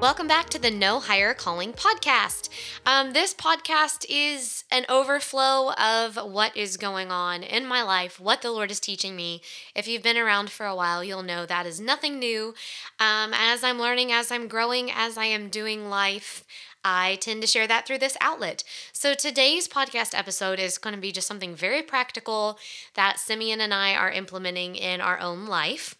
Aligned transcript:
Welcome 0.00 0.28
back 0.28 0.48
to 0.50 0.60
the 0.60 0.70
No 0.70 1.00
Higher 1.00 1.34
Calling 1.34 1.72
podcast. 1.72 2.50
Um, 2.86 3.14
this 3.14 3.34
podcast 3.34 4.06
is 4.08 4.62
an 4.70 4.86
overflow 4.88 5.72
of 5.72 6.14
what 6.14 6.56
is 6.56 6.76
going 6.76 7.10
on 7.10 7.42
in 7.42 7.66
my 7.66 7.82
life, 7.82 8.20
what 8.20 8.40
the 8.40 8.52
Lord 8.52 8.70
is 8.70 8.78
teaching 8.78 9.16
me. 9.16 9.42
If 9.74 9.88
you've 9.88 10.04
been 10.04 10.16
around 10.16 10.50
for 10.50 10.66
a 10.66 10.76
while, 10.76 11.02
you'll 11.02 11.24
know 11.24 11.46
that 11.46 11.66
is 11.66 11.80
nothing 11.80 12.20
new. 12.20 12.54
Um, 13.00 13.32
as 13.34 13.64
I'm 13.64 13.80
learning, 13.80 14.12
as 14.12 14.30
I'm 14.30 14.46
growing, 14.46 14.88
as 14.88 15.18
I 15.18 15.24
am 15.24 15.48
doing 15.48 15.90
life, 15.90 16.44
I 16.84 17.16
tend 17.16 17.40
to 17.40 17.48
share 17.48 17.66
that 17.66 17.84
through 17.84 17.98
this 17.98 18.16
outlet. 18.20 18.62
So 18.92 19.14
today's 19.14 19.66
podcast 19.66 20.16
episode 20.16 20.60
is 20.60 20.78
going 20.78 20.94
to 20.94 21.00
be 21.02 21.10
just 21.10 21.26
something 21.26 21.56
very 21.56 21.82
practical 21.82 22.60
that 22.94 23.18
Simeon 23.18 23.60
and 23.60 23.74
I 23.74 23.96
are 23.96 24.12
implementing 24.12 24.76
in 24.76 25.00
our 25.00 25.18
own 25.18 25.46
life. 25.46 25.96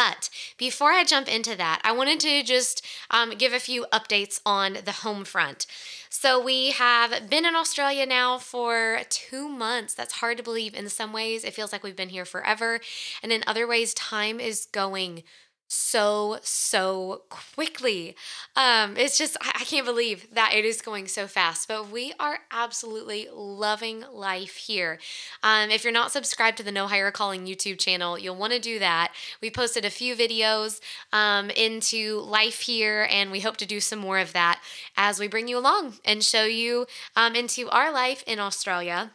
But 0.00 0.30
before 0.56 0.92
I 0.92 1.04
jump 1.04 1.28
into 1.28 1.54
that, 1.56 1.82
I 1.84 1.92
wanted 1.92 2.20
to 2.20 2.42
just 2.42 2.82
um, 3.10 3.32
give 3.36 3.52
a 3.52 3.60
few 3.60 3.84
updates 3.92 4.40
on 4.46 4.78
the 4.86 4.92
home 4.92 5.26
front. 5.26 5.66
So 6.08 6.42
we 6.42 6.70
have 6.70 7.28
been 7.28 7.44
in 7.44 7.54
Australia 7.54 8.06
now 8.06 8.38
for 8.38 9.00
two 9.10 9.46
months. 9.46 9.92
That's 9.92 10.14
hard 10.14 10.38
to 10.38 10.42
believe 10.42 10.74
in 10.74 10.88
some 10.88 11.12
ways. 11.12 11.44
It 11.44 11.52
feels 11.52 11.70
like 11.70 11.82
we've 11.82 11.94
been 11.94 12.08
here 12.08 12.24
forever. 12.24 12.80
And 13.22 13.30
in 13.30 13.44
other 13.46 13.66
ways, 13.66 13.92
time 13.92 14.40
is 14.40 14.68
going 14.72 15.22
so 15.72 16.36
so 16.42 17.22
quickly. 17.28 18.16
Um 18.56 18.96
it's 18.96 19.16
just 19.16 19.36
I, 19.40 19.64
can't 19.64 19.86
believe 19.86 20.26
that 20.34 20.52
it 20.52 20.64
is 20.64 20.82
going 20.82 21.06
so 21.06 21.28
fast 21.28 21.68
but 21.68 21.88
we 21.90 22.12
are 22.18 22.40
absolutely 22.50 23.28
loving 23.32 24.04
life 24.12 24.56
here. 24.56 24.98
Um 25.44 25.70
if 25.70 25.84
you're 25.84 25.92
not 25.92 26.10
subscribed 26.10 26.56
to 26.56 26.64
the 26.64 26.72
no 26.72 26.88
higher 26.88 27.12
calling 27.12 27.46
youtube 27.46 27.78
channel 27.78 28.18
you'll 28.18 28.34
want 28.34 28.52
to 28.52 28.58
do 28.58 28.80
that. 28.80 29.12
We 29.40 29.48
posted 29.48 29.84
a 29.84 29.90
few 29.90 30.16
videos 30.16 30.80
um 31.12 31.50
into 31.50 32.18
life 32.18 32.62
here 32.62 33.06
and 33.08 33.30
we 33.30 33.38
hope 33.38 33.56
to 33.58 33.66
do 33.66 33.78
some 33.78 34.00
more 34.00 34.18
of 34.18 34.32
that 34.32 34.60
as 34.96 35.20
we 35.20 35.28
bring 35.28 35.46
you 35.46 35.56
along 35.56 35.94
and 36.04 36.24
show 36.24 36.44
you 36.44 36.86
um 37.14 37.36
into 37.36 37.68
our 37.70 37.92
life 37.92 38.24
in 38.26 38.40
australia 38.40 39.12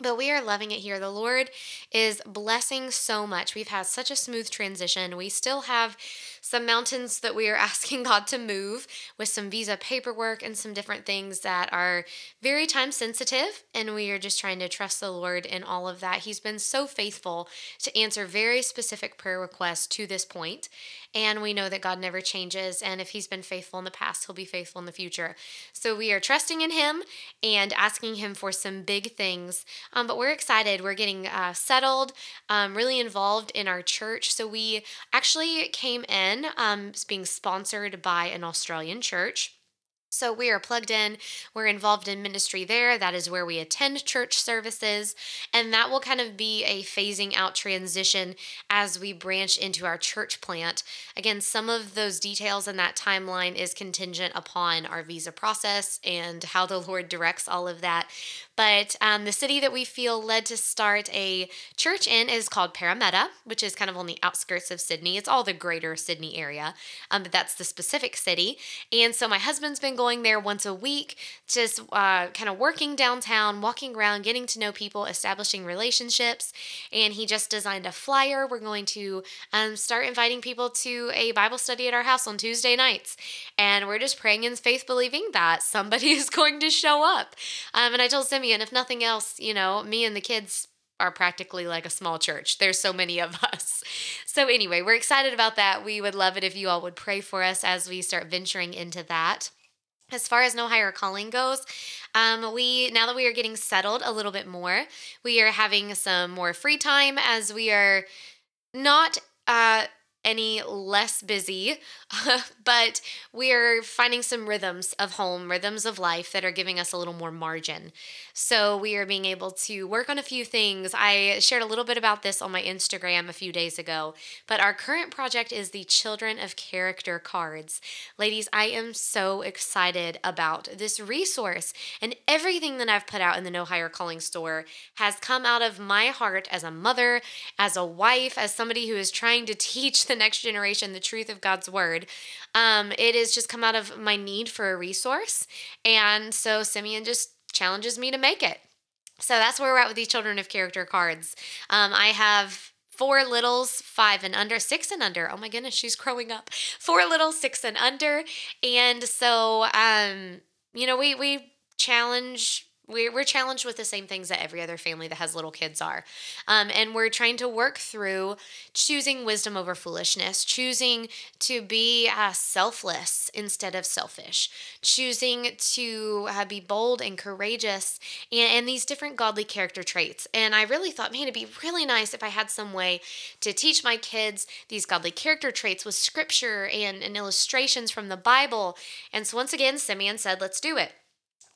but 0.00 0.18
we 0.18 0.30
are 0.30 0.42
loving 0.42 0.72
it 0.72 0.80
here. 0.80 0.98
The 0.98 1.10
Lord 1.10 1.50
is 1.92 2.20
blessing 2.26 2.90
so 2.90 3.26
much. 3.26 3.54
We've 3.54 3.68
had 3.68 3.86
such 3.86 4.10
a 4.10 4.16
smooth 4.16 4.50
transition. 4.50 5.16
We 5.16 5.28
still 5.28 5.62
have 5.62 5.96
some 6.40 6.66
mountains 6.66 7.20
that 7.20 7.34
we 7.34 7.48
are 7.48 7.56
asking 7.64 8.02
God 8.02 8.26
to 8.28 8.38
move 8.38 8.88
with 9.18 9.28
some 9.28 9.50
visa 9.50 9.76
paperwork 9.76 10.42
and 10.42 10.58
some 10.58 10.74
different 10.74 11.06
things 11.06 11.40
that 11.40 11.72
are 11.72 12.04
very 12.42 12.66
time 12.66 12.90
sensitive. 12.90 13.62
And 13.72 13.94
we 13.94 14.10
are 14.10 14.18
just 14.18 14.40
trying 14.40 14.58
to 14.58 14.68
trust 14.68 15.00
the 15.00 15.10
Lord 15.10 15.46
in 15.46 15.62
all 15.62 15.88
of 15.88 16.00
that. 16.00 16.20
He's 16.20 16.40
been 16.40 16.58
so 16.58 16.86
faithful 16.86 17.48
to 17.78 17.96
answer 17.96 18.26
very 18.26 18.62
specific 18.62 19.16
prayer 19.16 19.40
requests 19.40 19.86
to 19.88 20.06
this 20.06 20.24
point. 20.24 20.68
And 21.14 21.40
we 21.40 21.54
know 21.54 21.68
that 21.68 21.80
God 21.80 22.00
never 22.00 22.20
changes. 22.20 22.82
And 22.82 23.00
if 23.00 23.10
He's 23.10 23.28
been 23.28 23.42
faithful 23.42 23.78
in 23.78 23.84
the 23.84 23.90
past, 23.92 24.26
He'll 24.26 24.34
be 24.34 24.44
faithful 24.44 24.80
in 24.80 24.86
the 24.86 24.92
future. 24.92 25.36
So 25.72 25.96
we 25.96 26.12
are 26.12 26.20
trusting 26.20 26.60
in 26.60 26.72
Him 26.72 27.04
and 27.42 27.72
asking 27.74 28.16
Him 28.16 28.34
for 28.34 28.50
some 28.50 28.82
big 28.82 29.12
things. 29.12 29.64
Um, 29.94 30.06
but 30.06 30.18
we're 30.18 30.30
excited. 30.32 30.82
We're 30.82 30.94
getting 30.94 31.26
uh, 31.26 31.54
settled, 31.54 32.12
um, 32.48 32.76
really 32.76 33.00
involved 33.00 33.50
in 33.54 33.68
our 33.68 33.80
church. 33.82 34.32
So 34.32 34.46
we 34.46 34.84
actually 35.12 35.68
came 35.68 36.04
in 36.04 36.46
um, 36.56 36.92
being 37.08 37.24
sponsored 37.24 38.02
by 38.02 38.26
an 38.26 38.44
Australian 38.44 39.00
church. 39.00 39.56
So 40.14 40.32
we 40.32 40.48
are 40.50 40.60
plugged 40.60 40.92
in. 40.92 41.16
We're 41.54 41.66
involved 41.66 42.06
in 42.06 42.22
ministry 42.22 42.64
there. 42.64 42.96
That 42.96 43.14
is 43.14 43.28
where 43.28 43.44
we 43.44 43.58
attend 43.58 44.04
church 44.04 44.38
services. 44.38 45.16
And 45.52 45.72
that 45.72 45.90
will 45.90 45.98
kind 45.98 46.20
of 46.20 46.36
be 46.36 46.62
a 46.64 46.82
phasing 46.84 47.34
out 47.36 47.56
transition 47.56 48.36
as 48.70 48.98
we 48.98 49.12
branch 49.12 49.58
into 49.58 49.84
our 49.84 49.98
church 49.98 50.40
plant. 50.40 50.84
Again, 51.16 51.40
some 51.40 51.68
of 51.68 51.96
those 51.96 52.20
details 52.20 52.68
and 52.68 52.78
that 52.78 52.94
timeline 52.94 53.56
is 53.56 53.74
contingent 53.74 54.32
upon 54.36 54.86
our 54.86 55.02
visa 55.02 55.32
process 55.32 55.98
and 56.04 56.44
how 56.44 56.64
the 56.64 56.78
Lord 56.78 57.08
directs 57.08 57.48
all 57.48 57.66
of 57.66 57.80
that. 57.80 58.06
But 58.56 58.94
um, 59.00 59.24
the 59.24 59.32
city 59.32 59.58
that 59.58 59.72
we 59.72 59.84
feel 59.84 60.22
led 60.22 60.46
to 60.46 60.56
start 60.56 61.12
a 61.12 61.48
church 61.76 62.06
in 62.06 62.28
is 62.28 62.48
called 62.48 62.72
Parramatta, 62.72 63.30
which 63.44 63.64
is 63.64 63.74
kind 63.74 63.90
of 63.90 63.96
on 63.96 64.06
the 64.06 64.18
outskirts 64.22 64.70
of 64.70 64.80
Sydney. 64.80 65.16
It's 65.16 65.28
all 65.28 65.42
the 65.42 65.52
greater 65.52 65.96
Sydney 65.96 66.36
area, 66.36 66.74
um, 67.10 67.24
but 67.24 67.32
that's 67.32 67.54
the 67.54 67.64
specific 67.64 68.16
city. 68.16 68.58
And 68.92 69.12
so 69.12 69.26
my 69.26 69.38
husband's 69.38 69.80
been 69.80 69.96
going 69.96 70.03
there 70.22 70.38
once 70.38 70.66
a 70.66 70.74
week, 70.74 71.16
just 71.48 71.80
uh, 71.92 72.28
kind 72.28 72.48
of 72.48 72.58
working 72.58 72.94
downtown, 72.94 73.60
walking 73.60 73.96
around, 73.96 74.22
getting 74.22 74.46
to 74.46 74.58
know 74.58 74.72
people, 74.72 75.06
establishing 75.06 75.64
relationships. 75.64 76.52
And 76.92 77.14
he 77.14 77.26
just 77.26 77.50
designed 77.50 77.86
a 77.86 77.92
flyer. 77.92 78.46
We're 78.46 78.60
going 78.60 78.84
to 78.86 79.22
um, 79.52 79.76
start 79.76 80.06
inviting 80.06 80.40
people 80.40 80.70
to 80.70 81.10
a 81.14 81.32
Bible 81.32 81.58
study 81.58 81.88
at 81.88 81.94
our 81.94 82.02
house 82.02 82.26
on 82.26 82.36
Tuesday 82.36 82.76
nights. 82.76 83.16
And 83.56 83.86
we're 83.86 83.98
just 83.98 84.18
praying 84.18 84.44
in 84.44 84.56
faith, 84.56 84.86
believing 84.86 85.28
that 85.32 85.62
somebody 85.62 86.10
is 86.10 86.30
going 86.30 86.60
to 86.60 86.70
show 86.70 87.04
up. 87.04 87.34
Um, 87.72 87.92
and 87.92 88.02
I 88.02 88.08
told 88.08 88.26
Simeon, 88.26 88.60
if 88.60 88.72
nothing 88.72 89.02
else, 89.02 89.38
you 89.40 89.54
know, 89.54 89.82
me 89.82 90.04
and 90.04 90.14
the 90.14 90.20
kids 90.20 90.68
are 91.00 91.10
practically 91.10 91.66
like 91.66 91.86
a 91.86 91.90
small 91.90 92.18
church. 92.18 92.58
There's 92.58 92.78
so 92.78 92.92
many 92.92 93.20
of 93.20 93.42
us. 93.42 93.82
So, 94.26 94.48
anyway, 94.48 94.82
we're 94.82 94.94
excited 94.94 95.34
about 95.34 95.56
that. 95.56 95.84
We 95.84 96.00
would 96.00 96.14
love 96.14 96.36
it 96.36 96.44
if 96.44 96.56
you 96.56 96.68
all 96.68 96.80
would 96.82 96.96
pray 96.96 97.20
for 97.20 97.42
us 97.42 97.64
as 97.64 97.88
we 97.88 98.02
start 98.02 98.30
venturing 98.30 98.74
into 98.74 99.02
that. 99.04 99.50
As 100.12 100.28
far 100.28 100.42
as 100.42 100.54
no 100.54 100.68
higher 100.68 100.92
calling 100.92 101.30
goes, 101.30 101.64
um, 102.14 102.52
we 102.52 102.90
now 102.90 103.06
that 103.06 103.16
we 103.16 103.26
are 103.26 103.32
getting 103.32 103.56
settled 103.56 104.02
a 104.04 104.12
little 104.12 104.32
bit 104.32 104.46
more, 104.46 104.84
we 105.24 105.40
are 105.40 105.50
having 105.50 105.94
some 105.94 106.30
more 106.30 106.52
free 106.52 106.76
time 106.76 107.18
as 107.18 107.52
we 107.52 107.70
are 107.70 108.04
not 108.74 109.18
uh, 109.46 109.84
any 110.24 110.62
less 110.62 111.22
busy, 111.22 111.76
but 112.64 113.00
we 113.32 113.52
are 113.52 113.82
finding 113.82 114.22
some 114.22 114.48
rhythms 114.48 114.92
of 114.94 115.12
home, 115.12 115.50
rhythms 115.50 115.84
of 115.84 115.98
life 115.98 116.32
that 116.32 116.44
are 116.44 116.50
giving 116.50 116.80
us 116.80 116.92
a 116.92 116.96
little 116.96 117.14
more 117.14 117.32
margin. 117.32 117.92
So 118.32 118.76
we 118.76 118.96
are 118.96 119.06
being 119.06 119.24
able 119.24 119.50
to 119.52 119.84
work 119.86 120.08
on 120.08 120.18
a 120.18 120.22
few 120.22 120.44
things. 120.44 120.92
I 120.94 121.38
shared 121.40 121.62
a 121.62 121.66
little 121.66 121.84
bit 121.84 121.98
about 121.98 122.22
this 122.22 122.42
on 122.42 122.52
my 122.52 122.62
Instagram 122.62 123.28
a 123.28 123.32
few 123.32 123.52
days 123.52 123.78
ago, 123.78 124.14
but 124.46 124.60
our 124.60 124.74
current 124.74 125.10
project 125.10 125.52
is 125.52 125.70
the 125.70 125.84
Children 125.84 126.38
of 126.38 126.56
Character 126.56 127.18
cards. 127.18 127.80
Ladies, 128.18 128.48
I 128.52 128.66
am 128.66 128.94
so 128.94 129.42
excited 129.42 130.18
about 130.24 130.68
this 130.76 130.98
resource, 130.98 131.72
and 132.00 132.16
everything 132.26 132.78
that 132.78 132.88
I've 132.88 133.06
put 133.06 133.20
out 133.20 133.36
in 133.36 133.44
the 133.44 133.50
No 133.50 133.64
Higher 133.64 133.88
Calling 133.88 134.20
store 134.20 134.64
has 134.96 135.16
come 135.16 135.44
out 135.44 135.62
of 135.62 135.78
my 135.78 136.06
heart 136.06 136.48
as 136.50 136.64
a 136.64 136.70
mother, 136.70 137.20
as 137.58 137.76
a 137.76 137.84
wife, 137.84 138.36
as 138.38 138.54
somebody 138.54 138.88
who 138.88 138.96
is 138.96 139.10
trying 139.10 139.46
to 139.46 139.54
teach 139.58 140.06
the 140.06 140.13
the 140.14 140.18
next 140.18 140.42
generation 140.42 140.92
the 140.92 141.00
truth 141.00 141.28
of 141.28 141.40
God's 141.40 141.68
word. 141.68 142.06
Um, 142.54 142.92
it 142.98 143.14
has 143.14 143.32
just 143.32 143.48
come 143.48 143.64
out 143.64 143.74
of 143.74 143.98
my 143.98 144.16
need 144.16 144.48
for 144.48 144.72
a 144.72 144.76
resource. 144.76 145.46
And 145.84 146.32
so 146.32 146.62
Simeon 146.62 147.04
just 147.04 147.30
challenges 147.52 147.98
me 147.98 148.10
to 148.12 148.18
make 148.18 148.42
it. 148.42 148.58
So 149.18 149.34
that's 149.34 149.58
where 149.58 149.72
we're 149.72 149.80
at 149.80 149.88
with 149.88 149.96
these 149.96 150.08
children 150.08 150.38
of 150.38 150.48
character 150.48 150.84
cards. 150.84 151.34
Um, 151.68 151.92
I 151.92 152.08
have 152.08 152.72
four 152.90 153.24
littles, 153.24 153.80
five 153.80 154.22
and 154.22 154.34
under, 154.34 154.58
six 154.60 154.90
and 154.90 155.02
under. 155.02 155.30
Oh 155.30 155.36
my 155.36 155.48
goodness, 155.48 155.74
she's 155.74 155.96
growing 155.96 156.30
up. 156.30 156.50
Four 156.78 157.04
little, 157.08 157.32
six 157.32 157.64
and 157.64 157.76
under. 157.76 158.22
And 158.62 159.02
so, 159.02 159.66
um, 159.74 160.40
you 160.72 160.86
know, 160.86 160.96
we 160.96 161.14
we 161.14 161.52
challenge 161.76 162.68
we're, 162.86 163.12
we're 163.12 163.24
challenged 163.24 163.64
with 163.64 163.76
the 163.76 163.84
same 163.84 164.06
things 164.06 164.28
that 164.28 164.42
every 164.42 164.60
other 164.60 164.76
family 164.76 165.08
that 165.08 165.16
has 165.16 165.34
little 165.34 165.50
kids 165.50 165.80
are. 165.80 166.04
Um, 166.46 166.70
and 166.74 166.94
we're 166.94 167.08
trying 167.08 167.36
to 167.38 167.48
work 167.48 167.78
through 167.78 168.36
choosing 168.72 169.24
wisdom 169.24 169.56
over 169.56 169.74
foolishness, 169.74 170.44
choosing 170.44 171.08
to 171.40 171.62
be 171.62 172.08
uh, 172.14 172.32
selfless 172.32 173.30
instead 173.34 173.74
of 173.74 173.86
selfish, 173.86 174.50
choosing 174.82 175.50
to 175.58 176.26
uh, 176.30 176.44
be 176.44 176.60
bold 176.60 177.00
and 177.00 177.16
courageous, 177.16 177.98
and, 178.30 178.50
and 178.52 178.68
these 178.68 178.84
different 178.84 179.16
godly 179.16 179.44
character 179.44 179.82
traits. 179.82 180.26
And 180.34 180.54
I 180.54 180.64
really 180.64 180.90
thought, 180.90 181.12
man, 181.12 181.22
it'd 181.22 181.34
be 181.34 181.48
really 181.62 181.86
nice 181.86 182.14
if 182.14 182.22
I 182.22 182.28
had 182.28 182.50
some 182.50 182.72
way 182.72 183.00
to 183.40 183.52
teach 183.52 183.82
my 183.82 183.96
kids 183.96 184.46
these 184.68 184.86
godly 184.86 185.10
character 185.10 185.50
traits 185.50 185.84
with 185.84 185.94
scripture 185.94 186.66
and, 186.66 187.02
and 187.02 187.16
illustrations 187.16 187.90
from 187.90 188.08
the 188.08 188.16
Bible. 188.16 188.76
And 189.12 189.26
so 189.26 189.36
once 189.36 189.52
again, 189.52 189.78
Simeon 189.78 190.18
said, 190.18 190.40
let's 190.40 190.60
do 190.60 190.76
it. 190.76 190.92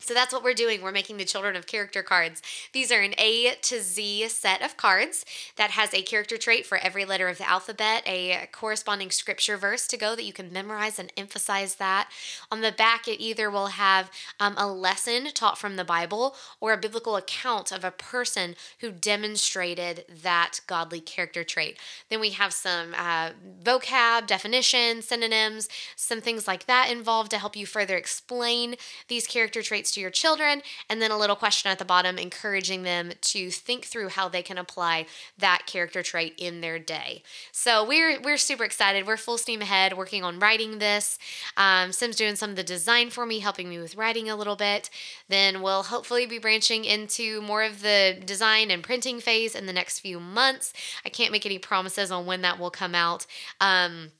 So 0.00 0.14
that's 0.14 0.32
what 0.32 0.44
we're 0.44 0.54
doing. 0.54 0.80
We're 0.80 0.92
making 0.92 1.16
the 1.16 1.24
Children 1.24 1.56
of 1.56 1.66
Character 1.66 2.02
cards. 2.02 2.40
These 2.72 2.92
are 2.92 3.00
an 3.00 3.14
A 3.18 3.56
to 3.62 3.80
Z 3.80 4.28
set 4.28 4.62
of 4.62 4.76
cards 4.76 5.24
that 5.56 5.72
has 5.72 5.92
a 5.92 6.02
character 6.02 6.38
trait 6.38 6.64
for 6.64 6.78
every 6.78 7.04
letter 7.04 7.28
of 7.28 7.38
the 7.38 7.48
alphabet, 7.48 8.04
a 8.06 8.48
corresponding 8.52 9.10
scripture 9.10 9.56
verse 9.56 9.86
to 9.88 9.96
go 9.96 10.14
that 10.14 10.24
you 10.24 10.32
can 10.32 10.52
memorize 10.52 10.98
and 10.98 11.12
emphasize 11.16 11.74
that. 11.74 12.10
On 12.50 12.60
the 12.60 12.72
back, 12.72 13.08
it 13.08 13.20
either 13.20 13.50
will 13.50 13.66
have 13.68 14.10
um, 14.38 14.54
a 14.56 14.72
lesson 14.72 15.26
taught 15.34 15.58
from 15.58 15.76
the 15.76 15.84
Bible 15.84 16.36
or 16.60 16.72
a 16.72 16.78
biblical 16.78 17.16
account 17.16 17.72
of 17.72 17.84
a 17.84 17.90
person 17.90 18.54
who 18.80 18.92
demonstrated 18.92 20.04
that 20.08 20.60
godly 20.68 21.00
character 21.00 21.42
trait. 21.42 21.76
Then 22.08 22.20
we 22.20 22.30
have 22.30 22.52
some 22.52 22.94
uh, 22.96 23.30
vocab, 23.62 24.26
definitions, 24.28 25.06
synonyms, 25.06 25.68
some 25.96 26.20
things 26.20 26.46
like 26.46 26.66
that 26.66 26.88
involved 26.90 27.32
to 27.32 27.38
help 27.38 27.56
you 27.56 27.66
further 27.66 27.96
explain 27.96 28.76
these 29.08 29.26
character 29.26 29.60
traits 29.60 29.87
to 29.92 30.00
your 30.00 30.10
children, 30.10 30.62
and 30.88 31.00
then 31.00 31.10
a 31.10 31.18
little 31.18 31.36
question 31.36 31.70
at 31.70 31.78
the 31.78 31.84
bottom 31.84 32.18
encouraging 32.18 32.82
them 32.82 33.12
to 33.20 33.50
think 33.50 33.84
through 33.84 34.08
how 34.08 34.28
they 34.28 34.42
can 34.42 34.58
apply 34.58 35.06
that 35.36 35.62
character 35.66 36.02
trait 36.02 36.34
in 36.38 36.60
their 36.60 36.78
day. 36.78 37.22
So 37.52 37.86
we're 37.86 38.20
we're 38.20 38.36
super 38.36 38.64
excited. 38.64 39.06
We're 39.06 39.16
full 39.16 39.38
steam 39.38 39.62
ahead 39.62 39.96
working 39.96 40.24
on 40.24 40.38
writing 40.38 40.78
this. 40.78 41.18
Um, 41.56 41.92
Sim's 41.92 42.16
doing 42.16 42.36
some 42.36 42.50
of 42.50 42.56
the 42.56 42.62
design 42.62 43.10
for 43.10 43.26
me, 43.26 43.40
helping 43.40 43.68
me 43.68 43.78
with 43.78 43.96
writing 43.96 44.28
a 44.28 44.36
little 44.36 44.56
bit. 44.56 44.90
Then 45.28 45.62
we'll 45.62 45.84
hopefully 45.84 46.26
be 46.26 46.38
branching 46.38 46.84
into 46.84 47.40
more 47.42 47.62
of 47.62 47.82
the 47.82 48.20
design 48.24 48.70
and 48.70 48.82
printing 48.82 49.20
phase 49.20 49.54
in 49.54 49.66
the 49.66 49.72
next 49.72 50.00
few 50.00 50.20
months. 50.20 50.72
I 51.04 51.08
can't 51.08 51.32
make 51.32 51.46
any 51.46 51.58
promises 51.58 52.10
on 52.10 52.26
when 52.26 52.42
that 52.42 52.58
will 52.58 52.70
come 52.70 52.94
out. 52.94 53.26
Um, 53.60 54.12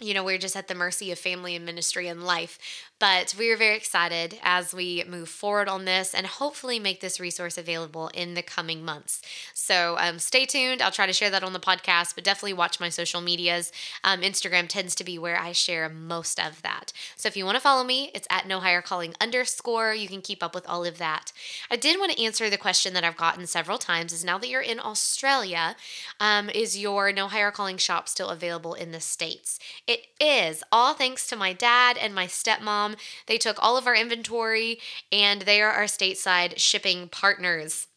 you 0.00 0.12
know, 0.12 0.24
we're 0.24 0.38
just 0.38 0.56
at 0.56 0.66
the 0.66 0.74
mercy 0.74 1.12
of 1.12 1.18
family 1.18 1.54
and 1.54 1.64
ministry 1.64 2.08
and 2.08 2.24
life. 2.24 2.58
But 3.04 3.34
we 3.38 3.50
are 3.50 3.56
very 3.58 3.76
excited 3.76 4.38
as 4.42 4.72
we 4.72 5.04
move 5.06 5.28
forward 5.28 5.68
on 5.68 5.84
this 5.84 6.14
and 6.14 6.26
hopefully 6.26 6.78
make 6.78 7.02
this 7.02 7.20
resource 7.20 7.58
available 7.58 8.08
in 8.14 8.32
the 8.32 8.40
coming 8.40 8.82
months. 8.82 9.20
So 9.52 9.96
um, 9.98 10.18
stay 10.18 10.46
tuned. 10.46 10.80
I'll 10.80 10.90
try 10.90 11.04
to 11.04 11.12
share 11.12 11.28
that 11.28 11.44
on 11.44 11.52
the 11.52 11.60
podcast, 11.60 12.14
but 12.14 12.24
definitely 12.24 12.54
watch 12.54 12.80
my 12.80 12.88
social 12.88 13.20
medias. 13.20 13.72
Um, 14.04 14.22
Instagram 14.22 14.68
tends 14.68 14.94
to 14.94 15.04
be 15.04 15.18
where 15.18 15.38
I 15.38 15.52
share 15.52 15.86
most 15.90 16.40
of 16.40 16.62
that. 16.62 16.94
So 17.14 17.26
if 17.26 17.36
you 17.36 17.44
want 17.44 17.56
to 17.56 17.60
follow 17.60 17.84
me, 17.84 18.10
it's 18.14 18.26
at 18.30 18.48
no 18.48 18.60
higher 18.60 18.80
calling 18.80 19.12
underscore. 19.20 19.92
You 19.92 20.08
can 20.08 20.22
keep 20.22 20.42
up 20.42 20.54
with 20.54 20.66
all 20.66 20.86
of 20.86 20.96
that. 20.96 21.30
I 21.70 21.76
did 21.76 22.00
want 22.00 22.12
to 22.12 22.24
answer 22.24 22.48
the 22.48 22.56
question 22.56 22.94
that 22.94 23.04
I've 23.04 23.18
gotten 23.18 23.46
several 23.46 23.76
times 23.76 24.14
is 24.14 24.24
now 24.24 24.38
that 24.38 24.48
you're 24.48 24.62
in 24.62 24.80
Australia, 24.80 25.76
um, 26.20 26.48
is 26.48 26.78
your 26.78 27.12
no 27.12 27.28
higher 27.28 27.50
calling 27.50 27.76
shop 27.76 28.08
still 28.08 28.30
available 28.30 28.72
in 28.72 28.92
the 28.92 29.00
States? 29.00 29.58
It 29.86 30.06
is, 30.18 30.64
all 30.72 30.94
thanks 30.94 31.26
to 31.26 31.36
my 31.36 31.52
dad 31.52 31.98
and 31.98 32.14
my 32.14 32.26
stepmom 32.26 32.93
they 33.26 33.38
took 33.38 33.56
all 33.60 33.76
of 33.76 33.86
our 33.86 33.94
inventory 33.94 34.78
and 35.10 35.42
they 35.42 35.60
are 35.60 35.70
our 35.70 35.84
stateside 35.84 36.58
shipping 36.58 37.08
partners. 37.08 37.88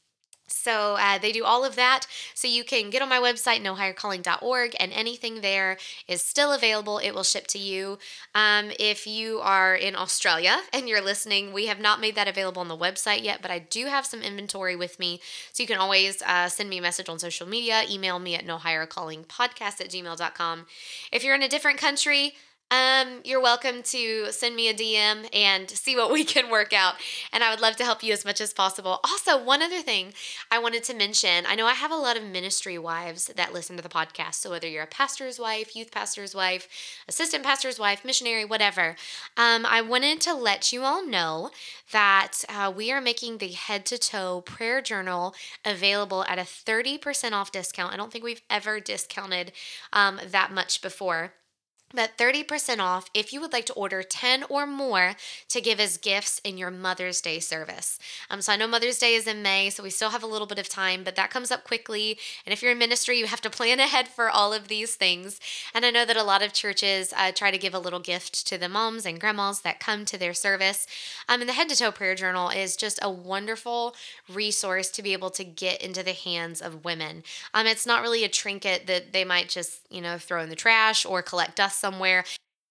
So 0.48 0.96
uh, 0.98 1.18
they 1.18 1.32
do 1.34 1.44
all 1.44 1.66
of 1.66 1.76
that. 1.76 2.08
So 2.34 2.48
you 2.48 2.64
can 2.64 2.90
get 2.90 3.02
on 3.02 3.10
my 3.10 3.20
website, 3.20 3.62
nohighercalling.org, 3.62 4.76
and 4.80 4.94
anything 4.94 5.42
there 5.42 5.78
is 6.08 6.22
still 6.22 6.54
available. 6.54 7.00
It 7.00 7.12
will 7.12 7.24
ship 7.24 7.48
to 7.48 7.60
you. 7.60 8.00
Um, 8.34 8.72
if 8.80 9.06
you 9.06 9.40
are 9.40 9.76
in 9.76 9.96
Australia 9.96 10.58
and 10.74 10.88
you're 10.88 11.04
listening, 11.04 11.52
we 11.52 11.68
have 11.68 11.80
not 11.80 12.00
made 12.00 12.16
that 12.16 12.30
available 12.30 12.62
on 12.62 12.70
the 12.70 12.78
website 12.78 13.24
yet, 13.24 13.42
but 13.42 13.52
I 13.52 13.60
do 13.60 13.88
have 13.88 14.06
some 14.06 14.22
inventory 14.22 14.76
with 14.76 15.00
me. 15.00 15.20
So 15.52 15.64
you 15.64 15.68
can 15.68 15.78
always 15.78 16.22
uh, 16.22 16.48
send 16.48 16.70
me 16.70 16.78
a 16.78 16.82
message 16.82 17.10
on 17.10 17.20
social 17.20 17.48
media, 17.48 17.84
email 17.90 18.18
me 18.18 18.36
at 18.36 18.46
nohighercallingpodcast 18.46 19.82
at 19.82 19.90
gmail.com. 19.90 20.66
If 21.12 21.24
you're 21.24 21.36
in 21.36 21.44
a 21.44 21.50
different 21.50 21.78
country, 21.78 22.36
um, 22.70 23.22
you're 23.24 23.42
welcome 23.42 23.82
to 23.82 24.32
send 24.32 24.56
me 24.56 24.68
a 24.68 24.74
DM 24.74 25.30
and 25.34 25.70
see 25.70 25.96
what 25.96 26.12
we 26.12 26.26
can 26.26 26.50
work 26.50 26.74
out. 26.74 26.96
And 27.32 27.44
I 27.44 27.50
would 27.50 27.62
love 27.62 27.78
to 27.78 27.86
help 27.86 28.04
you 28.04 28.12
as 28.12 28.26
much 28.26 28.42
as 28.42 28.54
possible. 28.54 29.00
Also, 29.06 29.42
one 29.42 29.62
other 29.62 29.82
thing 29.82 30.14
I 30.52 30.60
wanted 30.60 30.84
to 30.86 30.94
mention 30.94 31.46
I 31.48 31.56
know 31.56 31.66
I 31.66 31.74
have 31.74 31.92
a 31.92 31.96
lot 31.96 32.18
of 32.18 32.24
ministry 32.24 32.78
wives 32.78 33.32
that 33.36 33.54
listen 33.54 33.78
to 33.78 33.84
the 33.84 33.90
podcast. 33.90 34.36
So, 34.36 34.50
whether 34.50 34.68
you're 34.68 34.84
a 34.84 34.88
pastor's 34.88 35.40
wife, 35.40 35.76
youth 35.76 35.92
pastor's 35.92 36.36
wife, 36.36 36.68
assistant 37.08 37.44
pastor's 37.44 37.80
wife, 37.80 38.04
missionary, 38.04 38.44
whatever, 38.44 38.96
um, 39.38 39.66
I 39.66 39.82
wanted 39.82 40.20
to 40.22 40.34
let 40.34 40.74
you 40.74 40.84
all 40.84 41.06
know 41.06 41.52
that 41.92 42.44
uh, 42.50 42.72
we 42.76 42.92
are 42.92 43.00
making 43.00 43.38
the 43.38 43.50
head 43.50 43.86
to 43.86 43.98
toe 43.98 44.42
prayer 44.42 44.82
journal 44.82 45.34
available 45.64 46.26
at 46.28 46.38
a 46.38 46.42
30% 46.42 47.32
off 47.32 47.52
discount. 47.52 47.94
I 47.94 47.98
don't 47.98 48.12
think 48.12 48.26
we've 48.26 48.42
ever 48.50 48.82
discounted 48.82 49.54
um, 49.94 50.20
that 50.32 50.52
much 50.52 50.82
before 50.82 51.32
but 51.94 52.18
30% 52.18 52.80
off 52.80 53.10
if 53.14 53.32
you 53.32 53.40
would 53.40 53.54
like 53.54 53.66
to 53.66 53.74
order 53.74 54.04
10 54.04 54.44
or 54.50 54.68
more 54.68 55.16
to 55.50 55.62
give 55.62 55.80
as 55.80 55.98
gifts 55.98 56.40
in 56.44 56.58
your 56.58 56.70
Mother's 56.70 57.22
Day 57.22 57.40
service. 57.40 57.98
Um, 58.30 58.42
so 58.42 58.52
I 58.52 58.58
know 58.58 58.68
Mother's 58.68 59.00
Day 59.00 59.16
is 59.16 59.28
in 59.28 59.42
May, 59.42 59.70
so 59.70 59.84
we 59.84 59.90
still 59.90 60.10
have 60.10 60.24
a 60.24 60.28
little 60.28 60.48
bit 60.48 60.60
of 60.60 60.68
time, 60.68 61.04
but 61.04 61.16
that 61.16 61.30
comes 61.30 61.52
up 61.52 61.64
quickly. 61.64 62.18
And 62.46 62.52
if 62.52 62.62
you're 62.62 62.74
in 62.74 62.78
ministry, 62.78 63.18
you 63.18 63.28
have 63.28 63.42
to 63.42 63.50
plan 63.50 63.80
ahead 63.88 64.08
for 64.08 64.30
all 64.30 64.54
of 64.54 64.68
these 64.68 64.96
things. 64.96 65.40
And 65.74 65.86
I 65.86 65.92
know 65.92 66.06
that 66.06 66.18
a 66.18 66.24
lot 66.24 66.44
of 66.44 66.54
churches 66.54 67.14
uh, 67.16 67.32
try 67.32 67.52
to 67.52 67.58
give 67.58 67.74
a 67.74 67.80
little 67.80 68.00
gift 68.00 68.46
to 68.48 68.58
the 68.58 68.70
moms 68.70 69.06
and 69.06 69.20
grandmas 69.20 69.62
that 69.62 69.80
come 69.80 70.04
to 70.06 70.18
their 70.18 70.34
service. 70.34 70.88
Um, 71.30 71.42
and 71.42 71.50
the 71.50 71.54
Head 71.54 71.70
to 71.70 71.76
Toe 71.76 71.92
Prayer 71.92 72.16
Journal 72.16 72.50
is 72.50 72.76
just 72.76 73.00
a 73.02 73.10
wonderful 73.10 73.96
resource 74.32 74.90
to 74.92 75.02
be 75.02 75.14
able 75.14 75.30
to 75.32 75.44
get 75.44 75.82
into 75.82 76.04
the 76.04 76.14
hands 76.14 76.62
of 76.62 76.84
women. 76.84 77.24
Um, 77.54 77.66
it's 77.66 77.86
not 77.86 78.02
really 78.02 78.24
a 78.24 78.30
trinket 78.30 78.88
that 78.88 79.14
they 79.14 79.24
might 79.24 79.50
just, 79.50 79.82
you 79.90 80.02
know, 80.02 80.18
throw 80.18 80.42
in 80.42 80.50
the 80.50 80.56
trash 80.56 81.06
or 81.06 81.22
collect 81.22 81.56
dust 81.56 81.77
somewhere. 81.78 82.24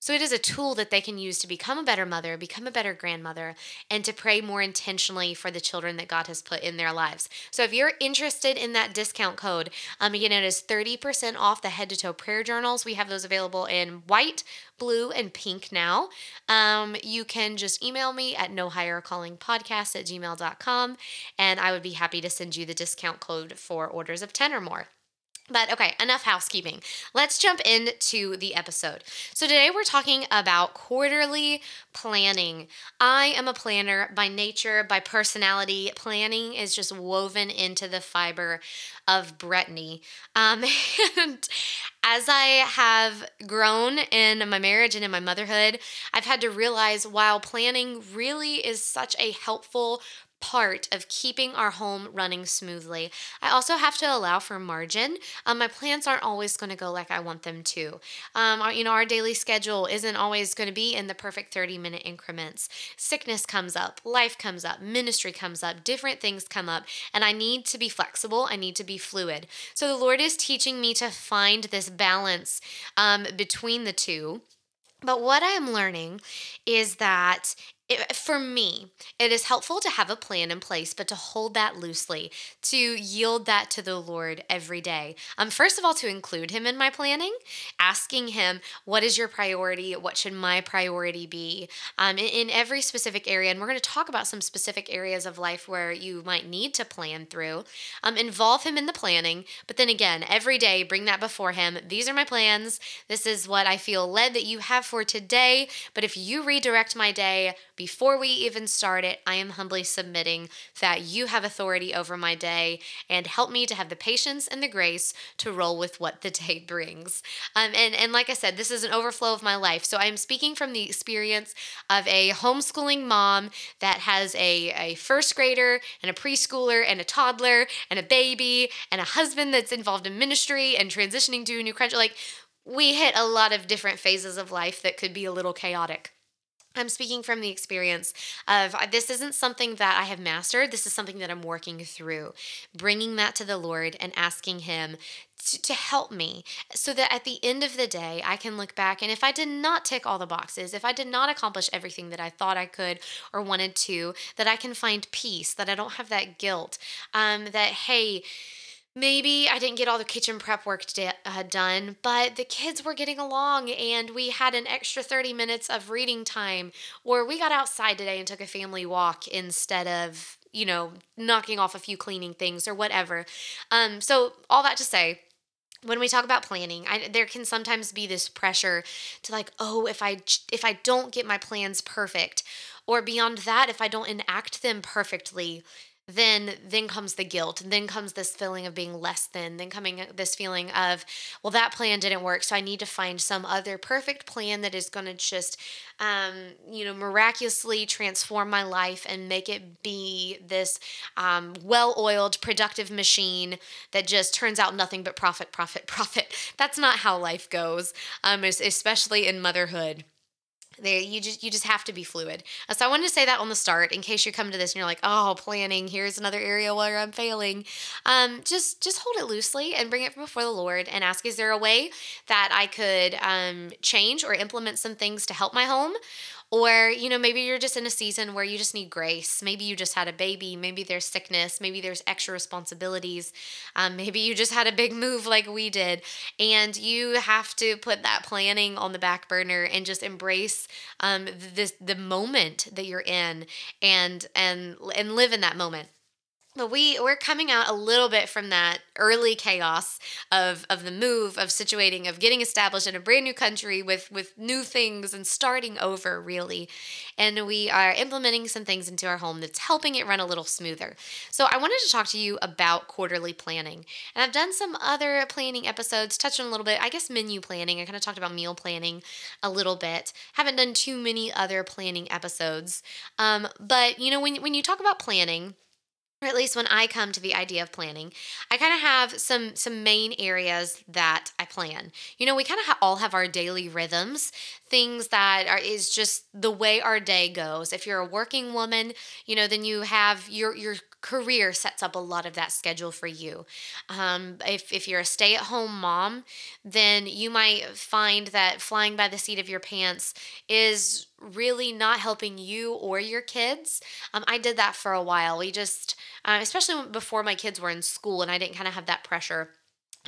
So 0.06 0.12
it 0.12 0.22
is 0.22 0.30
a 0.30 0.38
tool 0.38 0.76
that 0.76 0.90
they 0.90 1.00
can 1.00 1.18
use 1.18 1.38
to 1.40 1.48
become 1.48 1.78
a 1.78 1.82
better 1.82 2.06
mother, 2.06 2.36
become 2.36 2.66
a 2.66 2.70
better 2.70 2.94
grandmother, 2.94 3.56
and 3.90 4.04
to 4.04 4.12
pray 4.12 4.40
more 4.40 4.62
intentionally 4.62 5.34
for 5.34 5.50
the 5.50 5.60
children 5.60 5.96
that 5.96 6.06
God 6.06 6.28
has 6.28 6.42
put 6.42 6.60
in 6.60 6.76
their 6.76 6.92
lives. 6.92 7.28
So 7.50 7.64
if 7.64 7.72
you're 7.72 7.94
interested 7.98 8.56
in 8.56 8.72
that 8.74 8.94
discount 8.94 9.36
code, 9.36 9.70
um, 9.98 10.14
it 10.14 10.30
is 10.30 10.62
30% 10.62 11.34
off 11.36 11.60
the 11.60 11.70
head 11.70 11.90
to 11.90 11.96
toe 11.96 12.12
prayer 12.12 12.44
journals. 12.44 12.84
We 12.84 12.94
have 12.94 13.08
those 13.08 13.24
available 13.24 13.64
in 13.64 14.04
white, 14.06 14.44
blue, 14.78 15.10
and 15.10 15.34
pink 15.34 15.72
now. 15.72 16.10
Um, 16.48 16.94
you 17.02 17.24
can 17.24 17.56
just 17.56 17.82
email 17.82 18.12
me 18.12 18.36
at 18.36 18.52
no 18.52 18.68
higher 18.68 19.00
calling 19.00 19.36
podcast 19.36 19.96
at 19.96 20.06
gmail.com, 20.06 20.96
and 21.36 21.58
I 21.58 21.72
would 21.72 21.82
be 21.82 21.92
happy 21.92 22.20
to 22.20 22.30
send 22.30 22.54
you 22.54 22.64
the 22.64 22.74
discount 22.74 23.18
code 23.18 23.54
for 23.58 23.88
orders 23.88 24.22
of 24.22 24.32
10 24.32 24.52
or 24.52 24.60
more. 24.60 24.86
But 25.48 25.72
okay, 25.72 25.94
enough 26.02 26.24
housekeeping. 26.24 26.80
Let's 27.14 27.38
jump 27.38 27.60
into 27.60 28.36
the 28.36 28.54
episode. 28.56 29.04
So, 29.32 29.46
today 29.46 29.70
we're 29.72 29.84
talking 29.84 30.24
about 30.30 30.74
quarterly 30.74 31.62
planning. 31.92 32.66
I 33.00 33.26
am 33.26 33.46
a 33.46 33.54
planner 33.54 34.10
by 34.14 34.26
nature, 34.26 34.82
by 34.82 34.98
personality. 34.98 35.92
Planning 35.94 36.54
is 36.54 36.74
just 36.74 36.90
woven 36.90 37.50
into 37.50 37.86
the 37.86 38.00
fiber 38.00 38.60
of 39.06 39.38
Brittany. 39.38 40.02
Um, 40.34 40.64
and 41.18 41.48
as 42.02 42.28
I 42.28 42.64
have 42.66 43.28
grown 43.46 43.98
in 43.98 44.48
my 44.48 44.58
marriage 44.58 44.96
and 44.96 45.04
in 45.04 45.10
my 45.10 45.20
motherhood, 45.20 45.78
I've 46.12 46.24
had 46.24 46.40
to 46.40 46.50
realize 46.50 47.06
while 47.06 47.38
planning 47.40 48.02
really 48.12 48.56
is 48.66 48.82
such 48.82 49.14
a 49.18 49.30
helpful 49.30 50.00
part 50.46 50.88
of 50.92 51.08
keeping 51.08 51.56
our 51.56 51.72
home 51.72 52.08
running 52.12 52.46
smoothly. 52.46 53.10
I 53.42 53.50
also 53.50 53.76
have 53.76 53.98
to 53.98 54.06
allow 54.06 54.38
for 54.38 54.60
margin. 54.60 55.16
Um, 55.44 55.58
my 55.58 55.66
plans 55.66 56.06
aren't 56.06 56.22
always 56.22 56.56
going 56.56 56.70
to 56.70 56.76
go 56.76 56.92
like 56.92 57.10
I 57.10 57.18
want 57.18 57.42
them 57.42 57.64
to. 57.64 57.98
Um, 58.32 58.62
our, 58.62 58.72
you 58.72 58.84
know, 58.84 58.92
our 58.92 59.04
daily 59.04 59.34
schedule 59.34 59.86
isn't 59.86 60.14
always 60.14 60.54
going 60.54 60.68
to 60.68 60.74
be 60.74 60.94
in 60.94 61.08
the 61.08 61.16
perfect 61.16 61.52
30 61.52 61.78
minute 61.78 62.02
increments. 62.04 62.68
Sickness 62.96 63.44
comes 63.44 63.74
up, 63.74 64.00
life 64.04 64.38
comes 64.38 64.64
up, 64.64 64.80
ministry 64.80 65.32
comes 65.32 65.64
up, 65.64 65.82
different 65.82 66.20
things 66.20 66.44
come 66.44 66.68
up, 66.68 66.84
and 67.12 67.24
I 67.24 67.32
need 67.32 67.64
to 67.66 67.78
be 67.78 67.88
flexible. 67.88 68.46
I 68.48 68.54
need 68.54 68.76
to 68.76 68.84
be 68.84 68.98
fluid. 68.98 69.48
So 69.74 69.88
the 69.88 69.96
Lord 69.96 70.20
is 70.20 70.36
teaching 70.36 70.80
me 70.80 70.94
to 70.94 71.10
find 71.10 71.64
this 71.64 71.90
balance 71.90 72.60
um, 72.96 73.26
between 73.36 73.82
the 73.82 73.92
two. 73.92 74.42
But 75.02 75.20
what 75.20 75.42
I 75.42 75.50
am 75.50 75.72
learning 75.72 76.20
is 76.64 76.96
that 76.96 77.54
it, 77.88 78.16
for 78.16 78.40
me, 78.40 78.90
it 79.16 79.30
is 79.30 79.44
helpful 79.44 79.78
to 79.78 79.88
have 79.88 80.10
a 80.10 80.16
plan 80.16 80.50
in 80.50 80.58
place, 80.58 80.92
but 80.92 81.06
to 81.06 81.14
hold 81.14 81.54
that 81.54 81.76
loosely, 81.76 82.32
to 82.62 82.76
yield 82.76 83.46
that 83.46 83.70
to 83.70 83.82
the 83.82 84.00
Lord 84.00 84.42
every 84.50 84.80
day. 84.80 85.14
Um, 85.38 85.50
first 85.50 85.78
of 85.78 85.84
all, 85.84 85.94
to 85.94 86.08
include 86.08 86.50
Him 86.50 86.66
in 86.66 86.76
my 86.76 86.90
planning, 86.90 87.32
asking 87.78 88.28
Him, 88.28 88.60
What 88.84 89.04
is 89.04 89.16
your 89.16 89.28
priority? 89.28 89.92
What 89.92 90.16
should 90.16 90.32
my 90.32 90.60
priority 90.60 91.28
be? 91.28 91.68
Um, 91.96 92.18
in, 92.18 92.26
in 92.26 92.50
every 92.50 92.80
specific 92.80 93.30
area. 93.30 93.52
And 93.52 93.60
we're 93.60 93.68
going 93.68 93.78
to 93.78 93.82
talk 93.82 94.08
about 94.08 94.26
some 94.26 94.40
specific 94.40 94.92
areas 94.92 95.24
of 95.24 95.38
life 95.38 95.68
where 95.68 95.92
you 95.92 96.24
might 96.26 96.48
need 96.48 96.74
to 96.74 96.84
plan 96.84 97.26
through. 97.26 97.62
Um, 98.02 98.16
involve 98.16 98.64
Him 98.64 98.76
in 98.76 98.86
the 98.86 98.92
planning, 98.92 99.44
but 99.68 99.76
then 99.76 99.88
again, 99.88 100.24
every 100.28 100.58
day, 100.58 100.82
bring 100.82 101.04
that 101.04 101.20
before 101.20 101.52
Him. 101.52 101.78
These 101.86 102.08
are 102.08 102.14
my 102.14 102.24
plans. 102.24 102.80
This 103.06 103.26
is 103.26 103.46
what 103.46 103.68
I 103.68 103.76
feel 103.76 104.10
led 104.10 104.34
that 104.34 104.44
you 104.44 104.58
have 104.58 104.84
for 104.84 105.04
today. 105.04 105.68
But 105.94 106.02
if 106.02 106.16
you 106.16 106.42
redirect 106.42 106.96
my 106.96 107.12
day, 107.12 107.54
before 107.76 108.18
we 108.18 108.28
even 108.28 108.66
start 108.66 109.04
it, 109.04 109.20
I 109.26 109.34
am 109.34 109.50
humbly 109.50 109.84
submitting 109.84 110.48
that 110.80 111.02
you 111.02 111.26
have 111.26 111.44
authority 111.44 111.94
over 111.94 112.16
my 112.16 112.34
day 112.34 112.80
and 113.08 113.26
help 113.26 113.50
me 113.50 113.66
to 113.66 113.74
have 113.74 113.90
the 113.90 113.96
patience 113.96 114.48
and 114.48 114.62
the 114.62 114.68
grace 114.68 115.12
to 115.38 115.52
roll 115.52 115.78
with 115.78 116.00
what 116.00 116.22
the 116.22 116.30
day 116.30 116.58
brings. 116.66 117.22
Um, 117.54 117.72
and, 117.74 117.94
and 117.94 118.12
like 118.12 118.30
I 118.30 118.34
said, 118.34 118.56
this 118.56 118.70
is 118.70 118.84
an 118.84 118.92
overflow 118.92 119.32
of 119.32 119.42
my 119.42 119.56
life. 119.56 119.84
So 119.84 119.98
I'm 119.98 120.16
speaking 120.16 120.54
from 120.54 120.72
the 120.72 120.84
experience 120.84 121.54
of 121.90 122.06
a 122.08 122.30
homeschooling 122.30 123.04
mom 123.04 123.50
that 123.80 123.98
has 123.98 124.34
a, 124.34 124.70
a 124.70 124.94
first 124.94 125.36
grader 125.36 125.80
and 126.02 126.10
a 126.10 126.14
preschooler 126.14 126.82
and 126.86 127.00
a 127.00 127.04
toddler 127.04 127.66
and 127.90 127.98
a 127.98 128.02
baby 128.02 128.70
and 128.90 129.00
a 129.00 129.04
husband 129.04 129.52
that's 129.52 129.72
involved 129.72 130.06
in 130.06 130.18
ministry 130.18 130.76
and 130.76 130.90
transitioning 130.90 131.44
to 131.44 131.60
a 131.60 131.62
new 131.62 131.74
country. 131.74 131.98
Like, 131.98 132.16
we 132.64 132.94
hit 132.94 133.16
a 133.16 133.24
lot 133.24 133.52
of 133.52 133.68
different 133.68 134.00
phases 134.00 134.36
of 134.36 134.50
life 134.50 134.82
that 134.82 134.96
could 134.96 135.14
be 135.14 135.24
a 135.24 135.32
little 135.32 135.52
chaotic. 135.52 136.15
I'm 136.76 136.88
speaking 136.88 137.22
from 137.22 137.40
the 137.40 137.50
experience 137.50 138.12
of 138.46 138.74
uh, 138.74 138.86
this 138.90 139.10
isn't 139.10 139.34
something 139.34 139.76
that 139.76 139.98
I 140.00 140.04
have 140.04 140.18
mastered. 140.18 140.70
This 140.70 140.86
is 140.86 140.92
something 140.92 141.18
that 141.18 141.30
I'm 141.30 141.42
working 141.42 141.78
through, 141.80 142.34
bringing 142.76 143.16
that 143.16 143.34
to 143.36 143.44
the 143.44 143.56
Lord 143.56 143.96
and 144.00 144.12
asking 144.16 144.60
Him 144.60 144.96
to, 145.44 145.62
to, 145.62 145.74
help 145.74 146.10
me 146.10 146.44
so 146.72 146.92
that 146.94 147.12
at 147.12 147.24
the 147.24 147.38
end 147.42 147.62
of 147.62 147.76
the 147.76 147.86
day, 147.86 148.22
I 148.24 148.36
can 148.36 148.56
look 148.56 148.74
back. 148.74 149.02
And 149.02 149.10
if 149.10 149.22
I 149.22 149.32
did 149.32 149.48
not 149.48 149.84
tick 149.84 150.06
all 150.06 150.18
the 150.18 150.26
boxes, 150.26 150.74
if 150.74 150.84
I 150.84 150.92
did 150.92 151.06
not 151.06 151.28
accomplish 151.28 151.70
everything 151.72 152.10
that 152.10 152.20
I 152.20 152.30
thought 152.30 152.56
I 152.56 152.66
could 152.66 153.00
or 153.32 153.42
wanted 153.42 153.76
to, 153.76 154.14
that 154.36 154.46
I 154.46 154.56
can 154.56 154.74
find 154.74 155.06
peace, 155.12 155.52
that 155.54 155.68
I 155.68 155.74
don't 155.74 155.92
have 155.92 156.08
that 156.08 156.38
guilt, 156.38 156.78
um, 157.14 157.46
that, 157.52 157.70
hey, 157.70 158.22
maybe 158.96 159.46
I 159.48 159.58
didn't 159.58 159.76
get 159.76 159.86
all 159.86 159.98
the 159.98 160.04
kitchen 160.04 160.38
prep 160.38 160.64
work 160.64 160.86
d- 160.86 161.10
uh, 161.24 161.42
done, 161.44 161.96
but 162.02 162.34
the 162.36 162.44
kids 162.44 162.82
were 162.82 162.94
getting 162.94 163.18
along 163.18 163.70
and 163.70 164.10
we 164.10 164.30
had 164.30 164.54
an 164.54 164.66
extra 164.66 165.02
30 165.02 165.34
minutes 165.34 165.68
of 165.68 165.90
reading 165.90 166.24
time, 166.24 166.72
or 167.04 167.24
we 167.24 167.38
got 167.38 167.52
outside 167.52 167.98
today 167.98 168.18
and 168.18 168.26
took 168.26 168.40
a 168.40 168.46
family 168.46 168.86
walk 168.86 169.28
instead 169.28 169.86
of, 169.86 170.38
you 170.52 170.64
know, 170.64 170.94
knocking 171.16 171.58
off 171.58 171.74
a 171.74 171.78
few 171.78 171.98
cleaning 171.98 172.32
things 172.32 172.66
or 172.66 172.74
whatever. 172.74 173.26
Um, 173.70 174.00
so, 174.00 174.32
all 174.48 174.62
that 174.62 174.78
to 174.78 174.84
say, 174.84 175.20
when 175.84 176.00
we 176.00 176.08
talk 176.08 176.24
about 176.24 176.42
planning 176.42 176.84
I, 176.88 177.08
there 177.12 177.26
can 177.26 177.44
sometimes 177.44 177.92
be 177.92 178.06
this 178.06 178.28
pressure 178.28 178.82
to 179.22 179.32
like 179.32 179.50
oh 179.58 179.86
if 179.86 180.02
i 180.02 180.16
if 180.50 180.64
i 180.64 180.72
don't 180.82 181.12
get 181.12 181.26
my 181.26 181.38
plans 181.38 181.80
perfect 181.80 182.42
or 182.86 183.02
beyond 183.02 183.38
that 183.38 183.68
if 183.68 183.80
i 183.80 183.86
don't 183.86 184.08
enact 184.08 184.62
them 184.62 184.80
perfectly 184.82 185.62
then 186.08 186.52
then 186.66 186.86
comes 186.86 187.14
the 187.14 187.24
guilt 187.24 187.60
and 187.60 187.72
then 187.72 187.86
comes 187.86 188.12
this 188.12 188.30
feeling 188.30 188.64
of 188.64 188.74
being 188.74 188.94
less 188.94 189.26
than 189.26 189.56
then 189.56 189.68
coming 189.68 190.00
this 190.14 190.36
feeling 190.36 190.70
of 190.70 191.04
well 191.42 191.50
that 191.50 191.72
plan 191.72 191.98
didn't 191.98 192.22
work 192.22 192.44
so 192.44 192.54
i 192.54 192.60
need 192.60 192.78
to 192.78 192.86
find 192.86 193.20
some 193.20 193.44
other 193.44 193.76
perfect 193.76 194.24
plan 194.24 194.60
that 194.60 194.74
is 194.74 194.88
going 194.88 195.06
to 195.06 195.14
just 195.14 195.60
um, 195.98 196.34
you 196.70 196.84
know 196.84 196.94
miraculously 196.94 197.86
transform 197.86 198.48
my 198.50 198.62
life 198.62 199.04
and 199.08 199.28
make 199.28 199.48
it 199.48 199.82
be 199.82 200.38
this 200.46 200.78
um, 201.16 201.54
well-oiled 201.62 202.40
productive 202.40 202.90
machine 202.90 203.58
that 203.92 204.06
just 204.06 204.34
turns 204.34 204.58
out 204.58 204.76
nothing 204.76 205.02
but 205.02 205.16
profit 205.16 205.50
profit 205.52 205.86
profit. 205.86 206.32
That's 206.56 206.78
not 206.78 206.98
how 206.98 207.18
life 207.18 207.48
goes 207.50 207.92
um, 208.22 208.44
especially 208.44 209.26
in 209.26 209.40
motherhood 209.40 210.04
there 210.82 211.00
you 211.00 211.20
just 211.20 211.42
you 211.42 211.50
just 211.50 211.64
have 211.64 211.84
to 211.84 211.92
be 211.92 212.04
fluid. 212.04 212.42
Uh, 212.68 212.74
so 212.74 212.84
i 212.84 212.88
wanted 212.88 213.04
to 213.04 213.12
say 213.12 213.24
that 213.24 213.40
on 213.40 213.48
the 213.48 213.54
start 213.54 213.92
in 213.92 214.00
case 214.00 214.26
you 214.26 214.32
come 214.32 214.50
to 214.50 214.58
this 214.58 214.72
and 214.72 214.76
you're 214.76 214.86
like 214.86 215.00
oh 215.02 215.34
planning 215.38 215.88
here's 215.88 216.18
another 216.18 216.38
area 216.38 216.74
where 216.74 216.98
i'm 216.98 217.12
failing. 217.12 217.64
Um, 218.04 218.40
just 218.44 218.82
just 218.82 219.00
hold 219.02 219.16
it 219.16 219.30
loosely 219.30 219.74
and 219.74 219.90
bring 219.90 220.02
it 220.02 220.14
before 220.14 220.42
the 220.42 220.50
lord 220.50 220.88
and 220.88 221.02
ask 221.04 221.24
is 221.26 221.36
there 221.36 221.50
a 221.50 221.58
way 221.58 221.90
that 222.28 222.50
i 222.52 222.66
could 222.66 223.14
um, 223.22 223.70
change 223.82 224.24
or 224.24 224.34
implement 224.34 224.78
some 224.78 224.94
things 224.94 225.26
to 225.26 225.34
help 225.34 225.54
my 225.54 225.64
home 225.64 225.92
or, 226.62 226.88
you 226.90 227.08
know, 227.08 227.18
maybe 227.18 227.40
you're 227.40 227.58
just 227.58 227.76
in 227.76 227.86
a 227.86 227.90
season 227.90 228.34
where 228.34 228.44
you 228.44 228.58
just 228.58 228.74
need 228.74 228.90
grace. 228.90 229.42
Maybe 229.42 229.64
you 229.64 229.76
just 229.76 229.94
had 229.94 230.08
a 230.08 230.12
baby. 230.12 230.56
Maybe 230.56 230.82
there's 230.82 231.04
sickness. 231.04 231.60
Maybe 231.60 231.80
there's 231.80 232.02
extra 232.06 232.32
responsibilities. 232.32 233.32
Um, 233.74 233.96
maybe 233.96 234.20
you 234.20 234.34
just 234.34 234.52
had 234.52 234.66
a 234.66 234.72
big 234.72 234.92
move 234.92 235.26
like 235.26 235.46
we 235.46 235.70
did. 235.70 236.02
And 236.38 236.76
you 236.76 237.14
have 237.14 237.54
to 237.56 237.76
put 237.76 238.02
that 238.02 238.24
planning 238.24 238.78
on 238.78 238.92
the 238.92 238.98
back 238.98 239.28
burner 239.28 239.64
and 239.64 239.86
just 239.86 240.02
embrace 240.02 240.68
um, 241.00 241.26
this, 241.54 241.74
the 241.80 241.96
moment 241.96 242.68
that 242.72 242.86
you're 242.86 243.00
in 243.00 243.46
and, 243.82 244.26
and, 244.34 244.76
and 244.94 245.14
live 245.14 245.32
in 245.32 245.40
that 245.42 245.56
moment 245.56 245.88
but 246.56 246.70
we 246.70 246.98
we're 247.00 247.16
coming 247.16 247.50
out 247.50 247.68
a 247.68 247.72
little 247.72 248.08
bit 248.08 248.28
from 248.28 248.50
that 248.50 248.78
early 248.98 249.34
chaos 249.34 249.98
of 250.32 250.66
of 250.70 250.84
the 250.84 250.90
move 250.90 251.36
of 251.36 251.48
situating 251.48 252.08
of 252.08 252.18
getting 252.18 252.40
established 252.40 252.86
in 252.86 252.96
a 252.96 253.00
brand 253.00 253.24
new 253.24 253.34
country 253.34 253.82
with 253.82 254.10
with 254.10 254.36
new 254.38 254.62
things 254.62 255.12
and 255.12 255.26
starting 255.26 255.78
over 255.78 256.20
really. 256.20 256.68
And 257.18 257.46
we 257.46 257.70
are 257.70 257.92
implementing 257.92 258.48
some 258.48 258.64
things 258.64 258.88
into 258.88 259.06
our 259.06 259.18
home 259.18 259.40
that's 259.40 259.58
helping 259.60 259.94
it 259.94 260.06
run 260.06 260.20
a 260.20 260.26
little 260.26 260.44
smoother. 260.44 260.96
So 261.30 261.46
i 261.50 261.56
wanted 261.56 261.78
to 261.84 261.92
talk 261.92 262.06
to 262.08 262.18
you 262.18 262.38
about 262.40 262.88
quarterly 262.88 263.32
planning. 263.32 263.84
And 264.14 264.22
i've 264.22 264.32
done 264.32 264.52
some 264.52 264.76
other 264.80 265.24
planning 265.28 265.66
episodes 265.66 266.16
touched 266.16 266.40
on 266.40 266.46
a 266.46 266.50
little 266.50 266.64
bit 266.64 266.82
i 266.82 266.88
guess 266.88 267.10
menu 267.10 267.40
planning. 267.40 267.80
I 267.80 267.84
kind 267.84 267.96
of 267.96 268.02
talked 268.02 268.18
about 268.18 268.34
meal 268.34 268.54
planning 268.54 269.02
a 269.42 269.50
little 269.50 269.76
bit. 269.76 270.12
Haven't 270.34 270.56
done 270.56 270.72
too 270.74 270.96
many 270.96 271.32
other 271.32 271.62
planning 271.62 272.10
episodes. 272.10 272.82
Um, 273.18 273.48
but 273.60 273.98
you 273.98 274.10
know 274.10 274.20
when, 274.20 274.36
when 274.36 274.54
you 274.54 274.62
talk 274.62 274.80
about 274.80 274.98
planning 274.98 275.54
or 276.22 276.28
at 276.28 276.34
least 276.34 276.56
when 276.56 276.66
I 276.68 276.86
come 276.86 277.12
to 277.12 277.20
the 277.20 277.34
idea 277.34 277.62
of 277.62 277.72
planning, 277.72 278.12
I 278.50 278.56
kind 278.56 278.72
of 278.74 278.80
have 278.80 279.20
some 279.20 279.54
some 279.54 279.82
main 279.82 280.14
areas 280.18 280.82
that 280.88 281.30
I 281.38 281.44
plan. 281.44 281.92
You 282.18 282.26
know, 282.26 282.34
we 282.34 282.44
kind 282.44 282.60
of 282.60 282.66
ha- 282.66 282.78
all 282.80 282.96
have 282.96 283.14
our 283.14 283.28
daily 283.28 283.68
rhythms, 283.68 284.32
things 284.68 285.08
that 285.08 285.46
are 285.48 285.58
is 285.58 285.90
just 285.90 286.24
the 286.32 286.50
way 286.50 286.80
our 286.80 287.00
day 287.00 287.28
goes. 287.28 287.72
If 287.72 287.86
you're 287.86 288.00
a 288.00 288.06
working 288.06 288.54
woman, 288.54 288.92
you 289.26 289.36
know, 289.36 289.46
then 289.46 289.64
you 289.64 289.82
have 289.82 290.28
your 290.28 290.56
your 290.56 290.76
career 291.06 291.52
sets 291.52 291.84
up 291.84 291.94
a 291.94 292.00
lot 292.00 292.26
of 292.26 292.34
that 292.34 292.50
schedule 292.50 292.90
for 292.90 293.06
you. 293.06 293.46
Um, 293.88 294.38
if, 294.44 294.72
if 294.72 294.88
you're 294.88 295.00
a 295.00 295.04
stay 295.04 295.36
at 295.36 295.42
home 295.42 295.80
mom, 295.80 296.24
then 296.64 297.06
you 297.06 297.30
might 297.30 297.76
find 297.76 298.26
that 298.28 298.60
flying 298.60 298.96
by 298.96 299.06
the 299.06 299.16
seat 299.16 299.38
of 299.38 299.48
your 299.48 299.60
pants 299.60 300.14
is 300.48 301.06
really 301.20 301.72
not 301.72 302.00
helping 302.00 302.38
you 302.38 302.74
or 302.74 302.98
your 302.98 303.20
kids. 303.20 303.80
Um, 304.12 304.24
I 304.26 304.38
did 304.38 304.56
that 304.56 304.74
for 304.74 304.92
a 304.92 305.02
while. 305.02 305.38
We 305.38 305.52
just, 305.52 305.94
uh, 306.24 306.40
especially 306.42 306.88
before 306.90 307.22
my 307.22 307.36
kids 307.36 307.60
were 307.60 307.70
in 307.70 307.82
school 307.82 308.20
and 308.20 308.30
I 308.30 308.38
didn't 308.38 308.56
kind 308.56 308.68
of 308.68 308.74
have 308.74 308.86
that 308.86 309.04
pressure 309.04 309.50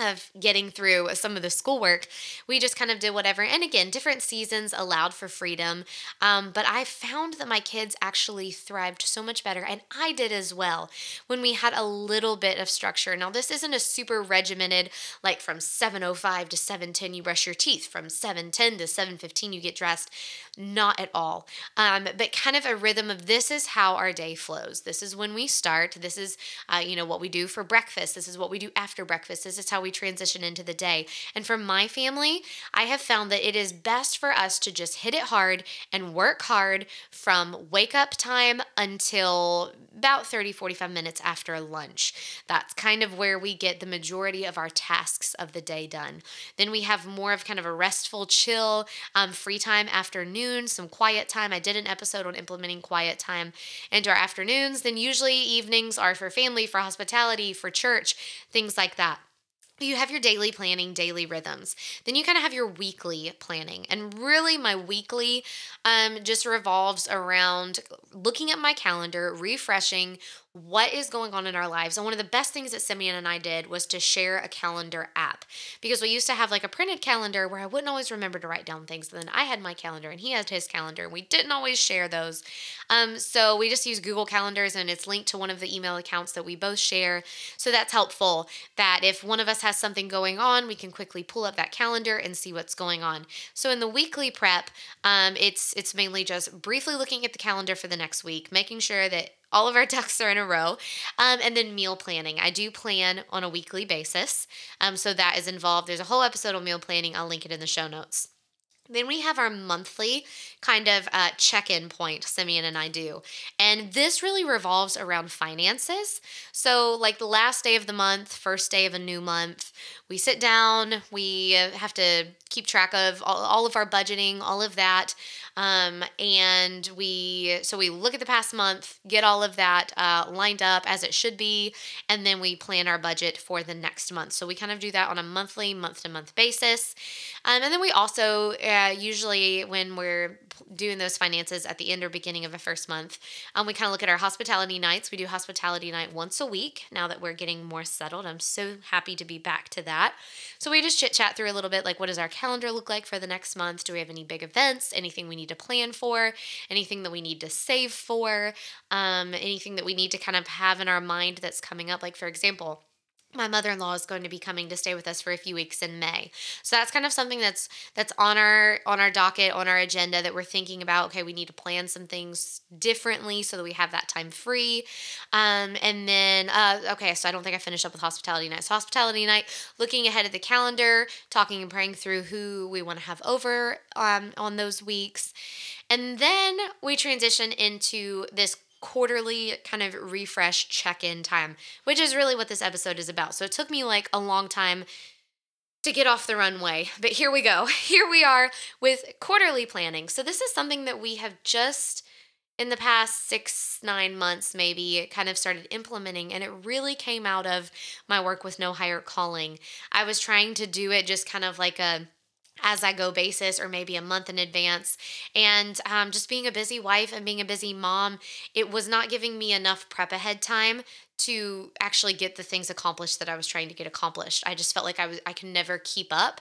of 0.00 0.30
getting 0.38 0.70
through 0.70 1.14
some 1.14 1.36
of 1.36 1.42
the 1.42 1.50
schoolwork, 1.50 2.06
we 2.46 2.58
just 2.58 2.76
kind 2.76 2.90
of 2.90 2.98
did 2.98 3.14
whatever. 3.14 3.42
And 3.42 3.62
again, 3.62 3.90
different 3.90 4.22
seasons 4.22 4.74
allowed 4.76 5.14
for 5.14 5.28
freedom. 5.28 5.84
Um, 6.20 6.50
but 6.52 6.66
I 6.68 6.84
found 6.84 7.34
that 7.34 7.48
my 7.48 7.60
kids 7.60 7.96
actually 8.00 8.50
thrived 8.50 9.02
so 9.02 9.22
much 9.22 9.44
better, 9.44 9.64
and 9.64 9.80
I 9.96 10.12
did 10.12 10.32
as 10.32 10.52
well 10.54 10.90
when 11.26 11.40
we 11.40 11.54
had 11.54 11.74
a 11.74 11.84
little 11.84 12.36
bit 12.36 12.58
of 12.58 12.68
structure. 12.68 13.16
Now, 13.16 13.30
this 13.30 13.50
isn't 13.50 13.74
a 13.74 13.80
super 13.80 14.22
regimented, 14.22 14.90
like 15.22 15.40
from 15.40 15.58
7.05 15.58 16.48
to 16.48 16.56
7.10 16.56 17.14
you 17.14 17.22
brush 17.22 17.46
your 17.46 17.54
teeth, 17.54 17.86
from 17.86 18.06
7.10 18.06 18.78
to 18.78 18.84
7.15 18.84 19.52
you 19.52 19.60
get 19.60 19.76
dressed. 19.76 20.10
Not 20.56 20.98
at 20.98 21.10
all. 21.14 21.46
Um, 21.76 22.08
but 22.16 22.32
kind 22.32 22.56
of 22.56 22.66
a 22.66 22.74
rhythm 22.74 23.10
of 23.10 23.26
this 23.26 23.50
is 23.50 23.68
how 23.68 23.94
our 23.94 24.12
day 24.12 24.34
flows. 24.34 24.80
This 24.80 25.02
is 25.02 25.14
when 25.14 25.32
we 25.34 25.46
start. 25.46 25.96
This 26.00 26.18
is, 26.18 26.36
uh, 26.68 26.82
you 26.84 26.96
know, 26.96 27.04
what 27.04 27.20
we 27.20 27.28
do 27.28 27.46
for 27.46 27.62
breakfast. 27.62 28.16
This 28.16 28.26
is 28.26 28.36
what 28.36 28.50
we 28.50 28.58
do 28.58 28.70
after 28.74 29.04
breakfast. 29.04 29.44
This 29.44 29.58
is 29.58 29.70
how 29.70 29.80
we 29.80 29.87
we 29.88 29.92
transition 29.92 30.44
into 30.44 30.62
the 30.62 30.74
day. 30.74 31.06
And 31.34 31.46
for 31.46 31.56
my 31.56 31.88
family, 31.88 32.42
I 32.74 32.82
have 32.82 33.00
found 33.00 33.32
that 33.32 33.46
it 33.46 33.56
is 33.56 33.72
best 33.72 34.18
for 34.18 34.32
us 34.32 34.58
to 34.58 34.70
just 34.70 34.96
hit 34.96 35.14
it 35.14 35.22
hard 35.22 35.64
and 35.90 36.12
work 36.12 36.42
hard 36.42 36.84
from 37.10 37.68
wake 37.70 37.94
up 37.94 38.10
time 38.10 38.60
until 38.76 39.72
about 39.96 40.26
30, 40.26 40.52
45 40.52 40.90
minutes 40.90 41.22
after 41.24 41.58
lunch. 41.58 42.42
That's 42.46 42.74
kind 42.74 43.02
of 43.02 43.16
where 43.16 43.38
we 43.38 43.54
get 43.54 43.80
the 43.80 43.86
majority 43.86 44.44
of 44.44 44.58
our 44.58 44.68
tasks 44.68 45.32
of 45.34 45.52
the 45.52 45.62
day 45.62 45.86
done. 45.86 46.22
Then 46.58 46.70
we 46.70 46.82
have 46.82 47.06
more 47.06 47.32
of 47.32 47.46
kind 47.46 47.58
of 47.58 47.64
a 47.64 47.72
restful, 47.72 48.26
chill, 48.26 48.86
um, 49.14 49.32
free 49.32 49.58
time 49.58 49.88
afternoon, 49.88 50.68
some 50.68 50.88
quiet 50.88 51.30
time. 51.30 51.50
I 51.50 51.60
did 51.60 51.76
an 51.76 51.86
episode 51.86 52.26
on 52.26 52.34
implementing 52.34 52.82
quiet 52.82 53.18
time 53.18 53.54
into 53.90 54.10
our 54.10 54.16
afternoons. 54.16 54.82
Then 54.82 54.98
usually 54.98 55.36
evenings 55.36 55.96
are 55.96 56.14
for 56.14 56.28
family, 56.28 56.66
for 56.66 56.78
hospitality, 56.78 57.54
for 57.54 57.70
church, 57.70 58.14
things 58.50 58.76
like 58.76 58.96
that 58.96 59.18
you 59.80 59.96
have 59.96 60.10
your 60.10 60.20
daily 60.20 60.52
planning, 60.52 60.92
daily 60.92 61.26
rhythms. 61.26 61.76
Then 62.04 62.14
you 62.14 62.24
kind 62.24 62.36
of 62.36 62.42
have 62.42 62.52
your 62.52 62.66
weekly 62.66 63.32
planning. 63.38 63.86
And 63.88 64.18
really, 64.18 64.56
my 64.58 64.74
weekly 64.76 65.44
um, 65.84 66.18
just 66.22 66.46
revolves 66.46 67.08
around 67.08 67.80
looking 68.12 68.50
at 68.50 68.58
my 68.58 68.72
calendar, 68.72 69.34
refreshing 69.34 70.18
what 70.66 70.92
is 70.92 71.10
going 71.10 71.32
on 71.32 71.46
in 71.46 71.54
our 71.54 71.68
lives. 71.68 71.96
And 71.96 72.04
one 72.04 72.12
of 72.12 72.18
the 72.18 72.24
best 72.24 72.52
things 72.52 72.72
that 72.72 72.82
Simeon 72.82 73.14
and 73.14 73.28
I 73.28 73.38
did 73.38 73.66
was 73.66 73.86
to 73.86 74.00
share 74.00 74.38
a 74.38 74.48
calendar 74.48 75.10
app 75.14 75.44
because 75.80 76.02
we 76.02 76.08
used 76.08 76.26
to 76.26 76.34
have 76.34 76.50
like 76.50 76.64
a 76.64 76.68
printed 76.68 77.00
calendar 77.00 77.46
where 77.46 77.60
I 77.60 77.66
wouldn't 77.66 77.88
always 77.88 78.10
remember 78.10 78.38
to 78.38 78.48
write 78.48 78.66
down 78.66 78.86
things. 78.86 79.12
And 79.12 79.22
then 79.22 79.30
I 79.34 79.44
had 79.44 79.60
my 79.60 79.74
calendar 79.74 80.10
and 80.10 80.20
he 80.20 80.32
had 80.32 80.48
his 80.50 80.66
calendar 80.66 81.04
and 81.04 81.12
we 81.12 81.22
didn't 81.22 81.52
always 81.52 81.78
share 81.78 82.08
those. 82.08 82.42
Um, 82.90 83.18
so 83.18 83.56
we 83.56 83.68
just 83.68 83.86
use 83.86 84.00
Google 84.00 84.26
Calendars 84.26 84.74
and 84.74 84.88
it's 84.88 85.06
linked 85.06 85.28
to 85.28 85.38
one 85.38 85.50
of 85.50 85.60
the 85.60 85.74
email 85.74 85.96
accounts 85.96 86.32
that 86.32 86.44
we 86.44 86.56
both 86.56 86.78
share. 86.78 87.22
So 87.56 87.70
that's 87.70 87.92
helpful 87.92 88.48
that 88.76 89.00
if 89.02 89.22
one 89.22 89.40
of 89.40 89.48
us 89.48 89.62
has 89.62 89.76
something 89.76 90.08
going 90.08 90.38
on, 90.38 90.66
we 90.66 90.74
can 90.74 90.90
quickly 90.90 91.22
pull 91.22 91.44
up 91.44 91.56
that 91.56 91.72
calendar 91.72 92.16
and 92.16 92.36
see 92.36 92.52
what's 92.52 92.74
going 92.74 93.02
on. 93.02 93.26
So 93.54 93.70
in 93.70 93.80
the 93.80 93.88
weekly 93.88 94.30
prep, 94.30 94.70
um, 95.04 95.34
it's 95.38 95.74
it's 95.76 95.94
mainly 95.94 96.24
just 96.24 96.62
briefly 96.62 96.94
looking 96.94 97.24
at 97.24 97.32
the 97.32 97.38
calendar 97.38 97.74
for 97.74 97.88
the 97.88 97.96
next 97.96 98.24
week, 98.24 98.50
making 98.50 98.80
sure 98.80 99.08
that 99.08 99.30
all 99.52 99.68
of 99.68 99.76
our 99.76 99.86
ducks 99.96 100.20
are 100.20 100.30
in 100.30 100.38
a 100.38 100.46
row. 100.46 100.76
Um, 101.18 101.38
and 101.42 101.56
then 101.56 101.74
meal 101.74 101.96
planning. 101.96 102.38
I 102.40 102.50
do 102.50 102.70
plan 102.70 103.24
on 103.30 103.44
a 103.44 103.48
weekly 103.48 103.84
basis. 103.84 104.46
Um, 104.80 104.96
so 104.96 105.12
that 105.14 105.36
is 105.38 105.48
involved. 105.48 105.88
There's 105.88 106.00
a 106.00 106.04
whole 106.04 106.22
episode 106.22 106.54
on 106.54 106.64
meal 106.64 106.78
planning. 106.78 107.16
I'll 107.16 107.28
link 107.28 107.44
it 107.44 107.52
in 107.52 107.60
the 107.60 107.66
show 107.66 107.88
notes. 107.88 108.28
Then 108.88 109.06
we 109.06 109.20
have 109.20 109.38
our 109.38 109.50
monthly 109.50 110.24
kind 110.62 110.88
of 110.88 111.08
uh, 111.12 111.30
check 111.36 111.68
in 111.68 111.90
point, 111.90 112.24
Simeon 112.24 112.64
and 112.64 112.78
I 112.78 112.88
do. 112.88 113.22
And 113.58 113.92
this 113.92 114.22
really 114.22 114.44
revolves 114.44 114.96
around 114.96 115.30
finances. 115.30 116.22
So, 116.52 116.96
like 116.98 117.18
the 117.18 117.26
last 117.26 117.62
day 117.62 117.76
of 117.76 117.86
the 117.86 117.92
month, 117.92 118.34
first 118.34 118.70
day 118.70 118.86
of 118.86 118.94
a 118.94 118.98
new 118.98 119.20
month, 119.20 119.72
we 120.08 120.16
sit 120.16 120.40
down, 120.40 121.02
we 121.10 121.52
have 121.52 121.92
to 121.94 122.28
keep 122.48 122.66
track 122.66 122.94
of 122.94 123.22
all, 123.22 123.36
all 123.36 123.66
of 123.66 123.76
our 123.76 123.88
budgeting, 123.88 124.40
all 124.40 124.62
of 124.62 124.74
that. 124.76 125.14
Um, 125.58 126.04
and 126.20 126.88
we, 126.96 127.58
so 127.62 127.76
we 127.76 127.90
look 127.90 128.14
at 128.14 128.20
the 128.20 128.26
past 128.26 128.54
month, 128.54 129.00
get 129.08 129.24
all 129.24 129.42
of 129.42 129.56
that 129.56 129.90
uh, 129.96 130.30
lined 130.30 130.62
up 130.62 130.84
as 130.86 131.02
it 131.02 131.12
should 131.12 131.36
be, 131.36 131.74
and 132.08 132.24
then 132.24 132.40
we 132.40 132.54
plan 132.54 132.86
our 132.86 132.96
budget 132.96 133.36
for 133.36 133.64
the 133.64 133.74
next 133.74 134.12
month. 134.12 134.32
So 134.34 134.46
we 134.46 134.54
kind 134.54 134.70
of 134.70 134.78
do 134.78 134.92
that 134.92 135.08
on 135.10 135.18
a 135.18 135.22
monthly, 135.24 135.74
month 135.74 136.04
to 136.04 136.08
month 136.08 136.36
basis. 136.36 136.94
Um, 137.44 137.60
and 137.60 137.72
then 137.72 137.80
we 137.80 137.90
also, 137.90 138.52
uh, 138.52 138.94
usually 138.96 139.64
when 139.64 139.96
we're 139.96 140.38
doing 140.74 140.98
those 140.98 141.16
finances 141.16 141.66
at 141.66 141.78
the 141.78 141.90
end 141.90 142.02
or 142.02 142.08
beginning 142.08 142.44
of 142.44 142.54
a 142.54 142.58
first 142.58 142.88
month, 142.88 143.18
um, 143.54 143.66
we 143.66 143.72
kind 143.72 143.86
of 143.86 143.92
look 143.92 144.02
at 144.02 144.08
our 144.08 144.18
hospitality 144.18 144.78
nights. 144.78 145.10
We 145.10 145.18
do 145.18 145.26
hospitality 145.26 145.90
night 145.90 146.12
once 146.12 146.40
a 146.40 146.46
week 146.46 146.84
now 146.92 147.08
that 147.08 147.20
we're 147.20 147.32
getting 147.32 147.64
more 147.64 147.84
settled. 147.84 148.26
I'm 148.26 148.40
so 148.40 148.76
happy 148.90 149.16
to 149.16 149.24
be 149.24 149.38
back 149.38 149.68
to 149.70 149.82
that. 149.82 150.14
So 150.58 150.70
we 150.70 150.82
just 150.82 150.98
chit 150.98 151.12
chat 151.12 151.36
through 151.36 151.50
a 151.50 151.52
little 151.52 151.70
bit 151.70 151.84
like, 151.84 152.00
what 152.00 152.06
does 152.06 152.18
our 152.18 152.28
calendar 152.28 152.70
look 152.70 152.88
like 152.88 153.06
for 153.06 153.18
the 153.18 153.26
next 153.26 153.56
month? 153.56 153.84
Do 153.84 153.92
we 153.92 153.98
have 153.98 154.10
any 154.10 154.24
big 154.24 154.42
events? 154.42 154.92
Anything 154.94 155.28
we 155.28 155.36
need 155.36 155.48
to 155.48 155.56
plan 155.56 155.92
for? 155.92 156.32
Anything 156.70 157.02
that 157.02 157.12
we 157.12 157.20
need 157.20 157.40
to 157.40 157.50
save 157.50 157.92
for? 157.92 158.54
Um, 158.90 159.34
anything 159.34 159.76
that 159.76 159.84
we 159.84 159.94
need 159.94 160.10
to 160.12 160.18
kind 160.18 160.36
of 160.36 160.46
have 160.46 160.80
in 160.80 160.88
our 160.88 161.00
mind 161.00 161.38
that's 161.38 161.60
coming 161.60 161.90
up? 161.90 162.02
Like, 162.02 162.16
for 162.16 162.26
example, 162.26 162.82
my 163.34 163.46
mother-in-law 163.46 163.92
is 163.92 164.06
going 164.06 164.22
to 164.22 164.28
be 164.28 164.38
coming 164.38 164.68
to 164.68 164.76
stay 164.76 164.94
with 164.94 165.06
us 165.06 165.20
for 165.20 165.32
a 165.32 165.36
few 165.36 165.54
weeks 165.54 165.82
in 165.82 165.98
May. 165.98 166.30
So 166.62 166.76
that's 166.76 166.90
kind 166.90 167.04
of 167.04 167.12
something 167.12 167.40
that's 167.40 167.68
that's 167.94 168.12
on 168.16 168.38
our 168.38 168.80
on 168.86 169.00
our 169.00 169.10
docket, 169.10 169.52
on 169.52 169.68
our 169.68 169.76
agenda 169.76 170.22
that 170.22 170.34
we're 170.34 170.44
thinking 170.44 170.80
about, 170.80 171.06
okay, 171.06 171.22
we 171.22 171.34
need 171.34 171.46
to 171.48 171.52
plan 171.52 171.88
some 171.88 172.06
things 172.06 172.62
differently 172.78 173.42
so 173.42 173.56
that 173.56 173.62
we 173.62 173.72
have 173.72 173.90
that 173.90 174.08
time 174.08 174.30
free. 174.30 174.84
Um, 175.32 175.76
and 175.82 176.08
then 176.08 176.48
uh, 176.48 176.80
okay, 176.92 177.14
so 177.14 177.28
I 177.28 177.32
don't 177.32 177.42
think 177.42 177.54
I 177.54 177.58
finished 177.58 177.84
up 177.84 177.92
with 177.92 178.00
hospitality 178.00 178.48
night. 178.48 178.64
So 178.64 178.74
hospitality 178.74 179.26
night, 179.26 179.44
looking 179.78 180.06
ahead 180.06 180.24
at 180.24 180.32
the 180.32 180.38
calendar, 180.38 181.06
talking 181.28 181.60
and 181.60 181.70
praying 181.70 181.94
through 181.94 182.22
who 182.22 182.68
we 182.70 182.80
want 182.80 182.98
to 182.98 183.04
have 183.04 183.20
over 183.24 183.78
um, 183.94 184.32
on 184.38 184.56
those 184.56 184.82
weeks. 184.82 185.34
And 185.90 186.18
then 186.18 186.56
we 186.82 186.96
transition 186.96 187.52
into 187.52 188.26
this 188.32 188.56
quarterly 188.80 189.54
kind 189.64 189.82
of 189.82 189.94
refresh 189.94 190.68
check 190.68 191.02
in 191.02 191.22
time, 191.22 191.56
which 191.84 191.98
is 192.00 192.14
really 192.14 192.34
what 192.34 192.48
this 192.48 192.62
episode 192.62 192.98
is 192.98 193.08
about. 193.08 193.34
So 193.34 193.44
it 193.44 193.52
took 193.52 193.70
me 193.70 193.84
like 193.84 194.08
a 194.12 194.20
long 194.20 194.48
time 194.48 194.84
to 195.82 195.92
get 195.92 196.06
off 196.06 196.26
the 196.26 196.36
runway, 196.36 196.90
but 197.00 197.12
here 197.12 197.30
we 197.30 197.42
go. 197.42 197.66
Here 197.82 198.08
we 198.08 198.24
are 198.24 198.50
with 198.80 199.04
quarterly 199.20 199.64
planning. 199.64 200.08
So 200.08 200.22
this 200.22 200.40
is 200.40 200.52
something 200.52 200.84
that 200.84 201.00
we 201.00 201.16
have 201.16 201.42
just 201.44 202.04
in 202.58 202.68
the 202.68 202.76
past 202.76 203.28
six, 203.28 203.78
nine 203.82 204.16
months, 204.16 204.54
maybe 204.54 205.08
kind 205.10 205.28
of 205.28 205.38
started 205.38 205.68
implementing. 205.70 206.32
And 206.32 206.42
it 206.42 206.50
really 206.64 206.96
came 206.96 207.24
out 207.24 207.46
of 207.46 207.70
my 208.08 208.20
work 208.20 208.42
with 208.42 208.58
No 208.58 208.72
Higher 208.72 209.00
Calling. 209.00 209.60
I 209.92 210.04
was 210.04 210.18
trying 210.18 210.54
to 210.54 210.66
do 210.66 210.90
it 210.90 211.06
just 211.06 211.30
kind 211.30 211.44
of 211.44 211.58
like 211.58 211.78
a 211.78 212.08
as 212.62 212.82
I 212.82 212.92
go 212.92 213.10
basis 213.10 213.60
or 213.60 213.68
maybe 213.68 213.96
a 213.96 214.02
month 214.02 214.28
in 214.28 214.38
advance. 214.38 214.96
And 215.34 215.80
um, 215.86 216.10
just 216.10 216.28
being 216.28 216.46
a 216.46 216.52
busy 216.52 216.80
wife 216.80 217.12
and 217.12 217.24
being 217.24 217.40
a 217.40 217.44
busy 217.44 217.72
mom, 217.72 218.18
it 218.54 218.70
was 218.70 218.88
not 218.88 219.08
giving 219.08 219.38
me 219.38 219.52
enough 219.52 219.88
prep 219.88 220.12
ahead 220.12 220.42
time 220.42 220.82
to 221.18 221.72
actually 221.80 222.12
get 222.12 222.36
the 222.36 222.42
things 222.42 222.70
accomplished 222.70 223.18
that 223.18 223.28
I 223.28 223.36
was 223.36 223.46
trying 223.46 223.68
to 223.68 223.74
get 223.74 223.86
accomplished. 223.86 224.44
I 224.46 224.54
just 224.54 224.72
felt 224.72 224.86
like 224.86 225.00
I 225.00 225.06
was 225.06 225.20
I 225.26 225.32
could 225.32 225.48
never 225.48 225.78
keep 225.78 226.08
up. 226.10 226.40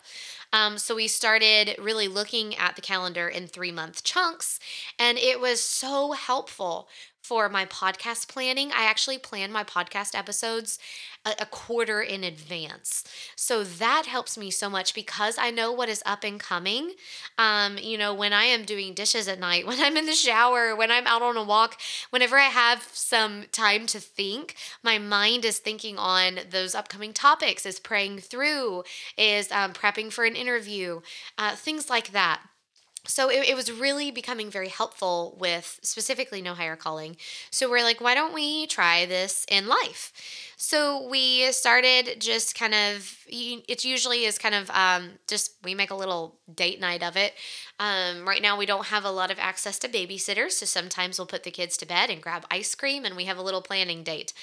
Um, 0.53 0.77
so 0.77 0.95
we 0.95 1.07
started 1.07 1.75
really 1.79 2.07
looking 2.07 2.55
at 2.55 2.75
the 2.75 2.81
calendar 2.81 3.27
in 3.27 3.47
three 3.47 3.71
month 3.71 4.03
chunks, 4.03 4.59
and 4.99 5.17
it 5.17 5.41
was 5.41 5.63
so 5.63 6.11
helpful 6.11 6.87
for 7.27 7.49
my 7.49 7.65
podcast 7.65 8.29
planning. 8.29 8.71
I 8.71 8.85
actually 8.85 9.17
plan 9.17 9.51
my 9.51 9.65
podcast 9.65 10.17
episodes 10.17 10.79
a, 11.25 11.31
a, 11.41 11.45
quarter 11.45 12.01
in 12.01 12.23
advance. 12.23 13.03
So 13.35 13.65
that 13.65 14.05
helps 14.05 14.37
me 14.37 14.49
so 14.49 14.69
much 14.69 14.95
because 14.95 15.37
I 15.37 15.51
know 15.51 15.73
what 15.73 15.89
is 15.89 16.01
up 16.05 16.23
and 16.23 16.39
coming. 16.39 16.93
Um, 17.37 17.77
you 17.77 17.97
know, 17.97 18.13
when 18.13 18.31
I 18.31 18.45
am 18.45 18.63
doing 18.63 18.93
dishes 18.93 19.27
at 19.27 19.41
night, 19.41 19.67
when 19.67 19.81
I'm 19.81 19.97
in 19.97 20.05
the 20.05 20.13
shower, 20.13 20.73
when 20.73 20.89
I'm 20.89 21.05
out 21.05 21.21
on 21.21 21.35
a 21.35 21.43
walk, 21.43 21.77
whenever 22.11 22.37
I 22.37 22.43
have 22.43 22.87
some 22.93 23.43
time 23.51 23.87
to 23.87 23.99
think, 23.99 24.55
my 24.81 24.97
mind 24.97 25.43
is 25.43 25.59
thinking 25.59 25.97
on 25.97 26.39
those 26.49 26.73
upcoming 26.75 27.11
topics, 27.11 27.65
is 27.65 27.77
praying 27.77 28.19
through, 28.19 28.83
is 29.17 29.51
um, 29.51 29.73
prepping 29.73 30.13
for 30.13 30.23
an 30.23 30.37
interview, 30.37 31.01
uh, 31.37 31.57
things 31.57 31.89
like 31.89 32.13
that 32.13 32.39
so 33.07 33.29
it, 33.29 33.49
it 33.49 33.55
was 33.55 33.71
really 33.71 34.11
becoming 34.11 34.49
very 34.49 34.69
helpful 34.69 35.35
with 35.39 35.79
specifically 35.81 36.41
no 36.41 36.53
higher 36.53 36.75
calling. 36.75 37.17
So 37.49 37.69
we're 37.69 37.83
like 37.83 38.01
why 38.01 38.13
don't 38.13 38.33
we 38.33 38.67
try 38.67 39.05
this 39.05 39.45
in 39.49 39.67
life? 39.67 40.11
So 40.57 41.07
we 41.07 41.51
started 41.51 42.19
just 42.19 42.57
kind 42.57 42.73
of 42.73 43.17
it 43.27 43.83
usually 43.85 44.25
is 44.25 44.37
kind 44.37 44.55
of 44.55 44.69
um, 44.71 45.11
just 45.27 45.53
we 45.63 45.75
make 45.75 45.91
a 45.91 45.95
little 45.95 46.35
date 46.53 46.79
night 46.79 47.03
of 47.03 47.15
it. 47.15 47.33
Um, 47.79 48.27
right 48.27 48.41
now 48.41 48.57
we 48.57 48.65
don't 48.65 48.87
have 48.87 49.05
a 49.05 49.11
lot 49.11 49.31
of 49.31 49.37
access 49.39 49.77
to 49.79 49.87
babysitters 49.87 50.53
so 50.53 50.65
sometimes 50.65 51.19
we'll 51.19 51.27
put 51.27 51.43
the 51.43 51.51
kids 51.51 51.77
to 51.77 51.85
bed 51.85 52.09
and 52.09 52.21
grab 52.21 52.45
ice 52.49 52.73
cream 52.73 53.05
and 53.05 53.15
we 53.15 53.25
have 53.25 53.37
a 53.37 53.43
little 53.43 53.61
planning 53.61 54.03
date. 54.03 54.33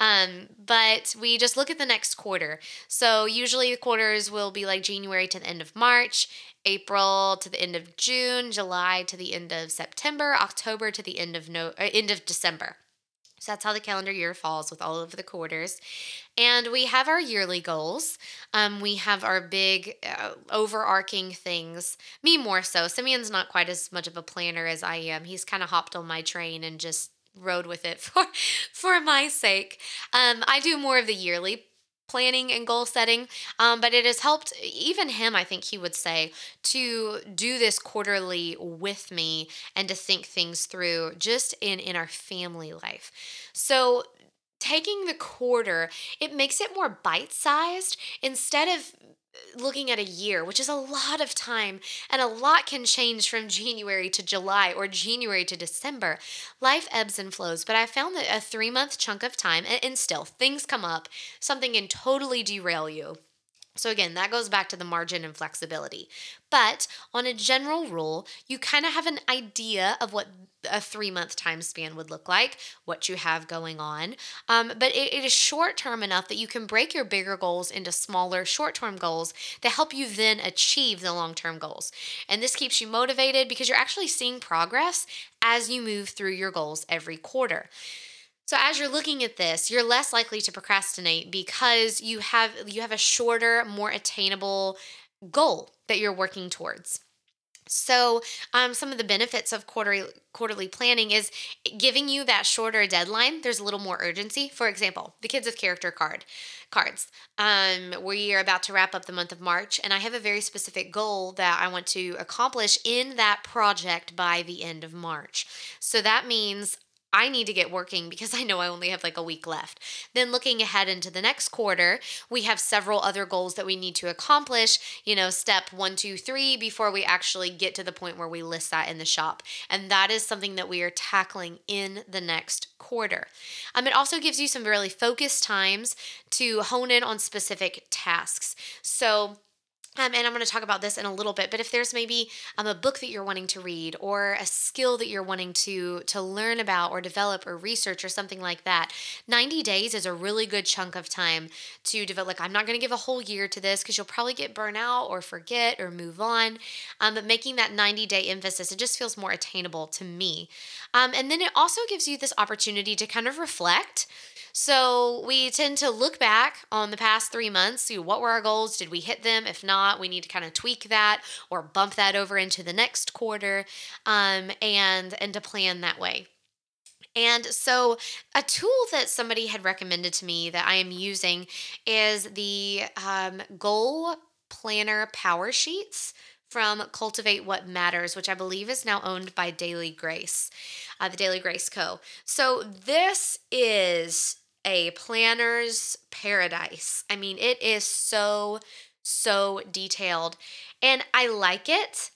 Um, 0.00 0.48
but 0.64 1.14
we 1.20 1.38
just 1.38 1.56
look 1.56 1.70
at 1.70 1.78
the 1.78 1.86
next 1.86 2.16
quarter. 2.16 2.58
So 2.88 3.24
usually 3.24 3.70
the 3.70 3.76
quarters 3.76 4.30
will 4.30 4.50
be 4.50 4.66
like 4.66 4.82
january 4.82 5.26
to 5.28 5.38
the 5.38 5.46
end 5.46 5.60
of 5.60 5.74
march 5.74 6.28
April 6.64 7.36
to 7.40 7.48
the 7.48 7.60
end 7.60 7.74
of 7.76 7.96
June, 7.96 8.52
July 8.52 9.04
to 9.06 9.16
the 9.16 9.34
end 9.34 9.52
of 9.52 9.72
September, 9.72 10.34
October 10.34 10.90
to 10.90 11.02
the 11.02 11.18
end 11.18 11.36
of 11.36 11.48
no 11.48 11.68
uh, 11.78 11.88
end 11.92 12.10
of 12.10 12.24
December. 12.24 12.76
So 13.42 13.50
that's 13.50 13.64
how 13.64 13.72
the 13.72 13.80
calendar 13.80 14.12
year 14.12 14.34
falls 14.34 14.70
with 14.70 14.80
all 14.80 15.00
of 15.00 15.16
the 15.16 15.24
quarters. 15.24 15.80
And 16.38 16.68
we 16.70 16.86
have 16.86 17.08
our 17.08 17.20
yearly 17.20 17.60
goals. 17.60 18.16
Um, 18.54 18.80
we 18.80 18.94
have 18.96 19.24
our 19.24 19.40
big 19.40 19.96
uh, 20.06 20.34
overarching 20.48 21.32
things. 21.32 21.98
Me 22.22 22.38
more 22.38 22.62
so. 22.62 22.86
Simeon's 22.86 23.32
not 23.32 23.48
quite 23.48 23.68
as 23.68 23.90
much 23.90 24.06
of 24.06 24.16
a 24.16 24.22
planner 24.22 24.68
as 24.68 24.84
I 24.84 24.94
am. 24.96 25.24
He's 25.24 25.44
kind 25.44 25.60
of 25.60 25.70
hopped 25.70 25.96
on 25.96 26.06
my 26.06 26.22
train 26.22 26.62
and 26.62 26.78
just 26.78 27.10
rode 27.36 27.66
with 27.66 27.84
it 27.84 27.98
for 28.00 28.26
for 28.72 29.00
my 29.00 29.26
sake. 29.26 29.80
Um, 30.12 30.44
I 30.46 30.60
do 30.60 30.78
more 30.78 30.98
of 30.98 31.08
the 31.08 31.14
yearly 31.14 31.64
planning 32.08 32.52
and 32.52 32.66
goal 32.66 32.86
setting. 32.86 33.28
Um, 33.58 33.80
but 33.80 33.94
it 33.94 34.04
has 34.04 34.20
helped 34.20 34.52
even 34.62 35.10
him, 35.10 35.34
I 35.34 35.44
think 35.44 35.64
he 35.64 35.78
would 35.78 35.94
say, 35.94 36.32
to 36.64 37.20
do 37.34 37.58
this 37.58 37.78
quarterly 37.78 38.56
with 38.58 39.10
me 39.10 39.48
and 39.74 39.88
to 39.88 39.94
think 39.94 40.26
things 40.26 40.66
through 40.66 41.12
just 41.18 41.54
in 41.60 41.78
in 41.78 41.96
our 41.96 42.06
family 42.08 42.72
life. 42.72 43.10
So 43.52 44.04
taking 44.60 45.06
the 45.06 45.14
quarter, 45.14 45.90
it 46.20 46.34
makes 46.34 46.60
it 46.60 46.74
more 46.74 46.98
bite 47.02 47.32
sized 47.32 47.96
instead 48.22 48.68
of 48.68 48.92
looking 49.56 49.90
at 49.90 49.98
a 49.98 50.04
year, 50.04 50.44
which 50.44 50.60
is 50.60 50.68
a 50.68 50.74
lot 50.74 51.20
of 51.20 51.34
time, 51.34 51.80
and 52.10 52.20
a 52.20 52.26
lot 52.26 52.66
can 52.66 52.84
change 52.84 53.28
from 53.28 53.48
January 53.48 54.10
to 54.10 54.22
July 54.22 54.72
or 54.72 54.88
January 54.88 55.44
to 55.44 55.56
December. 55.56 56.18
Life 56.60 56.88
ebbs 56.90 57.18
and 57.18 57.32
flows, 57.32 57.64
but 57.64 57.76
I 57.76 57.86
found 57.86 58.16
that 58.16 58.34
a 58.34 58.40
three 58.40 58.70
month 58.70 58.98
chunk 58.98 59.22
of 59.22 59.36
time, 59.36 59.64
and, 59.66 59.98
still 59.98 60.24
things 60.24 60.66
come 60.66 60.84
up, 60.84 61.08
something 61.38 61.74
can 61.74 61.88
totally 61.88 62.42
derail 62.42 62.88
you. 62.88 63.16
So, 63.74 63.90
again, 63.90 64.14
that 64.14 64.30
goes 64.30 64.48
back 64.48 64.68
to 64.70 64.76
the 64.76 64.84
margin 64.84 65.24
and 65.24 65.34
flexibility. 65.34 66.08
But 66.50 66.86
on 67.14 67.26
a 67.26 67.32
general 67.32 67.86
rule, 67.86 68.26
you 68.46 68.58
kind 68.58 68.84
of 68.84 68.92
have 68.92 69.06
an 69.06 69.20
idea 69.28 69.96
of 70.00 70.12
what 70.12 70.26
a 70.70 70.80
three 70.80 71.10
month 71.10 71.36
time 71.36 71.62
span 71.62 71.96
would 71.96 72.10
look 72.10 72.28
like, 72.28 72.56
what 72.84 73.08
you 73.08 73.16
have 73.16 73.48
going 73.48 73.80
on. 73.80 74.14
Um, 74.48 74.72
but 74.78 74.94
it, 74.94 75.12
it 75.12 75.24
is 75.24 75.32
short 75.32 75.76
term 75.76 76.02
enough 76.02 76.28
that 76.28 76.36
you 76.36 76.46
can 76.46 76.66
break 76.66 76.94
your 76.94 77.04
bigger 77.04 77.36
goals 77.36 77.70
into 77.70 77.92
smaller 77.92 78.44
short 78.44 78.74
term 78.74 78.96
goals 78.96 79.34
that 79.62 79.72
help 79.72 79.94
you 79.94 80.08
then 80.08 80.40
achieve 80.40 81.00
the 81.00 81.12
long 81.12 81.34
term 81.34 81.58
goals. 81.58 81.92
And 82.28 82.42
this 82.42 82.56
keeps 82.56 82.80
you 82.80 82.86
motivated 82.86 83.48
because 83.48 83.68
you're 83.68 83.78
actually 83.78 84.08
seeing 84.08 84.40
progress 84.40 85.06
as 85.42 85.70
you 85.70 85.82
move 85.82 86.10
through 86.10 86.32
your 86.32 86.50
goals 86.50 86.86
every 86.88 87.16
quarter. 87.16 87.68
So 88.46 88.56
as 88.60 88.78
you're 88.78 88.88
looking 88.88 89.24
at 89.24 89.36
this, 89.36 89.70
you're 89.70 89.82
less 89.82 90.12
likely 90.12 90.40
to 90.42 90.52
procrastinate 90.52 91.30
because 91.30 92.00
you 92.00 92.18
have 92.18 92.50
you 92.66 92.80
have 92.80 92.92
a 92.92 92.98
shorter, 92.98 93.64
more 93.64 93.90
attainable 93.90 94.76
goal 95.30 95.70
that 95.88 95.98
you're 95.98 96.12
working 96.12 96.50
towards. 96.50 97.00
So, 97.66 98.22
um, 98.52 98.74
some 98.74 98.90
of 98.92 98.98
the 98.98 99.04
benefits 99.04 99.52
of 99.52 99.66
quarterly 99.66 100.10
quarterly 100.32 100.66
planning 100.66 101.10
is 101.10 101.30
giving 101.76 102.08
you 102.08 102.24
that 102.24 102.46
shorter 102.46 102.86
deadline. 102.86 103.42
There's 103.42 103.58
a 103.58 103.64
little 103.64 103.78
more 103.78 103.98
urgency. 104.00 104.48
For 104.48 104.66
example, 104.68 105.14
the 105.20 105.28
Kids 105.28 105.46
of 105.46 105.56
Character 105.56 105.90
card 105.90 106.24
cards. 106.70 107.08
Um, 107.38 108.02
we 108.02 108.34
are 108.34 108.40
about 108.40 108.62
to 108.64 108.72
wrap 108.72 108.94
up 108.94 109.04
the 109.04 109.12
month 109.12 109.30
of 109.32 109.40
March, 109.40 109.80
and 109.84 109.92
I 109.92 109.98
have 109.98 110.14
a 110.14 110.18
very 110.18 110.40
specific 110.40 110.90
goal 110.92 111.32
that 111.32 111.60
I 111.60 111.68
want 111.68 111.86
to 111.88 112.16
accomplish 112.18 112.78
in 112.84 113.16
that 113.16 113.42
project 113.44 114.16
by 114.16 114.42
the 114.42 114.62
end 114.62 114.84
of 114.84 114.94
March. 114.94 115.46
So 115.78 116.00
that 116.02 116.26
means 116.26 116.78
I 117.12 117.28
need 117.28 117.46
to 117.46 117.52
get 117.52 117.70
working 117.70 118.08
because 118.08 118.34
I 118.34 118.42
know 118.42 118.60
I 118.60 118.68
only 118.68 118.88
have 118.88 119.04
like 119.04 119.16
a 119.16 119.22
week 119.22 119.46
left. 119.46 119.80
Then 120.14 120.32
looking 120.32 120.62
ahead 120.62 120.88
into 120.88 121.10
the 121.10 121.22
next 121.22 121.50
quarter, 121.50 122.00
we 122.30 122.42
have 122.42 122.58
several 122.58 123.00
other 123.00 123.26
goals 123.26 123.54
that 123.54 123.66
we 123.66 123.76
need 123.76 123.94
to 123.96 124.08
accomplish, 124.08 124.78
you 125.04 125.14
know, 125.14 125.30
step 125.30 125.72
one, 125.72 125.96
two, 125.96 126.16
three, 126.16 126.56
before 126.56 126.90
we 126.90 127.04
actually 127.04 127.50
get 127.50 127.74
to 127.74 127.84
the 127.84 127.92
point 127.92 128.16
where 128.16 128.28
we 128.28 128.42
list 128.42 128.70
that 128.70 128.88
in 128.88 128.98
the 128.98 129.04
shop. 129.04 129.42
And 129.68 129.90
that 129.90 130.10
is 130.10 130.26
something 130.26 130.54
that 130.56 130.68
we 130.68 130.82
are 130.82 130.90
tackling 130.90 131.58
in 131.68 132.04
the 132.08 132.20
next 132.20 132.68
quarter. 132.78 133.26
Um, 133.74 133.86
it 133.86 133.94
also 133.94 134.18
gives 134.18 134.40
you 134.40 134.48
some 134.48 134.64
really 134.64 134.88
focused 134.88 135.42
times 135.42 135.94
to 136.30 136.62
hone 136.62 136.90
in 136.90 137.02
on 137.02 137.18
specific 137.18 137.86
tasks. 137.90 138.56
So, 138.80 139.38
um, 139.98 140.14
and 140.14 140.26
I'm 140.26 140.32
going 140.32 140.44
to 140.44 140.50
talk 140.50 140.62
about 140.62 140.80
this 140.80 140.96
in 140.96 141.04
a 141.04 141.12
little 141.12 141.34
bit, 141.34 141.50
but 141.50 141.60
if 141.60 141.70
there's 141.70 141.92
maybe 141.92 142.30
um, 142.56 142.66
a 142.66 142.74
book 142.74 143.00
that 143.00 143.10
you're 143.10 143.22
wanting 143.22 143.46
to 143.48 143.60
read 143.60 143.94
or 144.00 144.38
a 144.40 144.46
skill 144.46 144.96
that 144.96 145.08
you're 145.08 145.22
wanting 145.22 145.52
to 145.52 146.00
to 146.06 146.22
learn 146.22 146.60
about 146.60 146.92
or 146.92 147.02
develop 147.02 147.46
or 147.46 147.58
research 147.58 148.02
or 148.02 148.08
something 148.08 148.40
like 148.40 148.64
that, 148.64 148.90
90 149.28 149.62
days 149.62 149.92
is 149.94 150.06
a 150.06 150.12
really 150.14 150.46
good 150.46 150.64
chunk 150.64 150.96
of 150.96 151.10
time 151.10 151.50
to 151.84 152.06
develop. 152.06 152.26
Like 152.26 152.40
I'm 152.40 152.52
not 152.52 152.66
going 152.66 152.78
to 152.78 152.80
give 152.80 152.90
a 152.92 152.96
whole 152.96 153.20
year 153.20 153.48
to 153.48 153.60
this 153.60 153.82
because 153.82 153.98
you'll 153.98 154.06
probably 154.06 154.32
get 154.32 154.54
burnout 154.54 155.10
or 155.10 155.20
forget 155.20 155.78
or 155.78 155.90
move 155.90 156.22
on. 156.22 156.58
Um, 156.98 157.14
but 157.14 157.26
making 157.26 157.56
that 157.56 157.72
90 157.72 158.06
day 158.06 158.28
emphasis, 158.28 158.72
it 158.72 158.78
just 158.78 158.98
feels 158.98 159.18
more 159.18 159.30
attainable 159.30 159.86
to 159.88 160.04
me. 160.04 160.48
Um, 160.94 161.12
and 161.14 161.30
then 161.30 161.42
it 161.42 161.52
also 161.54 161.82
gives 161.86 162.08
you 162.08 162.16
this 162.16 162.32
opportunity 162.38 162.96
to 162.96 163.06
kind 163.06 163.28
of 163.28 163.36
reflect 163.36 164.06
so 164.52 165.24
we 165.26 165.50
tend 165.50 165.78
to 165.78 165.90
look 165.90 166.18
back 166.18 166.66
on 166.70 166.90
the 166.90 166.96
past 166.96 167.32
three 167.32 167.50
months, 167.50 167.84
see 167.84 167.98
what 167.98 168.20
were 168.20 168.30
our 168.30 168.42
goals, 168.42 168.76
did 168.76 168.90
we 168.90 169.00
hit 169.00 169.22
them? 169.22 169.46
If 169.46 169.64
not, 169.64 169.98
we 169.98 170.08
need 170.08 170.22
to 170.22 170.28
kind 170.28 170.44
of 170.44 170.52
tweak 170.52 170.88
that 170.88 171.22
or 171.50 171.62
bump 171.62 171.94
that 171.94 172.14
over 172.14 172.36
into 172.36 172.62
the 172.62 172.72
next 172.72 173.12
quarter, 173.12 173.64
um, 174.04 174.50
and 174.60 175.14
and 175.14 175.32
to 175.32 175.40
plan 175.40 175.80
that 175.80 175.98
way. 175.98 176.26
And 177.14 177.44
so, 177.46 177.98
a 178.34 178.42
tool 178.42 178.70
that 178.90 179.08
somebody 179.08 179.46
had 179.46 179.64
recommended 179.64 180.12
to 180.14 180.24
me 180.24 180.50
that 180.50 180.66
I 180.66 180.74
am 180.74 180.90
using 180.90 181.46
is 181.86 182.24
the 182.24 182.84
um, 183.04 183.42
Goal 183.58 184.16
Planner 184.48 185.08
Power 185.12 185.52
Sheets 185.52 186.14
from 186.48 186.82
Cultivate 186.92 187.44
What 187.44 187.66
Matters, 187.66 188.14
which 188.14 188.28
I 188.28 188.34
believe 188.34 188.68
is 188.70 188.84
now 188.84 189.00
owned 189.02 189.34
by 189.34 189.50
Daily 189.50 189.90
Grace, 189.90 190.50
uh, 191.00 191.08
the 191.08 191.16
Daily 191.16 191.38
Grace 191.38 191.68
Co. 191.68 192.00
So, 192.24 192.62
this 192.62 193.38
is 193.50 194.36
a 194.64 194.90
planner's 194.92 195.96
paradise. 196.10 197.04
I 197.10 197.16
mean, 197.16 197.38
it 197.38 197.60
is 197.62 197.84
so, 197.84 198.60
so 199.02 199.60
detailed. 199.70 200.36
And 200.80 201.04
I 201.12 201.28
like 201.28 201.68
it. 201.68 202.10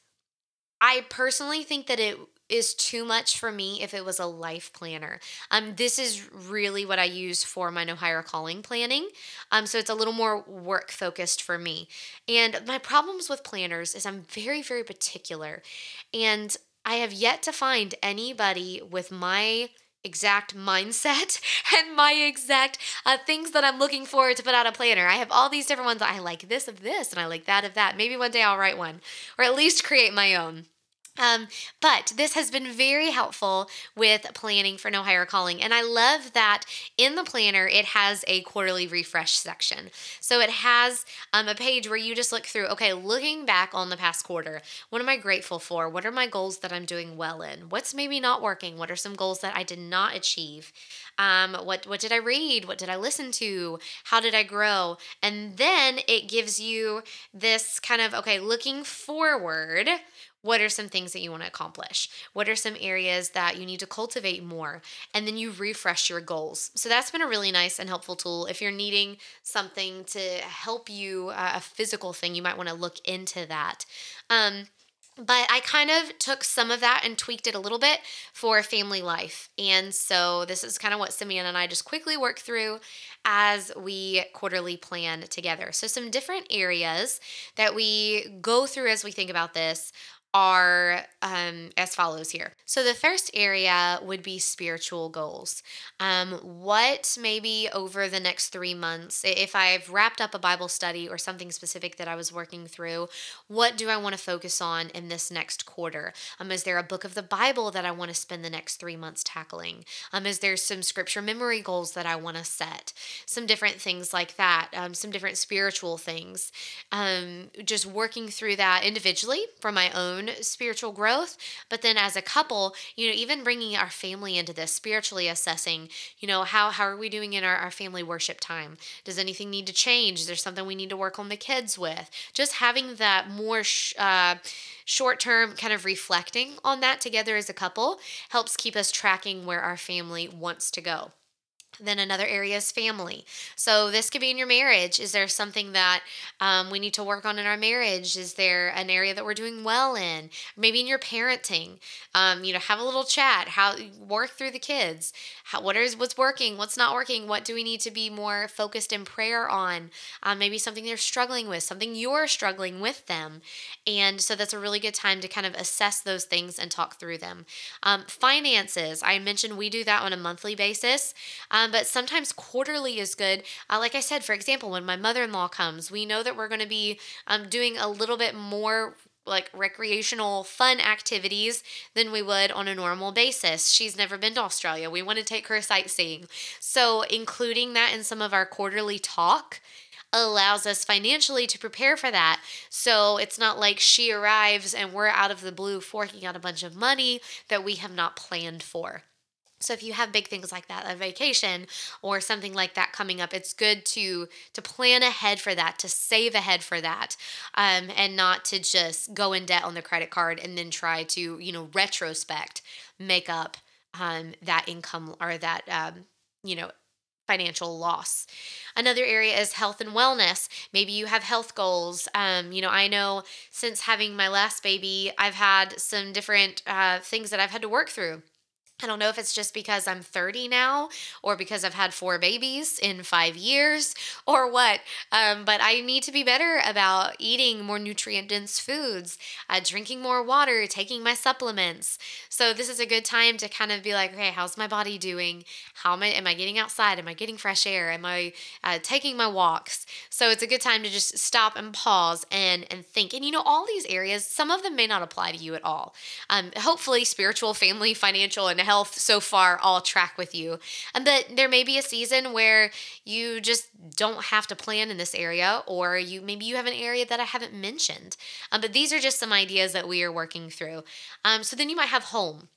I 0.80 1.04
personally 1.08 1.62
think 1.62 1.86
that 1.86 2.00
it 2.00 2.18
is 2.48 2.74
too 2.74 3.04
much 3.04 3.38
for 3.38 3.50
me 3.50 3.82
if 3.82 3.92
it 3.92 4.04
was 4.04 4.20
a 4.20 4.26
life 4.26 4.72
planner. 4.72 5.18
Um, 5.50 5.74
this 5.76 5.98
is 5.98 6.28
really 6.32 6.86
what 6.86 6.98
I 6.98 7.04
use 7.04 7.42
for 7.42 7.70
my 7.70 7.84
No 7.84 7.96
Higher 7.96 8.22
Calling 8.22 8.62
planning. 8.62 9.08
Um, 9.50 9.66
so 9.66 9.78
it's 9.78 9.90
a 9.90 9.94
little 9.94 10.12
more 10.12 10.42
work 10.42 10.90
focused 10.90 11.42
for 11.42 11.58
me. 11.58 11.88
And 12.28 12.60
my 12.66 12.78
problems 12.78 13.28
with 13.28 13.42
planners 13.42 13.94
is 13.94 14.06
I'm 14.06 14.22
very, 14.22 14.62
very 14.62 14.84
particular. 14.84 15.62
And 16.14 16.56
I 16.84 16.96
have 16.96 17.12
yet 17.12 17.42
to 17.44 17.52
find 17.52 17.96
anybody 18.00 18.80
with 18.88 19.10
my 19.10 19.70
exact 20.06 20.56
mindset 20.56 21.40
and 21.76 21.94
my 21.94 22.12
exact 22.12 22.78
uh, 23.04 23.18
things 23.26 23.50
that 23.50 23.64
I'm 23.64 23.78
looking 23.78 24.06
for 24.06 24.32
to 24.32 24.42
put 24.42 24.54
out 24.54 24.66
a 24.66 24.72
planner. 24.72 25.06
I 25.06 25.16
have 25.16 25.30
all 25.30 25.50
these 25.50 25.66
different 25.66 25.86
ones. 25.86 26.00
I 26.00 26.18
like 26.18 26.48
this 26.48 26.68
of 26.68 26.80
this 26.82 27.10
and 27.10 27.20
I 27.20 27.26
like 27.26 27.44
that 27.44 27.64
of 27.64 27.74
that. 27.74 27.96
Maybe 27.96 28.16
one 28.16 28.30
day 28.30 28.42
I'll 28.42 28.56
write 28.56 28.78
one 28.78 29.00
or 29.36 29.44
at 29.44 29.54
least 29.54 29.84
create 29.84 30.14
my 30.14 30.34
own. 30.34 30.66
Um, 31.18 31.48
but 31.80 32.12
this 32.16 32.34
has 32.34 32.50
been 32.50 32.72
very 32.72 33.10
helpful 33.10 33.68
with 33.96 34.26
planning 34.34 34.76
for 34.76 34.90
No 34.90 35.02
Higher 35.02 35.26
Calling. 35.26 35.62
And 35.62 35.72
I 35.72 35.82
love 35.82 36.32
that 36.34 36.64
in 36.98 37.14
the 37.14 37.24
planner, 37.24 37.66
it 37.66 37.86
has 37.86 38.24
a 38.26 38.42
quarterly 38.42 38.86
refresh 38.86 39.32
section. 39.32 39.90
So 40.20 40.40
it 40.40 40.50
has 40.50 41.04
um, 41.32 41.48
a 41.48 41.54
page 41.54 41.88
where 41.88 41.96
you 41.96 42.14
just 42.14 42.32
look 42.32 42.46
through, 42.46 42.66
okay, 42.66 42.92
looking 42.92 43.46
back 43.46 43.70
on 43.72 43.90
the 43.90 43.96
past 43.96 44.24
quarter, 44.24 44.60
what 44.90 45.00
am 45.00 45.08
I 45.08 45.16
grateful 45.16 45.58
for? 45.58 45.88
What 45.88 46.04
are 46.04 46.12
my 46.12 46.26
goals 46.26 46.58
that 46.58 46.72
I'm 46.72 46.84
doing 46.84 47.16
well 47.16 47.42
in? 47.42 47.68
What's 47.68 47.94
maybe 47.94 48.20
not 48.20 48.42
working? 48.42 48.78
What 48.78 48.90
are 48.90 48.96
some 48.96 49.14
goals 49.14 49.40
that 49.40 49.56
I 49.56 49.62
did 49.62 49.78
not 49.78 50.14
achieve? 50.14 50.72
Um, 51.18 51.54
what 51.54 51.86
what 51.86 52.00
did 52.00 52.12
I 52.12 52.16
read? 52.16 52.66
What 52.66 52.78
did 52.78 52.88
I 52.88 52.96
listen 52.96 53.30
to? 53.32 53.78
How 54.04 54.20
did 54.20 54.34
I 54.34 54.42
grow? 54.42 54.98
And 55.22 55.56
then 55.56 56.00
it 56.06 56.28
gives 56.28 56.60
you 56.60 57.02
this 57.32 57.80
kind 57.80 58.02
of 58.02 58.12
okay, 58.14 58.38
looking 58.38 58.84
forward 58.84 59.88
what 60.46 60.60
are 60.60 60.68
some 60.68 60.88
things 60.88 61.12
that 61.12 61.20
you 61.20 61.30
want 61.30 61.42
to 61.42 61.48
accomplish? 61.48 62.08
What 62.32 62.48
are 62.48 62.56
some 62.56 62.76
areas 62.80 63.30
that 63.30 63.58
you 63.58 63.66
need 63.66 63.80
to 63.80 63.86
cultivate 63.86 64.42
more? 64.42 64.80
And 65.12 65.26
then 65.26 65.36
you 65.36 65.50
refresh 65.50 66.08
your 66.08 66.20
goals. 66.20 66.70
So 66.74 66.88
that's 66.88 67.10
been 67.10 67.20
a 67.22 67.26
really 67.26 67.50
nice 67.50 67.78
and 67.78 67.88
helpful 67.88 68.16
tool. 68.16 68.46
If 68.46 68.62
you're 68.62 68.70
needing 68.70 69.16
something 69.42 70.04
to 70.04 70.18
help 70.18 70.88
you, 70.88 71.30
uh, 71.30 71.52
a 71.56 71.60
physical 71.60 72.12
thing, 72.12 72.34
you 72.34 72.42
might 72.42 72.56
want 72.56 72.68
to 72.68 72.74
look 72.74 72.96
into 73.06 73.44
that. 73.46 73.84
Um, 74.30 74.68
but 75.18 75.46
I 75.50 75.60
kind 75.60 75.90
of 75.90 76.18
took 76.18 76.44
some 76.44 76.70
of 76.70 76.80
that 76.80 77.02
and 77.04 77.16
tweaked 77.16 77.46
it 77.46 77.54
a 77.54 77.58
little 77.58 77.78
bit 77.78 78.00
for 78.34 78.62
family 78.62 79.00
life. 79.00 79.48
And 79.58 79.94
so 79.94 80.44
this 80.44 80.62
is 80.62 80.76
kind 80.76 80.92
of 80.92 81.00
what 81.00 81.14
Simeon 81.14 81.46
and 81.46 81.56
I 81.56 81.66
just 81.66 81.86
quickly 81.86 82.18
work 82.18 82.38
through 82.38 82.80
as 83.24 83.72
we 83.76 84.24
quarterly 84.34 84.76
plan 84.76 85.22
together. 85.22 85.72
So, 85.72 85.86
some 85.86 86.10
different 86.10 86.46
areas 86.50 87.18
that 87.56 87.74
we 87.74 88.26
go 88.42 88.66
through 88.66 88.90
as 88.90 89.04
we 89.04 89.10
think 89.10 89.30
about 89.30 89.54
this 89.54 89.90
are 90.36 91.06
um, 91.22 91.70
as 91.78 91.94
follows 91.94 92.30
here. 92.30 92.52
So, 92.66 92.84
the 92.84 92.92
first 92.92 93.30
area 93.32 93.98
would 94.02 94.22
be 94.22 94.38
spiritual 94.38 95.08
goals. 95.08 95.62
Um, 95.98 96.32
what 96.42 97.16
maybe 97.18 97.70
over 97.72 98.06
the 98.06 98.20
next 98.20 98.50
three 98.50 98.74
months, 98.74 99.24
if 99.24 99.56
I've 99.56 99.88
wrapped 99.88 100.20
up 100.20 100.34
a 100.34 100.38
Bible 100.38 100.68
study 100.68 101.08
or 101.08 101.16
something 101.16 101.50
specific 101.50 101.96
that 101.96 102.06
I 102.06 102.16
was 102.16 102.34
working 102.34 102.66
through, 102.66 103.08
what 103.48 103.78
do 103.78 103.88
I 103.88 103.96
want 103.96 104.14
to 104.14 104.20
focus 104.20 104.60
on 104.60 104.90
in 104.90 105.08
this 105.08 105.30
next 105.30 105.64
quarter? 105.64 106.12
Um, 106.38 106.52
is 106.52 106.64
there 106.64 106.76
a 106.76 106.82
book 106.82 107.04
of 107.04 107.14
the 107.14 107.22
Bible 107.22 107.70
that 107.70 107.86
I 107.86 107.90
want 107.90 108.10
to 108.10 108.14
spend 108.14 108.44
the 108.44 108.50
next 108.50 108.76
three 108.76 108.96
months 108.96 109.24
tackling? 109.24 109.86
Um, 110.12 110.26
is 110.26 110.40
there 110.40 110.58
some 110.58 110.82
scripture 110.82 111.22
memory 111.22 111.62
goals 111.62 111.92
that 111.92 112.04
I 112.04 112.14
want 112.14 112.36
to 112.36 112.44
set? 112.44 112.92
Some 113.24 113.46
different 113.46 113.76
things 113.76 114.12
like 114.12 114.36
that, 114.36 114.68
um, 114.76 114.92
some 114.92 115.10
different 115.10 115.38
spiritual 115.38 115.96
things. 115.96 116.52
Um, 116.92 117.50
just 117.64 117.86
working 117.86 118.28
through 118.28 118.56
that 118.56 118.84
individually 118.84 119.40
for 119.60 119.72
my 119.72 119.90
own 119.92 120.25
spiritual 120.40 120.92
growth, 120.92 121.36
but 121.68 121.82
then 121.82 121.96
as 121.96 122.16
a 122.16 122.22
couple, 122.22 122.74
you 122.96 123.08
know, 123.08 123.14
even 123.14 123.44
bringing 123.44 123.76
our 123.76 123.90
family 123.90 124.38
into 124.38 124.52
this, 124.52 124.72
spiritually 124.72 125.28
assessing, 125.28 125.88
you 126.18 126.28
know, 126.28 126.44
how 126.44 126.70
how 126.70 126.84
are 126.84 126.96
we 126.96 127.08
doing 127.08 127.32
in 127.32 127.44
our, 127.44 127.56
our 127.56 127.70
family 127.70 128.02
worship 128.02 128.40
time? 128.40 128.76
Does 129.04 129.18
anything 129.18 129.50
need 129.50 129.66
to 129.66 129.72
change? 129.72 130.20
Is 130.20 130.26
there 130.26 130.36
something 130.36 130.66
we 130.66 130.74
need 130.74 130.90
to 130.90 130.96
work 130.96 131.18
on 131.18 131.28
the 131.28 131.36
kids 131.36 131.78
with? 131.78 132.10
Just 132.32 132.54
having 132.54 132.96
that 132.96 133.30
more 133.30 133.62
sh- 133.64 133.94
uh, 133.98 134.36
short 134.84 135.20
term 135.20 135.52
kind 135.52 135.72
of 135.72 135.84
reflecting 135.84 136.54
on 136.64 136.80
that 136.80 137.00
together 137.00 137.36
as 137.36 137.48
a 137.48 137.54
couple 137.54 137.98
helps 138.30 138.56
keep 138.56 138.76
us 138.76 138.90
tracking 138.90 139.46
where 139.46 139.60
our 139.60 139.76
family 139.76 140.28
wants 140.28 140.70
to 140.72 140.80
go. 140.80 141.12
Then 141.80 141.98
another 141.98 142.26
area 142.26 142.56
is 142.56 142.72
family. 142.72 143.24
So 143.54 143.90
this 143.90 144.10
could 144.10 144.20
be 144.20 144.30
in 144.30 144.38
your 144.38 144.46
marriage. 144.46 145.00
Is 145.00 145.12
there 145.12 145.28
something 145.28 145.72
that 145.72 146.02
um, 146.40 146.70
we 146.70 146.78
need 146.78 146.94
to 146.94 147.04
work 147.04 147.24
on 147.24 147.38
in 147.38 147.46
our 147.46 147.56
marriage? 147.56 148.16
Is 148.16 148.34
there 148.34 148.68
an 148.68 148.90
area 148.90 149.14
that 149.14 149.24
we're 149.24 149.34
doing 149.34 149.64
well 149.64 149.94
in? 149.94 150.30
Maybe 150.56 150.80
in 150.80 150.86
your 150.86 150.98
parenting, 150.98 151.78
um, 152.14 152.44
you 152.44 152.52
know, 152.52 152.58
have 152.58 152.78
a 152.78 152.84
little 152.84 153.04
chat. 153.04 153.48
How 153.48 153.76
work 154.06 154.30
through 154.30 154.52
the 154.52 154.58
kids. 154.58 155.12
How, 155.44 155.62
what 155.62 155.76
is 155.76 155.96
what's 155.96 156.16
working? 156.16 156.56
What's 156.56 156.76
not 156.76 156.94
working? 156.94 157.28
What 157.28 157.44
do 157.44 157.54
we 157.54 157.64
need 157.64 157.80
to 157.80 157.90
be 157.90 158.10
more 158.10 158.48
focused 158.48 158.92
in 158.92 159.04
prayer 159.04 159.48
on? 159.48 159.90
Um, 160.22 160.38
maybe 160.38 160.58
something 160.58 160.84
they're 160.84 160.96
struggling 160.96 161.48
with, 161.48 161.62
something 161.62 161.94
you're 161.94 162.26
struggling 162.26 162.80
with 162.80 163.06
them, 163.06 163.42
and 163.86 164.20
so 164.20 164.34
that's 164.34 164.52
a 164.52 164.58
really 164.58 164.80
good 164.80 164.94
time 164.94 165.20
to 165.20 165.28
kind 165.28 165.46
of 165.46 165.54
assess 165.54 166.00
those 166.00 166.24
things 166.24 166.58
and 166.58 166.70
talk 166.70 166.98
through 166.98 167.18
them. 167.18 167.46
Um, 167.82 168.04
finances. 168.06 169.02
I 169.04 169.18
mentioned 169.18 169.56
we 169.56 169.70
do 169.70 169.84
that 169.84 170.02
on 170.02 170.12
a 170.12 170.16
monthly 170.16 170.54
basis. 170.54 171.14
Um, 171.50 171.65
um, 171.66 171.72
but 171.72 171.86
sometimes 171.86 172.32
quarterly 172.32 172.98
is 172.98 173.14
good. 173.14 173.42
Uh, 173.68 173.78
like 173.78 173.94
I 173.94 174.00
said, 174.00 174.24
for 174.24 174.32
example, 174.32 174.70
when 174.70 174.84
my 174.84 174.96
mother 174.96 175.24
in 175.24 175.32
law 175.32 175.48
comes, 175.48 175.90
we 175.90 176.06
know 176.06 176.22
that 176.22 176.36
we're 176.36 176.48
going 176.48 176.60
to 176.60 176.66
be 176.66 177.00
um, 177.26 177.48
doing 177.48 177.76
a 177.76 177.88
little 177.88 178.16
bit 178.16 178.34
more 178.34 178.94
like 179.26 179.50
recreational 179.52 180.44
fun 180.44 180.78
activities 180.78 181.64
than 181.94 182.12
we 182.12 182.22
would 182.22 182.52
on 182.52 182.68
a 182.68 182.74
normal 182.74 183.10
basis. 183.10 183.72
She's 183.72 183.98
never 183.98 184.16
been 184.16 184.34
to 184.34 184.42
Australia. 184.42 184.88
We 184.88 185.02
want 185.02 185.18
to 185.18 185.24
take 185.24 185.48
her 185.48 185.60
sightseeing. 185.60 186.26
So, 186.60 187.02
including 187.02 187.72
that 187.74 187.92
in 187.92 188.04
some 188.04 188.22
of 188.22 188.32
our 188.32 188.46
quarterly 188.46 189.00
talk 189.00 189.60
allows 190.12 190.64
us 190.64 190.84
financially 190.84 191.48
to 191.48 191.58
prepare 191.58 191.96
for 191.96 192.12
that. 192.12 192.40
So, 192.70 193.16
it's 193.16 193.40
not 193.40 193.58
like 193.58 193.80
she 193.80 194.12
arrives 194.12 194.72
and 194.72 194.92
we're 194.92 195.08
out 195.08 195.32
of 195.32 195.40
the 195.40 195.50
blue 195.50 195.80
forking 195.80 196.24
out 196.24 196.36
a 196.36 196.40
bunch 196.40 196.62
of 196.62 196.76
money 196.76 197.20
that 197.48 197.64
we 197.64 197.74
have 197.74 197.92
not 197.92 198.14
planned 198.14 198.62
for. 198.62 199.02
So 199.58 199.72
if 199.72 199.82
you 199.82 199.94
have 199.94 200.12
big 200.12 200.28
things 200.28 200.52
like 200.52 200.68
that, 200.68 200.90
a 200.90 200.96
vacation 200.96 201.66
or 202.02 202.20
something 202.20 202.52
like 202.52 202.74
that 202.74 202.92
coming 202.92 203.20
up, 203.20 203.32
it's 203.32 203.54
good 203.54 203.84
to 203.86 204.28
to 204.52 204.62
plan 204.62 205.02
ahead 205.02 205.40
for 205.40 205.54
that, 205.54 205.78
to 205.78 205.88
save 205.88 206.34
ahead 206.34 206.62
for 206.62 206.80
that, 206.80 207.16
um, 207.54 207.90
and 207.96 208.16
not 208.16 208.44
to 208.46 208.58
just 208.58 209.14
go 209.14 209.32
in 209.32 209.46
debt 209.46 209.64
on 209.64 209.74
the 209.74 209.82
credit 209.82 210.10
card 210.10 210.38
and 210.38 210.56
then 210.58 210.70
try 210.70 211.04
to 211.04 211.38
you 211.38 211.52
know 211.52 211.68
retrospect 211.74 212.62
make 212.98 213.30
up 213.30 213.56
um, 213.98 214.34
that 214.42 214.64
income 214.68 215.14
or 215.20 215.38
that 215.38 215.62
um, 215.70 216.04
you 216.44 216.56
know 216.56 216.70
financial 217.26 217.76
loss. 217.78 218.26
Another 218.76 219.04
area 219.04 219.36
is 219.36 219.54
health 219.54 219.80
and 219.80 219.90
wellness. 219.90 220.48
Maybe 220.72 220.92
you 220.92 221.06
have 221.06 221.24
health 221.24 221.54
goals. 221.54 222.08
Um, 222.14 222.52
you 222.52 222.62
know, 222.62 222.68
I 222.68 222.88
know 222.88 223.24
since 223.50 223.80
having 223.80 224.14
my 224.14 224.28
last 224.28 224.62
baby, 224.62 225.10
I've 225.18 225.34
had 225.34 225.80
some 225.80 226.12
different 226.12 226.62
uh, 226.66 227.00
things 227.00 227.30
that 227.30 227.40
I've 227.40 227.50
had 227.50 227.62
to 227.62 227.68
work 227.68 227.88
through 227.88 228.22
I 228.82 228.86
don't 228.86 228.98
know 228.98 229.08
if 229.08 229.16
it's 229.16 229.32
just 229.32 229.54
because 229.54 229.88
I'm 229.88 230.02
30 230.02 230.48
now 230.48 230.90
or 231.22 231.34
because 231.34 231.64
I've 231.64 231.72
had 231.72 231.94
four 231.94 232.18
babies 232.18 232.78
in 232.78 233.04
five 233.04 233.34
years 233.34 233.94
or 234.26 234.50
what, 234.52 234.80
um, 235.10 235.46
but 235.46 235.60
I 235.62 235.80
need 235.80 236.02
to 236.02 236.12
be 236.12 236.22
better 236.22 236.60
about 236.66 237.16
eating 237.18 237.64
more 237.64 237.78
nutrient 237.78 238.28
dense 238.28 238.60
foods, 238.60 239.16
uh, 239.48 239.60
drinking 239.64 240.02
more 240.02 240.22
water, 240.22 240.66
taking 240.66 241.02
my 241.02 241.14
supplements. 241.14 241.98
So, 242.28 242.52
this 242.52 242.68
is 242.68 242.78
a 242.78 242.84
good 242.84 243.06
time 243.06 243.38
to 243.38 243.48
kind 243.48 243.72
of 243.72 243.82
be 243.82 243.94
like, 243.94 244.12
okay, 244.12 244.28
how's 244.30 244.58
my 244.58 244.66
body 244.66 244.98
doing? 244.98 245.44
How 245.82 245.94
am 245.94 246.02
I, 246.02 246.08
am 246.08 246.26
I 246.26 246.34
getting 246.34 246.58
outside? 246.58 246.98
Am 246.98 247.08
I 247.08 247.14
getting 247.14 247.38
fresh 247.38 247.66
air? 247.66 247.90
Am 247.90 248.04
I 248.04 248.34
uh, 248.62 248.78
taking 248.82 249.16
my 249.16 249.26
walks? 249.26 249.86
So, 250.10 250.28
it's 250.28 250.42
a 250.42 250.46
good 250.46 250.60
time 250.60 250.82
to 250.82 250.90
just 250.90 251.16
stop 251.16 251.56
and 251.56 251.72
pause 251.72 252.26
and, 252.30 252.66
and 252.70 252.84
think. 252.84 253.14
And 253.14 253.24
you 253.24 253.30
know, 253.30 253.42
all 253.42 253.66
these 253.66 253.86
areas, 253.86 254.26
some 254.26 254.50
of 254.50 254.62
them 254.62 254.76
may 254.76 254.86
not 254.86 255.00
apply 255.00 255.32
to 255.32 255.38
you 255.38 255.54
at 255.54 255.64
all. 255.64 255.94
Um, 256.28 256.50
hopefully, 256.58 257.04
spiritual, 257.06 257.54
family, 257.54 257.94
financial, 258.06 258.48
and 258.48 258.65
health 258.68 258.92
so 258.98 259.20
far 259.20 259.58
all 259.58 259.80
track 259.80 260.18
with 260.18 260.34
you. 260.34 260.58
And 260.94 261.04
but 261.04 261.36
there 261.36 261.48
may 261.48 261.64
be 261.64 261.78
a 261.78 261.82
season 261.82 262.32
where 262.32 262.70
you 263.04 263.40
just 263.40 263.64
don't 263.96 264.26
have 264.26 264.46
to 264.48 264.56
plan 264.64 264.90
in 264.90 264.98
this 264.98 265.14
area, 265.14 265.62
or 265.66 265.96
you 265.96 266.20
maybe 266.20 266.44
you 266.44 266.56
have 266.56 266.66
an 266.66 266.82
area 266.88 267.06
that 267.06 267.20
I 267.20 267.24
haven't 267.24 267.54
mentioned. 267.54 268.16
Um, 268.50 268.60
but 268.60 268.72
these 268.72 268.92
are 268.92 269.00
just 269.00 269.18
some 269.18 269.32
ideas 269.32 269.72
that 269.72 269.88
we 269.88 270.02
are 270.04 270.12
working 270.12 270.50
through. 270.50 270.82
Um, 271.24 271.42
so 271.42 271.56
then 271.56 271.70
you 271.70 271.76
might 271.76 271.94
have 271.96 272.04
home. 272.04 272.48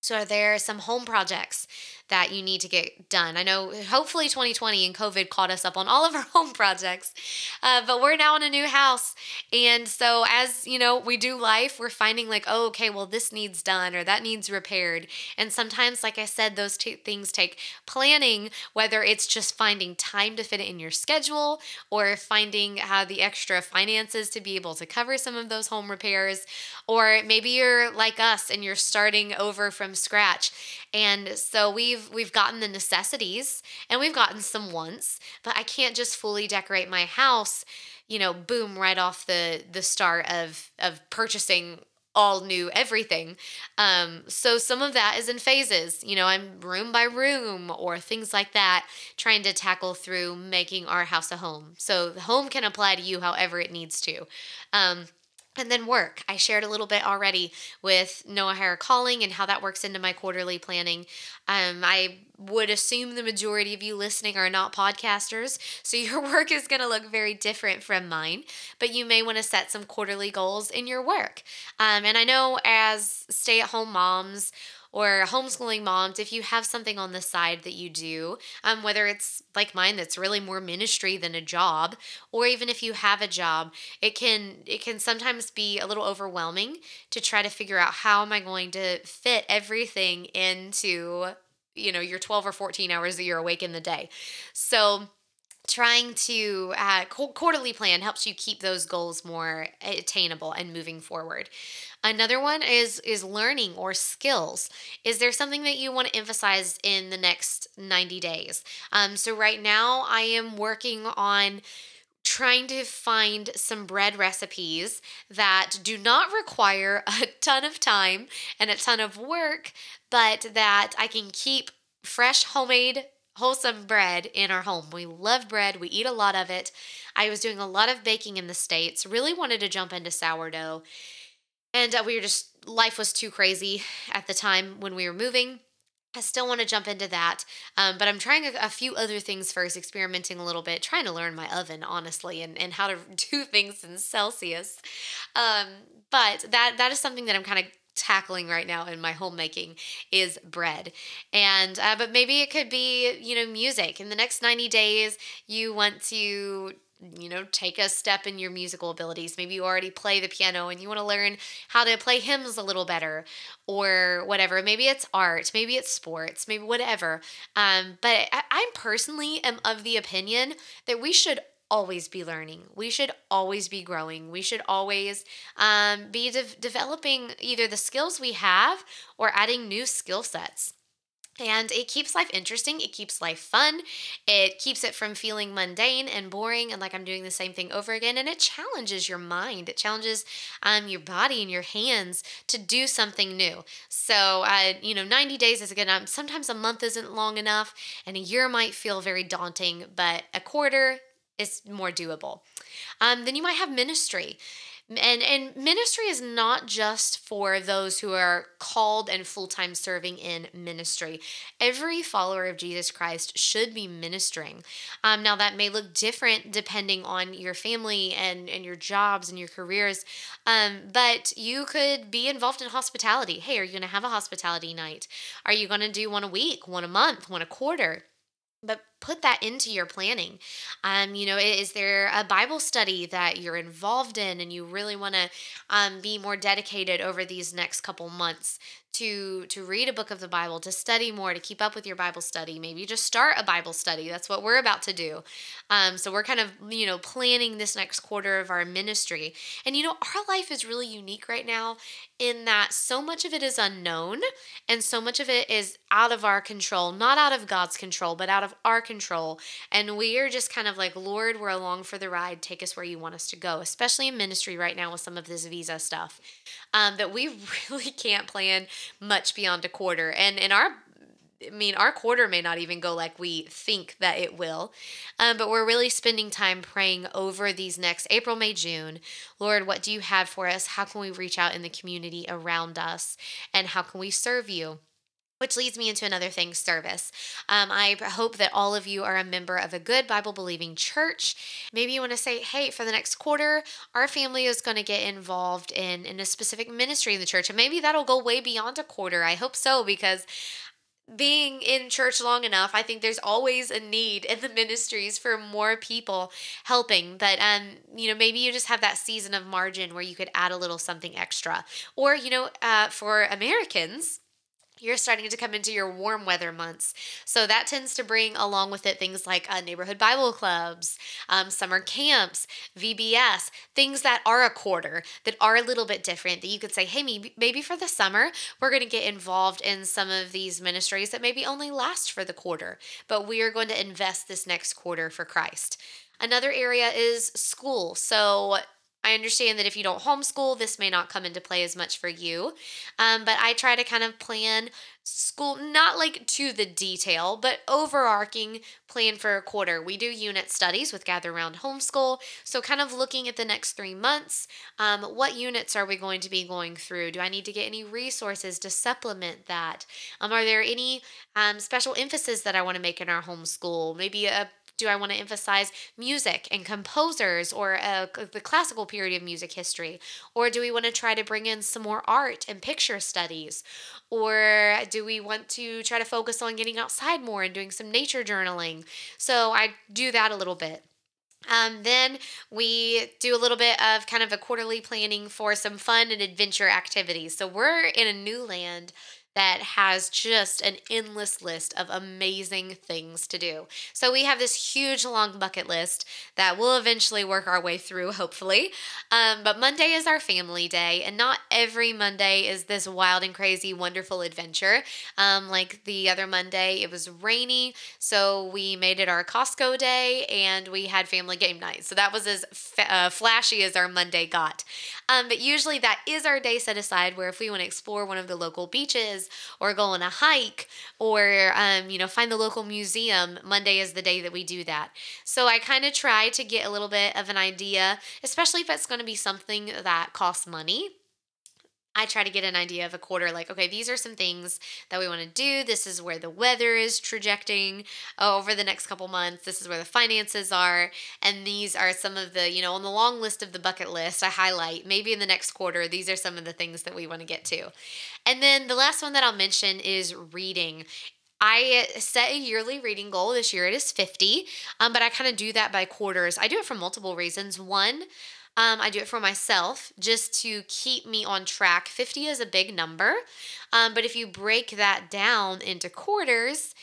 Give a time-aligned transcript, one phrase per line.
[0.00, 1.66] So, are there some home projects
[2.08, 3.36] that you need to get done?
[3.36, 7.14] I know hopefully 2020 and COVID caught us up on all of our home projects,
[7.62, 9.14] uh, but we're now in a new house.
[9.52, 13.32] And so, as you know, we do life, we're finding like, oh, okay, well, this
[13.32, 15.06] needs done or that needs repaired.
[15.36, 20.36] And sometimes, like I said, those two things take planning, whether it's just finding time
[20.36, 24.74] to fit it in your schedule or finding uh, the extra finances to be able
[24.74, 26.46] to cover some of those home repairs.
[26.86, 30.52] Or maybe you're like us and you're starting over from scratch.
[30.94, 35.94] And so we've we've gotten the necessities and we've gotten some wants, but I can't
[35.94, 37.64] just fully decorate my house,
[38.08, 41.80] you know, boom right off the the start of of purchasing
[42.14, 43.36] all new everything.
[43.76, 46.02] Um, so some of that is in phases.
[46.02, 50.86] You know, I'm room by room or things like that, trying to tackle through making
[50.86, 51.74] our house a home.
[51.78, 54.26] So the home can apply to you however it needs to.
[54.72, 55.04] Um,
[55.58, 56.22] and then work.
[56.28, 59.98] I shared a little bit already with No Higher Calling and how that works into
[59.98, 61.06] my quarterly planning.
[61.46, 66.52] Um, I would assume the majority of you listening are not podcasters, so your work
[66.52, 68.44] is going to look very different from mine,
[68.78, 71.42] but you may want to set some quarterly goals in your work.
[71.78, 74.52] Um, and I know as stay at home moms,
[74.92, 79.06] or homeschooling moms, if you have something on the side that you do, um, whether
[79.06, 81.96] it's like mine that's really more ministry than a job,
[82.32, 86.04] or even if you have a job, it can it can sometimes be a little
[86.04, 86.78] overwhelming
[87.10, 91.28] to try to figure out how am I going to fit everything into
[91.74, 94.08] you know your 12 or 14 hours that you're awake in the day.
[94.52, 95.08] So
[95.68, 101.50] trying to uh, quarterly plan helps you keep those goals more attainable and moving forward.
[102.02, 104.70] Another one is is learning or skills.
[105.04, 108.64] Is there something that you want to emphasize in the next 90 days?
[108.92, 111.60] Um, so right now i am working on
[112.24, 115.00] trying to find some bread recipes
[115.30, 118.26] that do not require a ton of time
[118.58, 119.72] and a ton of work
[120.10, 121.70] but that i can keep
[122.02, 123.06] fresh homemade
[123.38, 124.86] wholesome bread in our home.
[124.92, 126.70] We love bread, we eat a lot of it.
[127.16, 130.10] I was doing a lot of baking in the States, really wanted to jump into
[130.10, 130.82] sourdough.
[131.72, 135.14] And uh, we were just, life was too crazy at the time when we were
[135.14, 135.60] moving.
[136.16, 137.44] I still want to jump into that,
[137.76, 141.04] um, but I'm trying a, a, few other things first, experimenting a little bit, trying
[141.04, 142.96] to learn my oven, honestly, and, and how to
[143.30, 144.78] do things in Celsius.
[145.36, 145.66] Um,
[146.10, 147.66] but that that is something that I'm kind of
[147.98, 149.76] tackling right now in my homemaking
[150.12, 150.92] is bread.
[151.32, 154.00] And uh, but maybe it could be you know music.
[154.00, 156.72] In the next 90 days you want to
[157.16, 159.36] you know take a step in your musical abilities.
[159.36, 161.36] Maybe you already play the piano and you want to learn
[161.68, 163.24] how to play hymns a little better
[163.66, 164.62] or whatever.
[164.62, 167.20] Maybe it's art maybe it's sports maybe whatever.
[167.56, 170.54] Um, but I, I personally am of the opinion
[170.86, 172.62] that we should always be learning.
[172.74, 174.30] We should always be growing.
[174.30, 175.24] We should always
[175.56, 178.84] um, be de- developing either the skills we have
[179.16, 180.74] or adding new skill sets.
[181.40, 182.80] And it keeps life interesting.
[182.80, 183.82] It keeps life fun.
[184.26, 187.70] It keeps it from feeling mundane and boring and like I'm doing the same thing
[187.70, 188.18] over again.
[188.18, 189.68] And it challenges your mind.
[189.68, 190.24] It challenges
[190.64, 193.64] um, your body and your hands to do something new.
[193.88, 195.88] So, uh, you know, 90 days is a good.
[195.88, 197.72] Um, sometimes a month isn't long enough,
[198.04, 200.98] and a year might feel very daunting, but a quarter,
[201.38, 202.40] is more doable.
[203.00, 204.38] Um, then you might have ministry.
[204.90, 210.48] and and ministry is not just for those who are called and full-time serving in
[210.54, 211.20] ministry.
[211.60, 214.64] Every follower of jesus christ should be ministering.
[215.04, 219.38] Um, now that may look different depending on your family and and your jobs and
[219.38, 220.04] your careers
[220.46, 223.38] um, but you could be involved in hospitality.
[223.40, 225.06] Hey are you going to have a hospitality night?
[225.44, 228.04] Are you going to do one a week one a month one a quarter
[228.62, 230.38] but put that into your planning.
[230.82, 234.96] Um, you know, is there a Bible study that you're involved in and you really
[234.96, 235.30] want to
[235.70, 238.58] um, be more dedicated over these next couple months
[238.98, 241.86] to to read a book of the Bible, to study more, to keep up with
[241.86, 242.58] your Bible study?
[242.58, 244.08] Maybe just start a Bible study.
[244.08, 245.22] That's what we're about to do.
[245.70, 249.34] Um, so we're kind of you know planning this next quarter of our ministry.
[249.64, 251.76] And you know, our life is really unique right now
[252.18, 254.20] in that so much of it is unknown
[254.68, 258.16] and so much of it is out of our control, not out of God's control,
[258.16, 259.38] but out of our control.
[259.70, 262.42] And we are just kind of like, Lord, we're along for the ride.
[262.42, 265.16] Take us where you want us to go, especially in ministry right now with some
[265.16, 266.20] of this visa stuff.
[266.74, 267.28] Um, that we
[267.70, 268.66] really can't plan
[269.00, 270.12] much beyond a quarter.
[270.12, 270.74] And in our
[271.46, 274.72] I mean, our quarter may not even go like we think that it will,
[275.18, 278.98] um, but we're really spending time praying over these next April, May, June.
[279.38, 280.66] Lord, what do you have for us?
[280.68, 283.16] How can we reach out in the community around us?
[283.54, 284.80] And how can we serve you?
[285.38, 287.12] Which leads me into another thing service.
[287.48, 290.74] Um, I hope that all of you are a member of a good Bible believing
[290.74, 291.68] church.
[291.72, 293.62] Maybe you want to say, hey, for the next quarter,
[293.94, 297.48] our family is going to get involved in, in a specific ministry in the church.
[297.48, 299.22] And maybe that'll go way beyond a quarter.
[299.22, 300.26] I hope so, because
[301.14, 305.38] being in church long enough, I think there's always a need in the ministries for
[305.38, 306.32] more people
[306.64, 307.16] helping.
[307.16, 307.62] But um,
[307.96, 310.56] you know, maybe you just have that season of margin where you could add a
[310.56, 311.64] little something extra,
[311.96, 314.20] or you know, uh, for Americans
[314.80, 316.94] you're starting to come into your warm weather months.
[317.24, 321.50] So that tends to bring along with it things like uh, neighborhood Bible clubs, um,
[321.50, 322.46] summer camps,
[322.78, 326.72] VBS, things that are a quarter, that are a little bit different, that you could
[326.72, 330.32] say, hey, maybe, maybe for the summer, we're going to get involved in some of
[330.32, 334.28] these ministries that maybe only last for the quarter, but we are going to invest
[334.28, 335.80] this next quarter for Christ.
[336.20, 337.94] Another area is school.
[337.94, 338.58] So
[339.08, 341.96] I understand that if you don't homeschool, this may not come into play as much
[341.96, 342.52] for you.
[342.98, 344.68] Um, but I try to kind of plan
[345.02, 349.82] school, not like to the detail, but overarching plan for a quarter.
[349.82, 352.18] We do unit studies with GatherRound Homeschool.
[352.44, 354.46] So, kind of looking at the next three months,
[354.78, 357.12] um, what units are we going to be going through?
[357.12, 359.86] Do I need to get any resources to supplement that?
[360.20, 361.00] Um, are there any
[361.34, 363.96] um, special emphasis that I want to make in our homeschool?
[363.96, 369.16] Maybe a do I want to emphasize music and composers or uh, the classical period
[369.16, 370.00] of music history?
[370.34, 373.62] Or do we want to try to bring in some more art and picture studies?
[374.08, 377.90] Or do we want to try to focus on getting outside more and doing some
[377.90, 378.84] nature journaling?
[379.18, 380.84] So I do that a little bit.
[381.48, 382.18] Um, then
[382.50, 386.20] we do a little bit of kind of a quarterly planning for some fun and
[386.20, 387.36] adventure activities.
[387.36, 388.92] So we're in a new land
[389.38, 393.68] that has just an endless list of amazing things to do.
[393.92, 398.10] So we have this huge long bucket list that we'll eventually work our way through,
[398.12, 398.72] hopefully.
[399.12, 403.32] Um, but Monday is our family day, and not every Monday is this wild and
[403.32, 404.82] crazy, wonderful adventure.
[405.16, 410.26] Um, like the other Monday, it was rainy, so we made it our Costco day
[410.28, 411.84] and we had family game night.
[411.84, 412.44] So that was as
[412.90, 414.64] uh, flashy as our Monday got.
[415.08, 418.04] Um, but usually that is our day set aside where if we want to explore
[418.04, 419.27] one of the local beaches,
[419.60, 423.38] or go on a hike or um, you know find the local museum.
[423.44, 424.90] Monday is the day that we do that.
[425.24, 428.70] So i kind of try to get a little bit of an idea especially if
[428.70, 430.90] it's going to be something that costs money
[431.98, 434.60] I try to get an idea of a quarter like, okay, these are some things
[434.88, 435.64] that we want to do.
[435.64, 437.82] This is where the weather is trajecting
[438.20, 439.44] over the next couple months.
[439.44, 440.92] This is where the finances are.
[441.20, 443.90] And these are some of the, you know, on the long list of the bucket
[443.90, 446.94] list, I highlight maybe in the next quarter, these are some of the things that
[446.94, 447.72] we want to get to.
[448.24, 450.84] And then the last one that I'll mention is reading.
[451.40, 453.32] I set a yearly reading goal.
[453.32, 454.46] This year it is 50,
[454.80, 456.38] um, but I kind of do that by quarters.
[456.38, 457.60] I do it for multiple reasons.
[457.60, 458.02] One,
[458.58, 461.86] um, I do it for myself just to keep me on track.
[461.86, 463.14] 50 is a big number,
[463.72, 466.74] um, but if you break that down into quarters,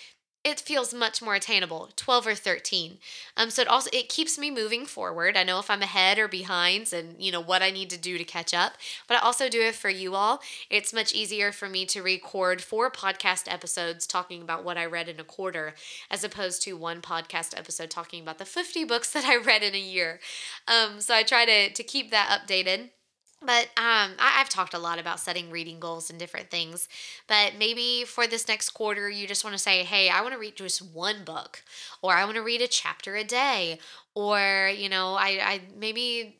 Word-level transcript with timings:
it 0.45 0.59
feels 0.59 0.93
much 0.93 1.21
more 1.23 1.33
attainable 1.33 1.89
12 1.95 2.27
or 2.27 2.35
13 2.35 2.99
um 3.35 3.49
so 3.49 3.63
it 3.63 3.67
also 3.67 3.89
it 3.91 4.07
keeps 4.07 4.37
me 4.37 4.51
moving 4.51 4.85
forward. 4.85 5.35
I 5.35 5.43
know 5.43 5.59
if 5.59 5.69
i'm 5.69 5.81
ahead 5.81 6.19
or 6.19 6.27
behind 6.27 6.93
and 6.93 7.15
you 7.21 7.31
know 7.31 7.41
what 7.41 7.63
i 7.63 7.71
need 7.71 7.89
to 7.89 7.97
do 7.97 8.17
to 8.17 8.23
catch 8.23 8.53
up 8.53 8.73
but 9.07 9.17
i 9.17 9.19
also 9.19 9.49
do 9.49 9.61
it 9.61 9.75
for 9.75 9.89
you 9.89 10.15
all. 10.15 10.41
It's 10.69 10.93
much 10.93 11.13
easier 11.13 11.51
for 11.51 11.67
me 11.67 11.85
to 11.87 12.01
record 12.01 12.61
four 12.61 12.91
podcast 12.91 13.51
episodes 13.51 14.05
talking 14.05 14.41
about 14.41 14.63
what 14.63 14.77
i 14.77 14.85
read 14.85 15.09
in 15.09 15.19
a 15.19 15.23
quarter 15.23 15.73
as 16.11 16.23
opposed 16.23 16.61
to 16.63 16.77
one 16.77 17.01
podcast 17.01 17.57
episode 17.57 17.89
talking 17.89 18.21
about 18.21 18.37
the 18.37 18.45
50 18.45 18.85
books 18.85 19.11
that 19.13 19.25
i 19.25 19.35
read 19.35 19.63
in 19.63 19.73
a 19.73 19.79
year. 19.79 20.19
Um 20.67 21.01
so 21.01 21.15
i 21.15 21.23
try 21.23 21.45
to 21.45 21.73
to 21.73 21.83
keep 21.83 22.11
that 22.11 22.29
updated 22.29 22.89
but 23.45 23.65
um, 23.77 24.13
I, 24.19 24.35
have 24.37 24.49
talked 24.49 24.73
a 24.73 24.79
lot 24.79 24.99
about 24.99 25.19
setting 25.19 25.49
reading 25.51 25.79
goals 25.79 26.09
and 26.09 26.19
different 26.19 26.49
things. 26.49 26.87
But 27.27 27.53
maybe 27.57 28.03
for 28.05 28.27
this 28.27 28.47
next 28.47 28.71
quarter, 28.71 29.09
you 29.09 29.27
just 29.27 29.43
want 29.43 29.55
to 29.55 29.61
say, 29.61 29.83
hey, 29.83 30.09
I 30.09 30.21
want 30.21 30.33
to 30.33 30.39
read 30.39 30.55
just 30.55 30.81
one 30.81 31.23
book, 31.23 31.63
or 32.01 32.13
I 32.13 32.25
want 32.25 32.35
to 32.35 32.43
read 32.43 32.61
a 32.61 32.67
chapter 32.67 33.15
a 33.15 33.23
day, 33.23 33.79
or, 34.13 34.71
you 34.75 34.89
know, 34.89 35.13
I, 35.15 35.39
I 35.41 35.61
maybe 35.77 36.37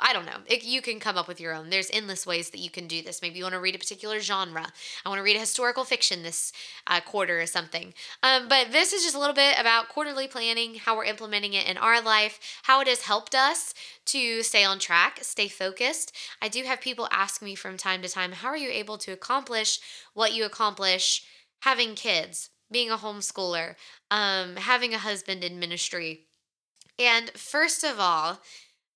I 0.00 0.12
don't 0.12 0.26
know. 0.26 0.38
It, 0.46 0.64
you 0.64 0.82
can 0.82 0.98
come 0.98 1.16
up 1.16 1.28
with 1.28 1.40
your 1.40 1.54
own. 1.54 1.70
There's 1.70 1.90
endless 1.92 2.26
ways 2.26 2.50
that 2.50 2.60
you 2.60 2.70
can 2.70 2.86
do 2.86 3.02
this. 3.02 3.22
Maybe 3.22 3.38
you 3.38 3.44
want 3.44 3.54
to 3.54 3.60
read 3.60 3.74
a 3.74 3.78
particular 3.78 4.20
genre. 4.20 4.66
I 5.04 5.08
want 5.08 5.18
to 5.18 5.22
read 5.22 5.36
a 5.36 5.40
historical 5.40 5.84
fiction 5.84 6.22
this 6.22 6.52
uh, 6.86 7.00
quarter 7.00 7.40
or 7.40 7.46
something. 7.46 7.94
Um, 8.22 8.48
but 8.48 8.72
this 8.72 8.92
is 8.92 9.02
just 9.02 9.14
a 9.14 9.18
little 9.18 9.34
bit 9.34 9.58
about 9.58 9.88
quarterly 9.88 10.26
planning, 10.26 10.76
how 10.76 10.96
we're 10.96 11.04
implementing 11.04 11.54
it 11.54 11.68
in 11.68 11.76
our 11.76 12.00
life, 12.00 12.40
how 12.64 12.80
it 12.80 12.88
has 12.88 13.02
helped 13.02 13.34
us 13.34 13.74
to 14.06 14.42
stay 14.42 14.64
on 14.64 14.78
track, 14.78 15.18
stay 15.22 15.48
focused. 15.48 16.12
I 16.40 16.48
do 16.48 16.64
have 16.64 16.80
people 16.80 17.08
ask 17.10 17.42
me 17.42 17.54
from 17.54 17.76
time 17.76 18.02
to 18.02 18.08
time, 18.08 18.32
how 18.32 18.48
are 18.48 18.56
you 18.56 18.70
able 18.70 18.98
to 18.98 19.12
accomplish 19.12 19.78
what 20.14 20.32
you 20.32 20.44
accomplish 20.44 21.24
having 21.62 21.94
kids, 21.94 22.50
being 22.70 22.90
a 22.90 22.96
homeschooler, 22.96 23.74
um, 24.10 24.56
having 24.56 24.94
a 24.94 24.98
husband 24.98 25.44
in 25.44 25.58
ministry? 25.58 26.26
And 26.98 27.30
first 27.30 27.82
of 27.84 27.98
all, 27.98 28.40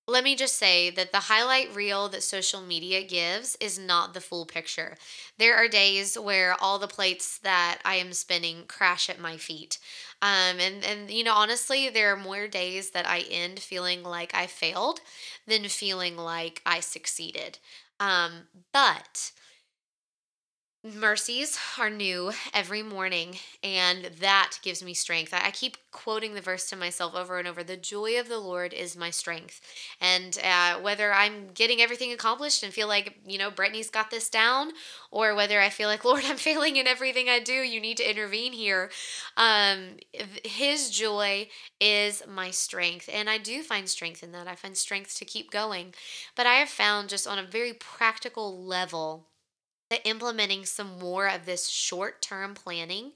let 0.06 0.24
me 0.24 0.36
just 0.36 0.56
say 0.58 0.90
that 0.90 1.12
the 1.12 1.20
highlight 1.20 1.74
reel 1.74 2.08
that 2.10 2.22
social 2.22 2.60
media 2.60 3.02
gives 3.02 3.56
is 3.60 3.78
not 3.78 4.12
the 4.12 4.20
full 4.20 4.44
picture. 4.44 4.96
There 5.38 5.56
are 5.56 5.68
days 5.68 6.18
where 6.18 6.54
all 6.60 6.78
the 6.78 6.86
plates 6.86 7.38
that 7.38 7.78
I 7.84 7.96
am 7.96 8.12
spinning 8.12 8.64
crash 8.68 9.08
at 9.08 9.18
my 9.18 9.36
feet. 9.36 9.78
Um, 10.20 10.58
and, 10.60 10.84
and, 10.84 11.10
you 11.10 11.24
know, 11.24 11.34
honestly, 11.34 11.88
there 11.88 12.12
are 12.12 12.16
more 12.16 12.48
days 12.48 12.90
that 12.90 13.06
I 13.06 13.20
end 13.30 13.60
feeling 13.60 14.02
like 14.02 14.34
I 14.34 14.46
failed 14.46 15.00
than 15.46 15.64
feeling 15.64 16.16
like 16.16 16.60
I 16.66 16.80
succeeded. 16.80 17.58
Um, 17.98 18.48
but 18.72 19.32
mercies 20.84 21.58
are 21.78 21.88
new 21.88 22.30
every 22.52 22.82
morning 22.82 23.36
and 23.62 24.04
that 24.20 24.58
gives 24.62 24.82
me 24.82 24.92
strength. 24.92 25.32
I, 25.32 25.50
keep 25.50 25.78
quoting 25.90 26.34
the 26.34 26.42
verse 26.42 26.68
to 26.68 26.76
myself 26.76 27.14
over 27.14 27.38
and 27.38 27.48
over 27.48 27.64
the 27.64 27.76
joy 27.76 28.20
of 28.20 28.28
the 28.28 28.38
lord 28.38 28.74
is 28.74 28.94
my 28.94 29.08
strength. 29.08 29.62
And 30.00 30.38
uh, 30.44 30.80
whether 30.80 31.12
i'm 31.12 31.48
getting 31.54 31.80
everything 31.80 32.12
accomplished 32.12 32.62
and 32.62 32.72
feel 32.72 32.88
like 32.88 33.16
you 33.26 33.38
know 33.38 33.50
brittany's 33.50 33.88
got 33.88 34.10
this 34.10 34.28
down 34.28 34.72
or 35.10 35.34
whether 35.34 35.60
i 35.60 35.70
feel 35.70 35.88
like 35.88 36.04
lord 36.04 36.24
i'm 36.26 36.36
failing 36.36 36.76
in 36.76 36.86
everything 36.86 37.28
i 37.30 37.38
do 37.38 37.52
you 37.52 37.80
need 37.80 37.96
to 37.96 38.10
intervene 38.10 38.52
here 38.52 38.90
um, 39.36 39.96
his 40.44 40.90
joy 40.90 41.48
is 41.80 42.22
my 42.28 42.50
strength 42.50 43.08
and 43.12 43.30
i 43.30 43.38
do 43.38 43.62
find 43.62 43.88
strength 43.88 44.22
in 44.22 44.32
that. 44.32 44.46
I 44.46 44.54
find 44.54 44.76
strength 44.76 45.16
to 45.16 45.24
keep 45.24 45.50
going. 45.50 45.94
But 46.34 46.46
i 46.46 46.54
have 46.54 46.68
found 46.68 47.08
just 47.08 47.26
on 47.26 47.38
a 47.38 47.46
very 47.46 47.72
practical 47.72 48.62
level 48.64 49.28
implementing 50.04 50.64
some 50.64 50.98
more 50.98 51.26
of 51.28 51.46
this 51.46 51.68
short 51.68 52.22
term 52.22 52.54
planning 52.54 53.12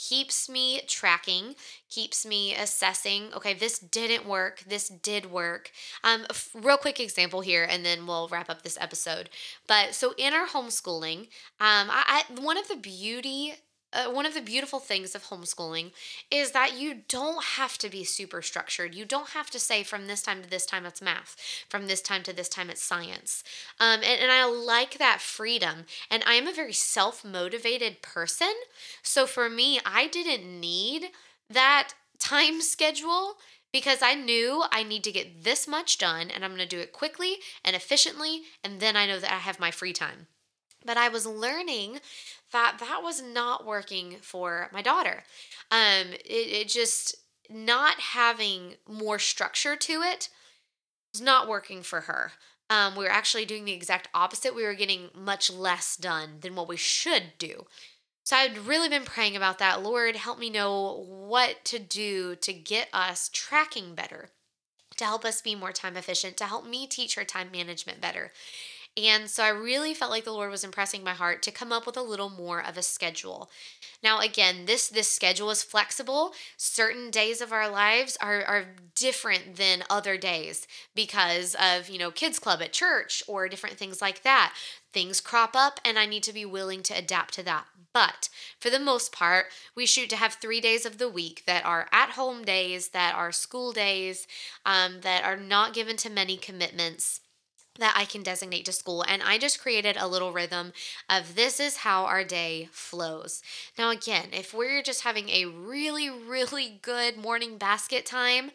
keeps 0.00 0.48
me 0.48 0.80
tracking, 0.86 1.54
keeps 1.90 2.24
me 2.24 2.54
assessing. 2.54 3.32
Okay, 3.34 3.52
this 3.52 3.78
didn't 3.78 4.26
work. 4.26 4.64
This 4.66 4.88
did 4.88 5.30
work. 5.30 5.70
Um, 6.02 6.26
real 6.54 6.78
quick 6.78 7.00
example 7.00 7.42
here, 7.42 7.66
and 7.68 7.84
then 7.84 8.06
we'll 8.06 8.28
wrap 8.28 8.48
up 8.48 8.62
this 8.62 8.78
episode. 8.80 9.28
But 9.66 9.94
so 9.94 10.14
in 10.16 10.32
our 10.32 10.46
homeschooling, 10.46 11.20
um, 11.60 11.90
I, 11.90 12.24
I 12.30 12.40
one 12.40 12.56
of 12.56 12.68
the 12.68 12.76
beauty 12.76 13.54
uh, 13.92 14.10
one 14.10 14.26
of 14.26 14.34
the 14.34 14.40
beautiful 14.40 14.78
things 14.78 15.14
of 15.14 15.24
homeschooling 15.24 15.90
is 16.30 16.52
that 16.52 16.78
you 16.78 17.02
don't 17.08 17.44
have 17.56 17.76
to 17.78 17.88
be 17.88 18.04
super 18.04 18.40
structured. 18.40 18.94
You 18.94 19.04
don't 19.04 19.30
have 19.30 19.50
to 19.50 19.58
say 19.58 19.82
from 19.82 20.06
this 20.06 20.22
time 20.22 20.42
to 20.42 20.48
this 20.48 20.66
time 20.66 20.86
it's 20.86 21.02
math, 21.02 21.36
from 21.68 21.86
this 21.86 22.00
time 22.00 22.22
to 22.24 22.32
this 22.32 22.48
time 22.48 22.70
it's 22.70 22.82
science. 22.82 23.42
Um, 23.80 24.00
and, 24.04 24.20
and 24.20 24.30
I 24.30 24.44
like 24.44 24.98
that 24.98 25.20
freedom. 25.20 25.86
And 26.10 26.22
I 26.26 26.34
am 26.34 26.46
a 26.46 26.52
very 26.52 26.72
self 26.72 27.24
motivated 27.24 28.02
person. 28.02 28.52
So 29.02 29.26
for 29.26 29.48
me, 29.48 29.80
I 29.84 30.06
didn't 30.06 30.60
need 30.60 31.06
that 31.48 31.94
time 32.18 32.60
schedule 32.60 33.34
because 33.72 34.02
I 34.02 34.14
knew 34.14 34.64
I 34.70 34.82
need 34.82 35.04
to 35.04 35.12
get 35.12 35.44
this 35.44 35.66
much 35.68 35.98
done 35.98 36.30
and 36.30 36.44
I'm 36.44 36.50
going 36.50 36.60
to 36.60 36.76
do 36.76 36.80
it 36.80 36.92
quickly 36.92 37.36
and 37.64 37.74
efficiently. 37.74 38.42
And 38.62 38.80
then 38.80 38.96
I 38.96 39.06
know 39.06 39.18
that 39.18 39.32
I 39.32 39.38
have 39.38 39.60
my 39.60 39.70
free 39.70 39.92
time. 39.92 40.26
But 40.84 40.96
I 40.96 41.08
was 41.08 41.26
learning 41.26 42.00
that 42.52 42.76
that 42.80 43.00
was 43.02 43.22
not 43.22 43.64
working 43.64 44.16
for 44.20 44.68
my 44.72 44.82
daughter. 44.82 45.24
Um, 45.70 46.12
it, 46.24 46.62
it 46.62 46.68
just 46.68 47.16
not 47.48 48.00
having 48.00 48.74
more 48.88 49.18
structure 49.18 49.76
to 49.76 50.02
it 50.02 50.28
was 51.12 51.20
not 51.20 51.48
working 51.48 51.82
for 51.82 52.02
her. 52.02 52.32
Um, 52.68 52.94
we 52.94 53.04
were 53.04 53.10
actually 53.10 53.44
doing 53.44 53.64
the 53.64 53.72
exact 53.72 54.08
opposite. 54.14 54.54
We 54.54 54.62
were 54.62 54.74
getting 54.74 55.08
much 55.12 55.50
less 55.50 55.96
done 55.96 56.36
than 56.40 56.54
what 56.54 56.68
we 56.68 56.76
should 56.76 57.32
do. 57.38 57.66
So 58.22 58.36
I'd 58.36 58.58
really 58.58 58.88
been 58.88 59.04
praying 59.04 59.34
about 59.34 59.58
that. 59.58 59.82
Lord, 59.82 60.14
help 60.14 60.38
me 60.38 60.50
know 60.50 61.04
what 61.08 61.64
to 61.64 61.80
do 61.80 62.36
to 62.36 62.52
get 62.52 62.88
us 62.92 63.28
tracking 63.32 63.96
better, 63.96 64.30
to 64.98 65.04
help 65.04 65.24
us 65.24 65.42
be 65.42 65.56
more 65.56 65.72
time 65.72 65.96
efficient, 65.96 66.36
to 66.36 66.44
help 66.44 66.64
me 66.64 66.86
teach 66.86 67.16
her 67.16 67.24
time 67.24 67.50
management 67.50 68.00
better. 68.00 68.30
And 68.96 69.30
so 69.30 69.44
I 69.44 69.50
really 69.50 69.94
felt 69.94 70.10
like 70.10 70.24
the 70.24 70.32
Lord 70.32 70.50
was 70.50 70.64
impressing 70.64 71.04
my 71.04 71.12
heart 71.12 71.42
to 71.42 71.52
come 71.52 71.72
up 71.72 71.86
with 71.86 71.96
a 71.96 72.02
little 72.02 72.28
more 72.28 72.60
of 72.60 72.76
a 72.76 72.82
schedule. 72.82 73.48
Now 74.02 74.18
again, 74.18 74.66
this 74.66 74.88
this 74.88 75.10
schedule 75.10 75.50
is 75.50 75.62
flexible. 75.62 76.32
Certain 76.56 77.10
days 77.10 77.40
of 77.40 77.52
our 77.52 77.68
lives 77.70 78.18
are 78.20 78.42
are 78.44 78.74
different 78.96 79.56
than 79.56 79.84
other 79.88 80.16
days 80.16 80.66
because 80.94 81.54
of, 81.54 81.88
you 81.88 81.98
know, 81.98 82.10
kids 82.10 82.40
club 82.40 82.60
at 82.60 82.72
church 82.72 83.22
or 83.28 83.48
different 83.48 83.76
things 83.76 84.02
like 84.02 84.22
that. 84.22 84.54
Things 84.92 85.20
crop 85.20 85.54
up 85.54 85.78
and 85.84 85.96
I 85.96 86.06
need 86.06 86.24
to 86.24 86.32
be 86.32 86.44
willing 86.44 86.82
to 86.84 86.94
adapt 86.94 87.34
to 87.34 87.44
that. 87.44 87.66
But 87.92 88.28
for 88.58 88.70
the 88.70 88.80
most 88.80 89.12
part, 89.12 89.46
we 89.76 89.86
shoot 89.86 90.10
to 90.10 90.16
have 90.16 90.34
three 90.34 90.60
days 90.60 90.84
of 90.84 90.98
the 90.98 91.08
week 91.08 91.44
that 91.46 91.64
are 91.64 91.88
at 91.92 92.10
home 92.10 92.44
days, 92.44 92.88
that 92.88 93.14
are 93.14 93.32
school 93.32 93.72
days, 93.72 94.26
um, 94.66 95.00
that 95.02 95.24
are 95.24 95.36
not 95.36 95.74
given 95.74 95.96
to 95.98 96.10
many 96.10 96.36
commitments 96.36 97.20
that 97.80 97.94
I 97.96 98.04
can 98.04 98.22
designate 98.22 98.64
to 98.66 98.72
school. 98.72 99.04
And 99.06 99.22
I 99.22 99.36
just 99.36 99.60
created 99.60 99.96
a 99.98 100.06
little 100.06 100.32
rhythm 100.32 100.72
of 101.08 101.34
this 101.34 101.58
is 101.58 101.78
how 101.78 102.04
our 102.04 102.22
day 102.22 102.68
flows. 102.70 103.42
Now, 103.76 103.90
again, 103.90 104.28
if 104.32 104.54
we're 104.54 104.82
just 104.82 105.02
having 105.02 105.28
a 105.28 105.46
really, 105.46 106.08
really 106.08 106.78
good 106.82 107.16
morning 107.16 107.58
basket 107.58 108.06
time, 108.06 108.52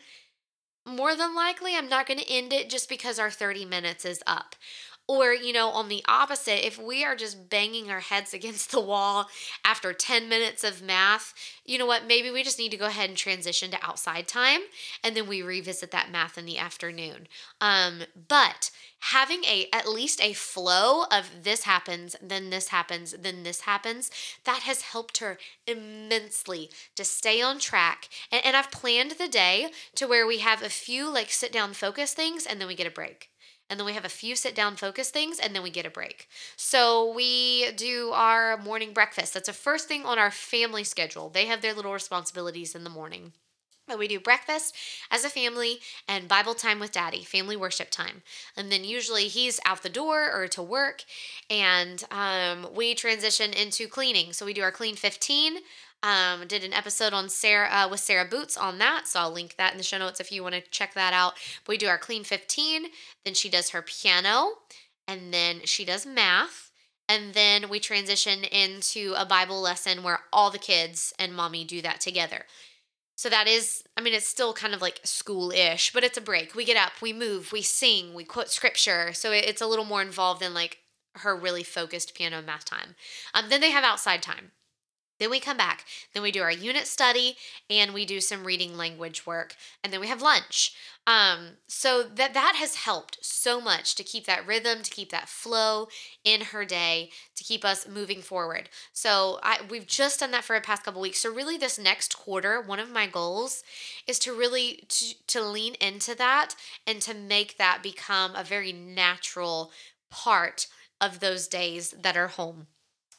more 0.86 1.16
than 1.16 1.36
likely 1.36 1.76
I'm 1.76 1.90
not 1.90 2.08
going 2.08 2.20
to 2.20 2.32
end 2.32 2.54
it 2.54 2.70
just 2.70 2.88
because 2.88 3.20
our 3.20 3.32
30 3.32 3.66
minutes 3.66 4.06
is 4.06 4.22
up. 4.26 4.56
Or, 5.08 5.34
you 5.34 5.54
know, 5.54 5.70
on 5.70 5.88
the 5.88 6.04
opposite, 6.08 6.66
if 6.66 6.82
we 6.82 7.06
are 7.06 7.16
just 7.16 7.48
banging 7.50 7.92
our 7.92 8.00
heads 8.00 8.34
against 8.34 8.72
the 8.72 8.80
wall 8.82 9.28
after 9.64 9.94
10 9.94 10.28
minutes 10.28 10.64
of 10.64 10.82
math, 10.82 11.34
you 11.64 11.78
know 11.78 11.86
what? 11.86 12.08
Maybe 12.08 12.32
we 12.32 12.44
just 12.44 12.58
need 12.58 12.72
to 12.72 12.78
go 12.78 12.86
ahead 12.86 13.10
and 13.10 13.18
transition 13.18 13.70
to 13.72 13.86
outside 13.86 14.28
time 14.28 14.62
and 15.04 15.16
then 15.16 15.28
we 15.28 15.42
revisit 15.42 15.92
that 15.92 16.12
math 16.12 16.38
in 16.38 16.46
the 16.46 16.58
afternoon. 16.58 17.28
Um, 17.62 18.02
but 18.28 18.72
having 19.12 19.44
a 19.44 19.68
at 19.72 19.88
least 19.88 20.24
a 20.24 20.34
flow 20.34 21.04
of 21.12 21.44
this 21.44 21.64
happens, 21.64 22.16
then 22.22 22.50
this 22.50 22.70
happens, 22.70 23.14
then 23.20 23.44
this 23.44 23.62
happens, 23.62 24.10
that 24.46 24.62
has 24.64 24.82
helped 24.82 25.20
her 25.20 25.38
immensely 25.68 26.72
to 26.96 27.04
stay 27.04 27.42
on 27.42 27.60
track. 27.60 28.10
And, 28.32 28.44
and 28.44 28.56
I've 28.56 28.72
planned 28.72 29.12
the 29.12 29.28
day 29.28 29.70
to 29.96 30.08
where 30.08 30.26
we 30.26 30.40
have 30.40 30.64
a 30.64 30.70
few 30.70 31.12
like 31.12 31.30
sit 31.30 31.52
down 31.52 31.74
focus 31.74 32.14
things 32.14 32.46
and 32.48 32.60
then 32.60 32.68
we 32.68 32.76
get 32.76 32.88
a 32.88 32.92
break 32.92 33.30
and 33.70 33.80
then 33.80 33.86
we 33.86 33.94
have 33.94 34.06
a 34.06 34.10
few 34.10 34.36
sit 34.36 34.56
down 34.56 34.76
focus 34.76 35.10
things 35.10 35.40
and 35.40 35.56
then 35.56 35.64
we 35.64 35.70
get 35.70 35.86
a 35.86 35.90
break. 35.90 36.28
So 36.56 37.14
we 37.14 37.72
do 37.72 38.12
our 38.14 38.58
morning 38.58 38.94
breakfast. 38.94 39.34
That's 39.34 39.48
the 39.48 39.54
first 39.54 39.88
thing 39.88 40.06
on 40.06 40.20
our 40.20 40.32
family 40.32 40.84
schedule. 40.84 41.30
They 41.30 41.46
have 41.46 41.62
their 41.62 41.74
little 41.74 41.94
responsibilities 41.94 42.76
in 42.76 42.84
the 42.84 42.90
morning. 42.90 43.34
But 43.88 44.00
we 44.00 44.08
do 44.08 44.20
breakfast 44.20 44.76
as 45.12 45.24
a 45.24 45.30
family 45.30 45.80
and 46.08 46.28
Bible 46.28 46.56
time 46.56 46.80
with 46.80 46.92
daddy, 46.92 47.24
family 47.24 47.56
worship 47.56 47.92
time. 47.92 48.24
And 48.58 48.72
then 48.72 48.84
usually 48.84 49.28
he's 49.28 49.60
out 49.64 49.84
the 49.84 49.90
door 49.90 50.32
or 50.34 50.48
to 50.50 50.64
work, 50.64 51.04
and 51.52 52.04
um, 52.10 52.68
we 52.74 52.96
transition 52.96 53.54
into 53.54 53.88
cleaning. 53.88 54.34
So 54.34 54.44
we 54.44 54.54
do 54.54 54.64
our 54.64 54.72
clean 54.72 54.96
15, 54.96 55.58
um, 56.06 56.46
did 56.48 56.64
an 56.64 56.74
episode 56.74 57.14
on 57.14 57.30
Sarah 57.30 57.68
uh, 57.68 57.88
with 57.90 58.00
Sarah 58.00 58.26
Boots 58.26 58.56
on 58.56 58.78
that, 58.78 59.08
so 59.08 59.22
I'll 59.22 59.32
link 59.32 59.56
that 59.58 59.72
in 59.72 59.80
the 59.80 59.84
show 59.84 59.98
notes 59.98 60.20
if 60.20 60.32
you 60.32 60.44
want 60.44 60.54
to 60.54 60.62
check 60.62 60.94
that 60.94 61.14
out. 61.14 61.34
But 61.66 61.74
we 61.74 61.78
do 61.78 61.88
our 61.88 61.98
clean 61.98 62.24
15, 62.24 62.86
then 63.24 63.34
she 63.34 63.50
does 63.50 63.72
her 63.72 63.82
piano, 63.82 64.52
and 65.08 65.34
then 65.34 65.62
she 65.66 65.84
does 65.84 66.06
math, 66.06 66.72
and 67.10 67.34
then 67.34 67.70
we 67.70 67.80
transition 67.80 68.44
into 68.44 69.16
a 69.18 69.26
Bible 69.26 69.60
lesson 69.60 70.04
where 70.04 70.20
all 70.32 70.52
the 70.52 70.60
kids 70.60 71.12
and 71.18 71.34
mommy 71.34 71.64
do 71.64 71.82
that 71.82 72.02
together. 72.02 72.46
So 73.16 73.30
that 73.30 73.48
is, 73.48 73.84
I 73.98 74.02
mean, 74.02 74.14
it's 74.14 74.28
still 74.28 74.54
kind 74.54 74.76
of 74.76 74.82
like 74.82 75.00
school 75.04 75.52
ish, 75.52 75.92
but 75.92 76.04
it's 76.04 76.18
a 76.18 76.22
break. 76.22 76.54
We 76.54 76.66
get 76.66 76.78
up, 76.78 77.02
we 77.02 77.14
move, 77.14 77.52
we 77.52 77.64
sing, 77.64 78.14
we 78.14 78.26
quote 78.26 78.50
scripture. 78.50 79.14
So 79.14 79.32
it's 79.32 79.62
a 79.62 79.68
little 79.68 79.86
more 79.86 80.02
involved 80.02 80.42
than 80.42 80.54
like 80.54 80.80
her 81.16 81.36
really 81.36 81.64
focused 81.64 82.14
piano 82.14 82.38
and 82.38 82.46
math 82.46 82.66
time. 82.66 82.96
Um, 83.34 83.46
then 83.50 83.62
they 83.62 83.72
have 83.72 83.86
outside 83.86 84.22
time. 84.22 84.52
Then 85.20 85.30
we 85.30 85.40
come 85.40 85.58
back. 85.58 85.86
Then 86.14 86.24
we 86.24 86.32
do 86.32 86.42
our 86.42 86.52
unit 86.52 86.88
study 86.88 87.38
and 87.70 87.94
we 87.94 88.06
do 88.06 88.20
some 88.20 88.46
reading 88.46 88.76
language 88.76 89.26
work. 89.26 89.56
And 89.84 89.92
then 89.94 90.02
we 90.02 90.08
have 90.08 90.22
lunch. 90.22 90.76
Um, 91.08 91.58
so 91.68 92.02
that 92.02 92.34
that 92.34 92.56
has 92.58 92.76
helped 92.76 93.24
so 93.24 93.62
much 93.62 93.94
to 93.96 94.04
keep 94.04 94.26
that 94.26 94.46
rhythm, 94.46 94.82
to 94.82 94.90
keep 94.90 95.12
that 95.12 95.30
flow 95.30 95.88
in 96.24 96.42
her 96.42 96.66
day, 96.66 97.12
to 97.36 97.44
keep 97.44 97.64
us 97.64 97.88
moving 97.88 98.22
forward. 98.22 98.70
So 98.92 99.40
I 99.44 99.60
we've 99.70 99.86
just 99.86 100.20
done 100.20 100.32
that 100.32 100.44
for 100.44 100.56
the 100.56 100.66
past 100.66 100.84
couple 100.84 101.02
weeks. 101.02 101.22
So 101.22 101.32
really 101.32 101.58
this 101.58 101.78
next 101.78 102.18
quarter, 102.18 102.60
one 102.60 102.80
of 102.80 102.90
my 102.90 103.06
goals 103.06 103.64
is 104.08 104.18
to 104.20 104.34
really 104.34 104.84
to, 104.90 105.14
to 105.28 105.44
lean 105.44 105.76
into 105.76 106.16
that 106.16 106.56
and 106.88 107.02
to 107.04 107.14
make 107.14 107.58
that 107.58 107.84
become 107.84 108.36
a 108.36 108.44
very 108.44 108.74
natural 108.74 109.72
part 110.10 110.68
of 111.00 111.20
those 111.20 111.48
days 111.48 111.92
that 112.02 112.18
are 112.18 112.30
home. 112.30 112.68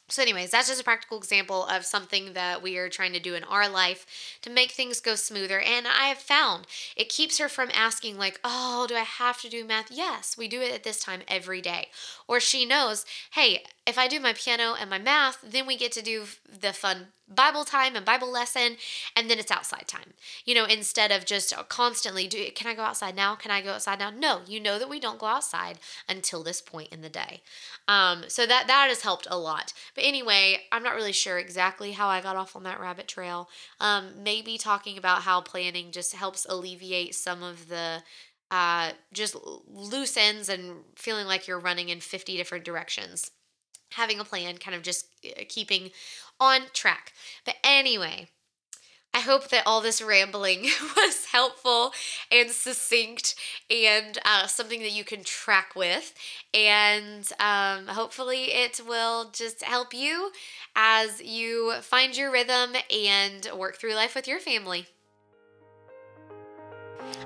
So, 0.09 0.21
anyways, 0.21 0.51
that's 0.51 0.69
just 0.69 0.79
a 0.79 0.85
practical 0.85 1.17
example 1.17 1.65
of 1.65 1.85
something 1.85 2.31
that 2.31 2.61
we 2.61 2.77
are 2.77 2.87
trying 2.87 3.11
to 3.11 3.19
do 3.19 3.35
in 3.35 3.43
our 3.43 3.67
life 3.67 4.05
to 4.41 4.49
make 4.49 4.71
things 4.71 5.01
go 5.01 5.15
smoother. 5.15 5.59
And 5.59 5.85
I 5.85 6.07
have 6.07 6.19
found 6.19 6.65
it 6.95 7.09
keeps 7.09 7.39
her 7.39 7.49
from 7.49 7.69
asking, 7.73 8.17
like, 8.17 8.39
oh, 8.41 8.85
do 8.87 8.95
I 8.95 9.01
have 9.01 9.41
to 9.41 9.49
do 9.49 9.65
math? 9.65 9.91
Yes, 9.91 10.37
we 10.37 10.47
do 10.47 10.61
it 10.61 10.73
at 10.73 10.83
this 10.83 10.99
time 10.99 11.23
every 11.27 11.61
day. 11.61 11.89
Or 12.25 12.39
she 12.39 12.65
knows, 12.65 13.05
hey, 13.31 13.65
if 13.85 13.97
I 13.97 14.07
do 14.07 14.21
my 14.21 14.31
piano 14.31 14.75
and 14.79 14.89
my 14.89 14.97
math, 14.97 15.39
then 15.43 15.67
we 15.67 15.75
get 15.75 15.91
to 15.93 16.01
do 16.01 16.23
the 16.47 16.71
fun 16.71 17.07
Bible 17.27 17.65
time 17.65 17.95
and 17.95 18.05
Bible 18.05 18.31
lesson, 18.31 18.77
and 19.15 19.29
then 19.29 19.39
it's 19.39 19.51
outside 19.51 19.87
time. 19.87 20.13
You 20.45 20.55
know, 20.55 20.65
instead 20.65 21.11
of 21.11 21.25
just 21.25 21.53
constantly 21.67 22.27
do, 22.27 22.49
can 22.51 22.67
I 22.67 22.75
go 22.75 22.83
outside 22.83 23.15
now? 23.15 23.35
Can 23.35 23.51
I 23.51 23.61
go 23.61 23.73
outside 23.73 23.99
now? 23.99 24.09
No, 24.09 24.41
you 24.47 24.59
know 24.59 24.79
that 24.79 24.89
we 24.89 24.99
don't 24.99 25.19
go 25.19 25.25
outside 25.25 25.79
until 26.07 26.43
this 26.43 26.61
point 26.61 26.89
in 26.89 27.01
the 27.01 27.09
day. 27.09 27.41
Um, 27.87 28.23
so 28.27 28.45
that 28.45 28.67
that 28.67 28.87
has 28.89 29.01
helped 29.01 29.27
a 29.29 29.37
lot. 29.37 29.73
But 29.93 30.05
anyway, 30.05 30.63
I'm 30.71 30.83
not 30.83 30.95
really 30.95 31.11
sure 31.11 31.37
exactly 31.37 31.91
how 31.91 32.07
I 32.07 32.21
got 32.21 32.35
off 32.35 32.55
on 32.55 32.63
that 32.63 32.79
rabbit 32.79 33.07
trail. 33.07 33.49
Um, 33.79 34.23
maybe 34.23 34.57
talking 34.57 34.97
about 34.97 35.23
how 35.23 35.41
planning 35.41 35.91
just 35.91 36.15
helps 36.15 36.45
alleviate 36.49 37.15
some 37.15 37.43
of 37.43 37.67
the 37.67 38.03
uh, 38.49 38.91
just 39.11 39.35
loose 39.67 40.15
ends 40.15 40.47
and 40.47 40.77
feeling 40.95 41.27
like 41.27 41.47
you're 41.47 41.59
running 41.59 41.89
in 41.89 41.99
50 41.99 42.37
different 42.37 42.63
directions 42.63 43.31
having 43.91 44.19
a 44.19 44.23
plan, 44.23 44.57
kind 44.57 44.75
of 44.75 44.83
just 44.83 45.07
uh, 45.25 45.43
keeping 45.47 45.91
on 46.39 46.61
track. 46.73 47.13
But 47.45 47.55
anyway, 47.63 48.27
I 49.13 49.21
hope 49.21 49.49
that 49.49 49.63
all 49.65 49.81
this 49.81 49.99
rambling 50.01 50.63
was 50.95 51.25
helpful 51.31 51.91
and 52.31 52.51
succinct 52.51 53.33
and 53.67 54.17
uh, 54.23 54.45
something 54.45 54.81
that 54.81 54.91
you 54.91 55.03
can 55.03 55.23
track 55.23 55.75
with. 55.75 56.13
And 56.53 57.27
um, 57.39 57.87
hopefully, 57.87 58.51
it 58.51 58.79
will 58.87 59.31
just 59.31 59.63
help 59.63 59.93
you 59.93 60.31
as 60.75 61.21
you 61.21 61.73
find 61.81 62.15
your 62.15 62.31
rhythm 62.31 62.73
and 62.93 63.49
work 63.57 63.77
through 63.77 63.95
life 63.95 64.13
with 64.13 64.27
your 64.27 64.39
family. 64.39 64.85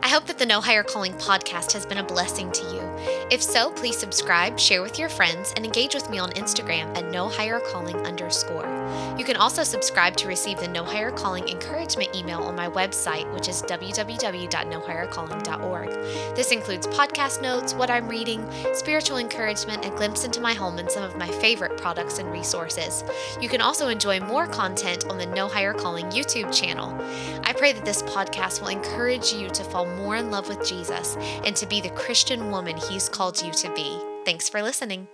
I 0.02 0.08
hope 0.08 0.28
that 0.28 0.40
the 0.40 0.46
No 0.46 0.62
Higher 0.62 0.84
Calling 0.84 1.14
podcast 1.14 1.74
has 1.74 1.86
been 1.86 1.98
a 1.98 2.04
blessing 2.04 2.52
to 2.52 2.64
you. 2.74 2.91
If 3.32 3.42
so, 3.42 3.72
please 3.72 3.98
subscribe, 3.98 4.60
share 4.60 4.82
with 4.82 5.00
your 5.00 5.08
friends, 5.10 5.54
and 5.56 5.64
engage 5.66 5.94
with 5.94 6.10
me 6.10 6.20
on 6.20 6.32
Instagram 6.32 6.98
at 6.98 7.10
No 7.12 7.30
Calling 7.72 7.96
underscore. 8.06 8.68
You 9.18 9.26
can 9.26 9.38
also 9.38 9.64
subscribe 9.64 10.16
to 10.18 10.28
receive 10.28 10.60
the 10.60 10.68
No 10.68 10.84
Higher 10.84 11.12
Calling 11.12 11.48
encouragement 11.48 12.14
email 12.16 12.44
on 12.44 12.56
my 12.56 12.70
website, 12.70 13.32
which 13.34 13.48
is 13.48 13.64
www.nohighercalling.org. 13.64 15.90
This 16.36 16.52
includes 16.52 16.86
podcast 16.88 17.42
notes, 17.42 17.74
what 17.74 17.90
I'm 17.90 18.08
reading, 18.08 18.46
spiritual 18.74 19.18
encouragement, 19.18 19.86
a 19.86 19.90
glimpse 19.90 20.24
into 20.24 20.40
my 20.42 20.54
home, 20.54 20.78
and 20.80 20.92
some 20.92 21.04
of 21.04 21.18
my 21.18 21.28
favorite 21.28 21.78
products 21.78 22.20
and 22.20 22.32
resources. 22.32 23.04
You 23.40 23.50
can 23.50 23.62
also 23.62 23.88
enjoy 23.88 24.20
more 24.20 24.48
content 24.48 25.08
on 25.08 25.18
the 25.18 25.26
No 25.26 25.48
Higher 25.48 25.74
Calling 25.74 26.06
YouTube 26.08 26.54
channel. 26.54 26.94
I 27.44 27.54
pray 27.54 27.72
that 27.74 27.86
this 27.86 28.04
podcast 28.04 28.62
will 28.62 28.70
encourage 28.70 29.34
you 29.34 29.50
to 29.50 29.64
fall 29.64 29.86
more 29.86 30.16
in 30.16 30.32
love 30.32 30.50
with 30.50 30.68
Jesus 30.68 31.16
and 31.46 31.56
to 31.56 31.66
be 31.66 31.82
the 31.82 31.90
Christian 31.92 32.52
woman 32.52 32.78
He's 32.92 33.08
called 33.08 33.42
you 33.42 33.54
to 33.54 33.74
be. 33.74 33.98
Thanks 34.26 34.50
for 34.50 34.62
listening. 34.62 35.08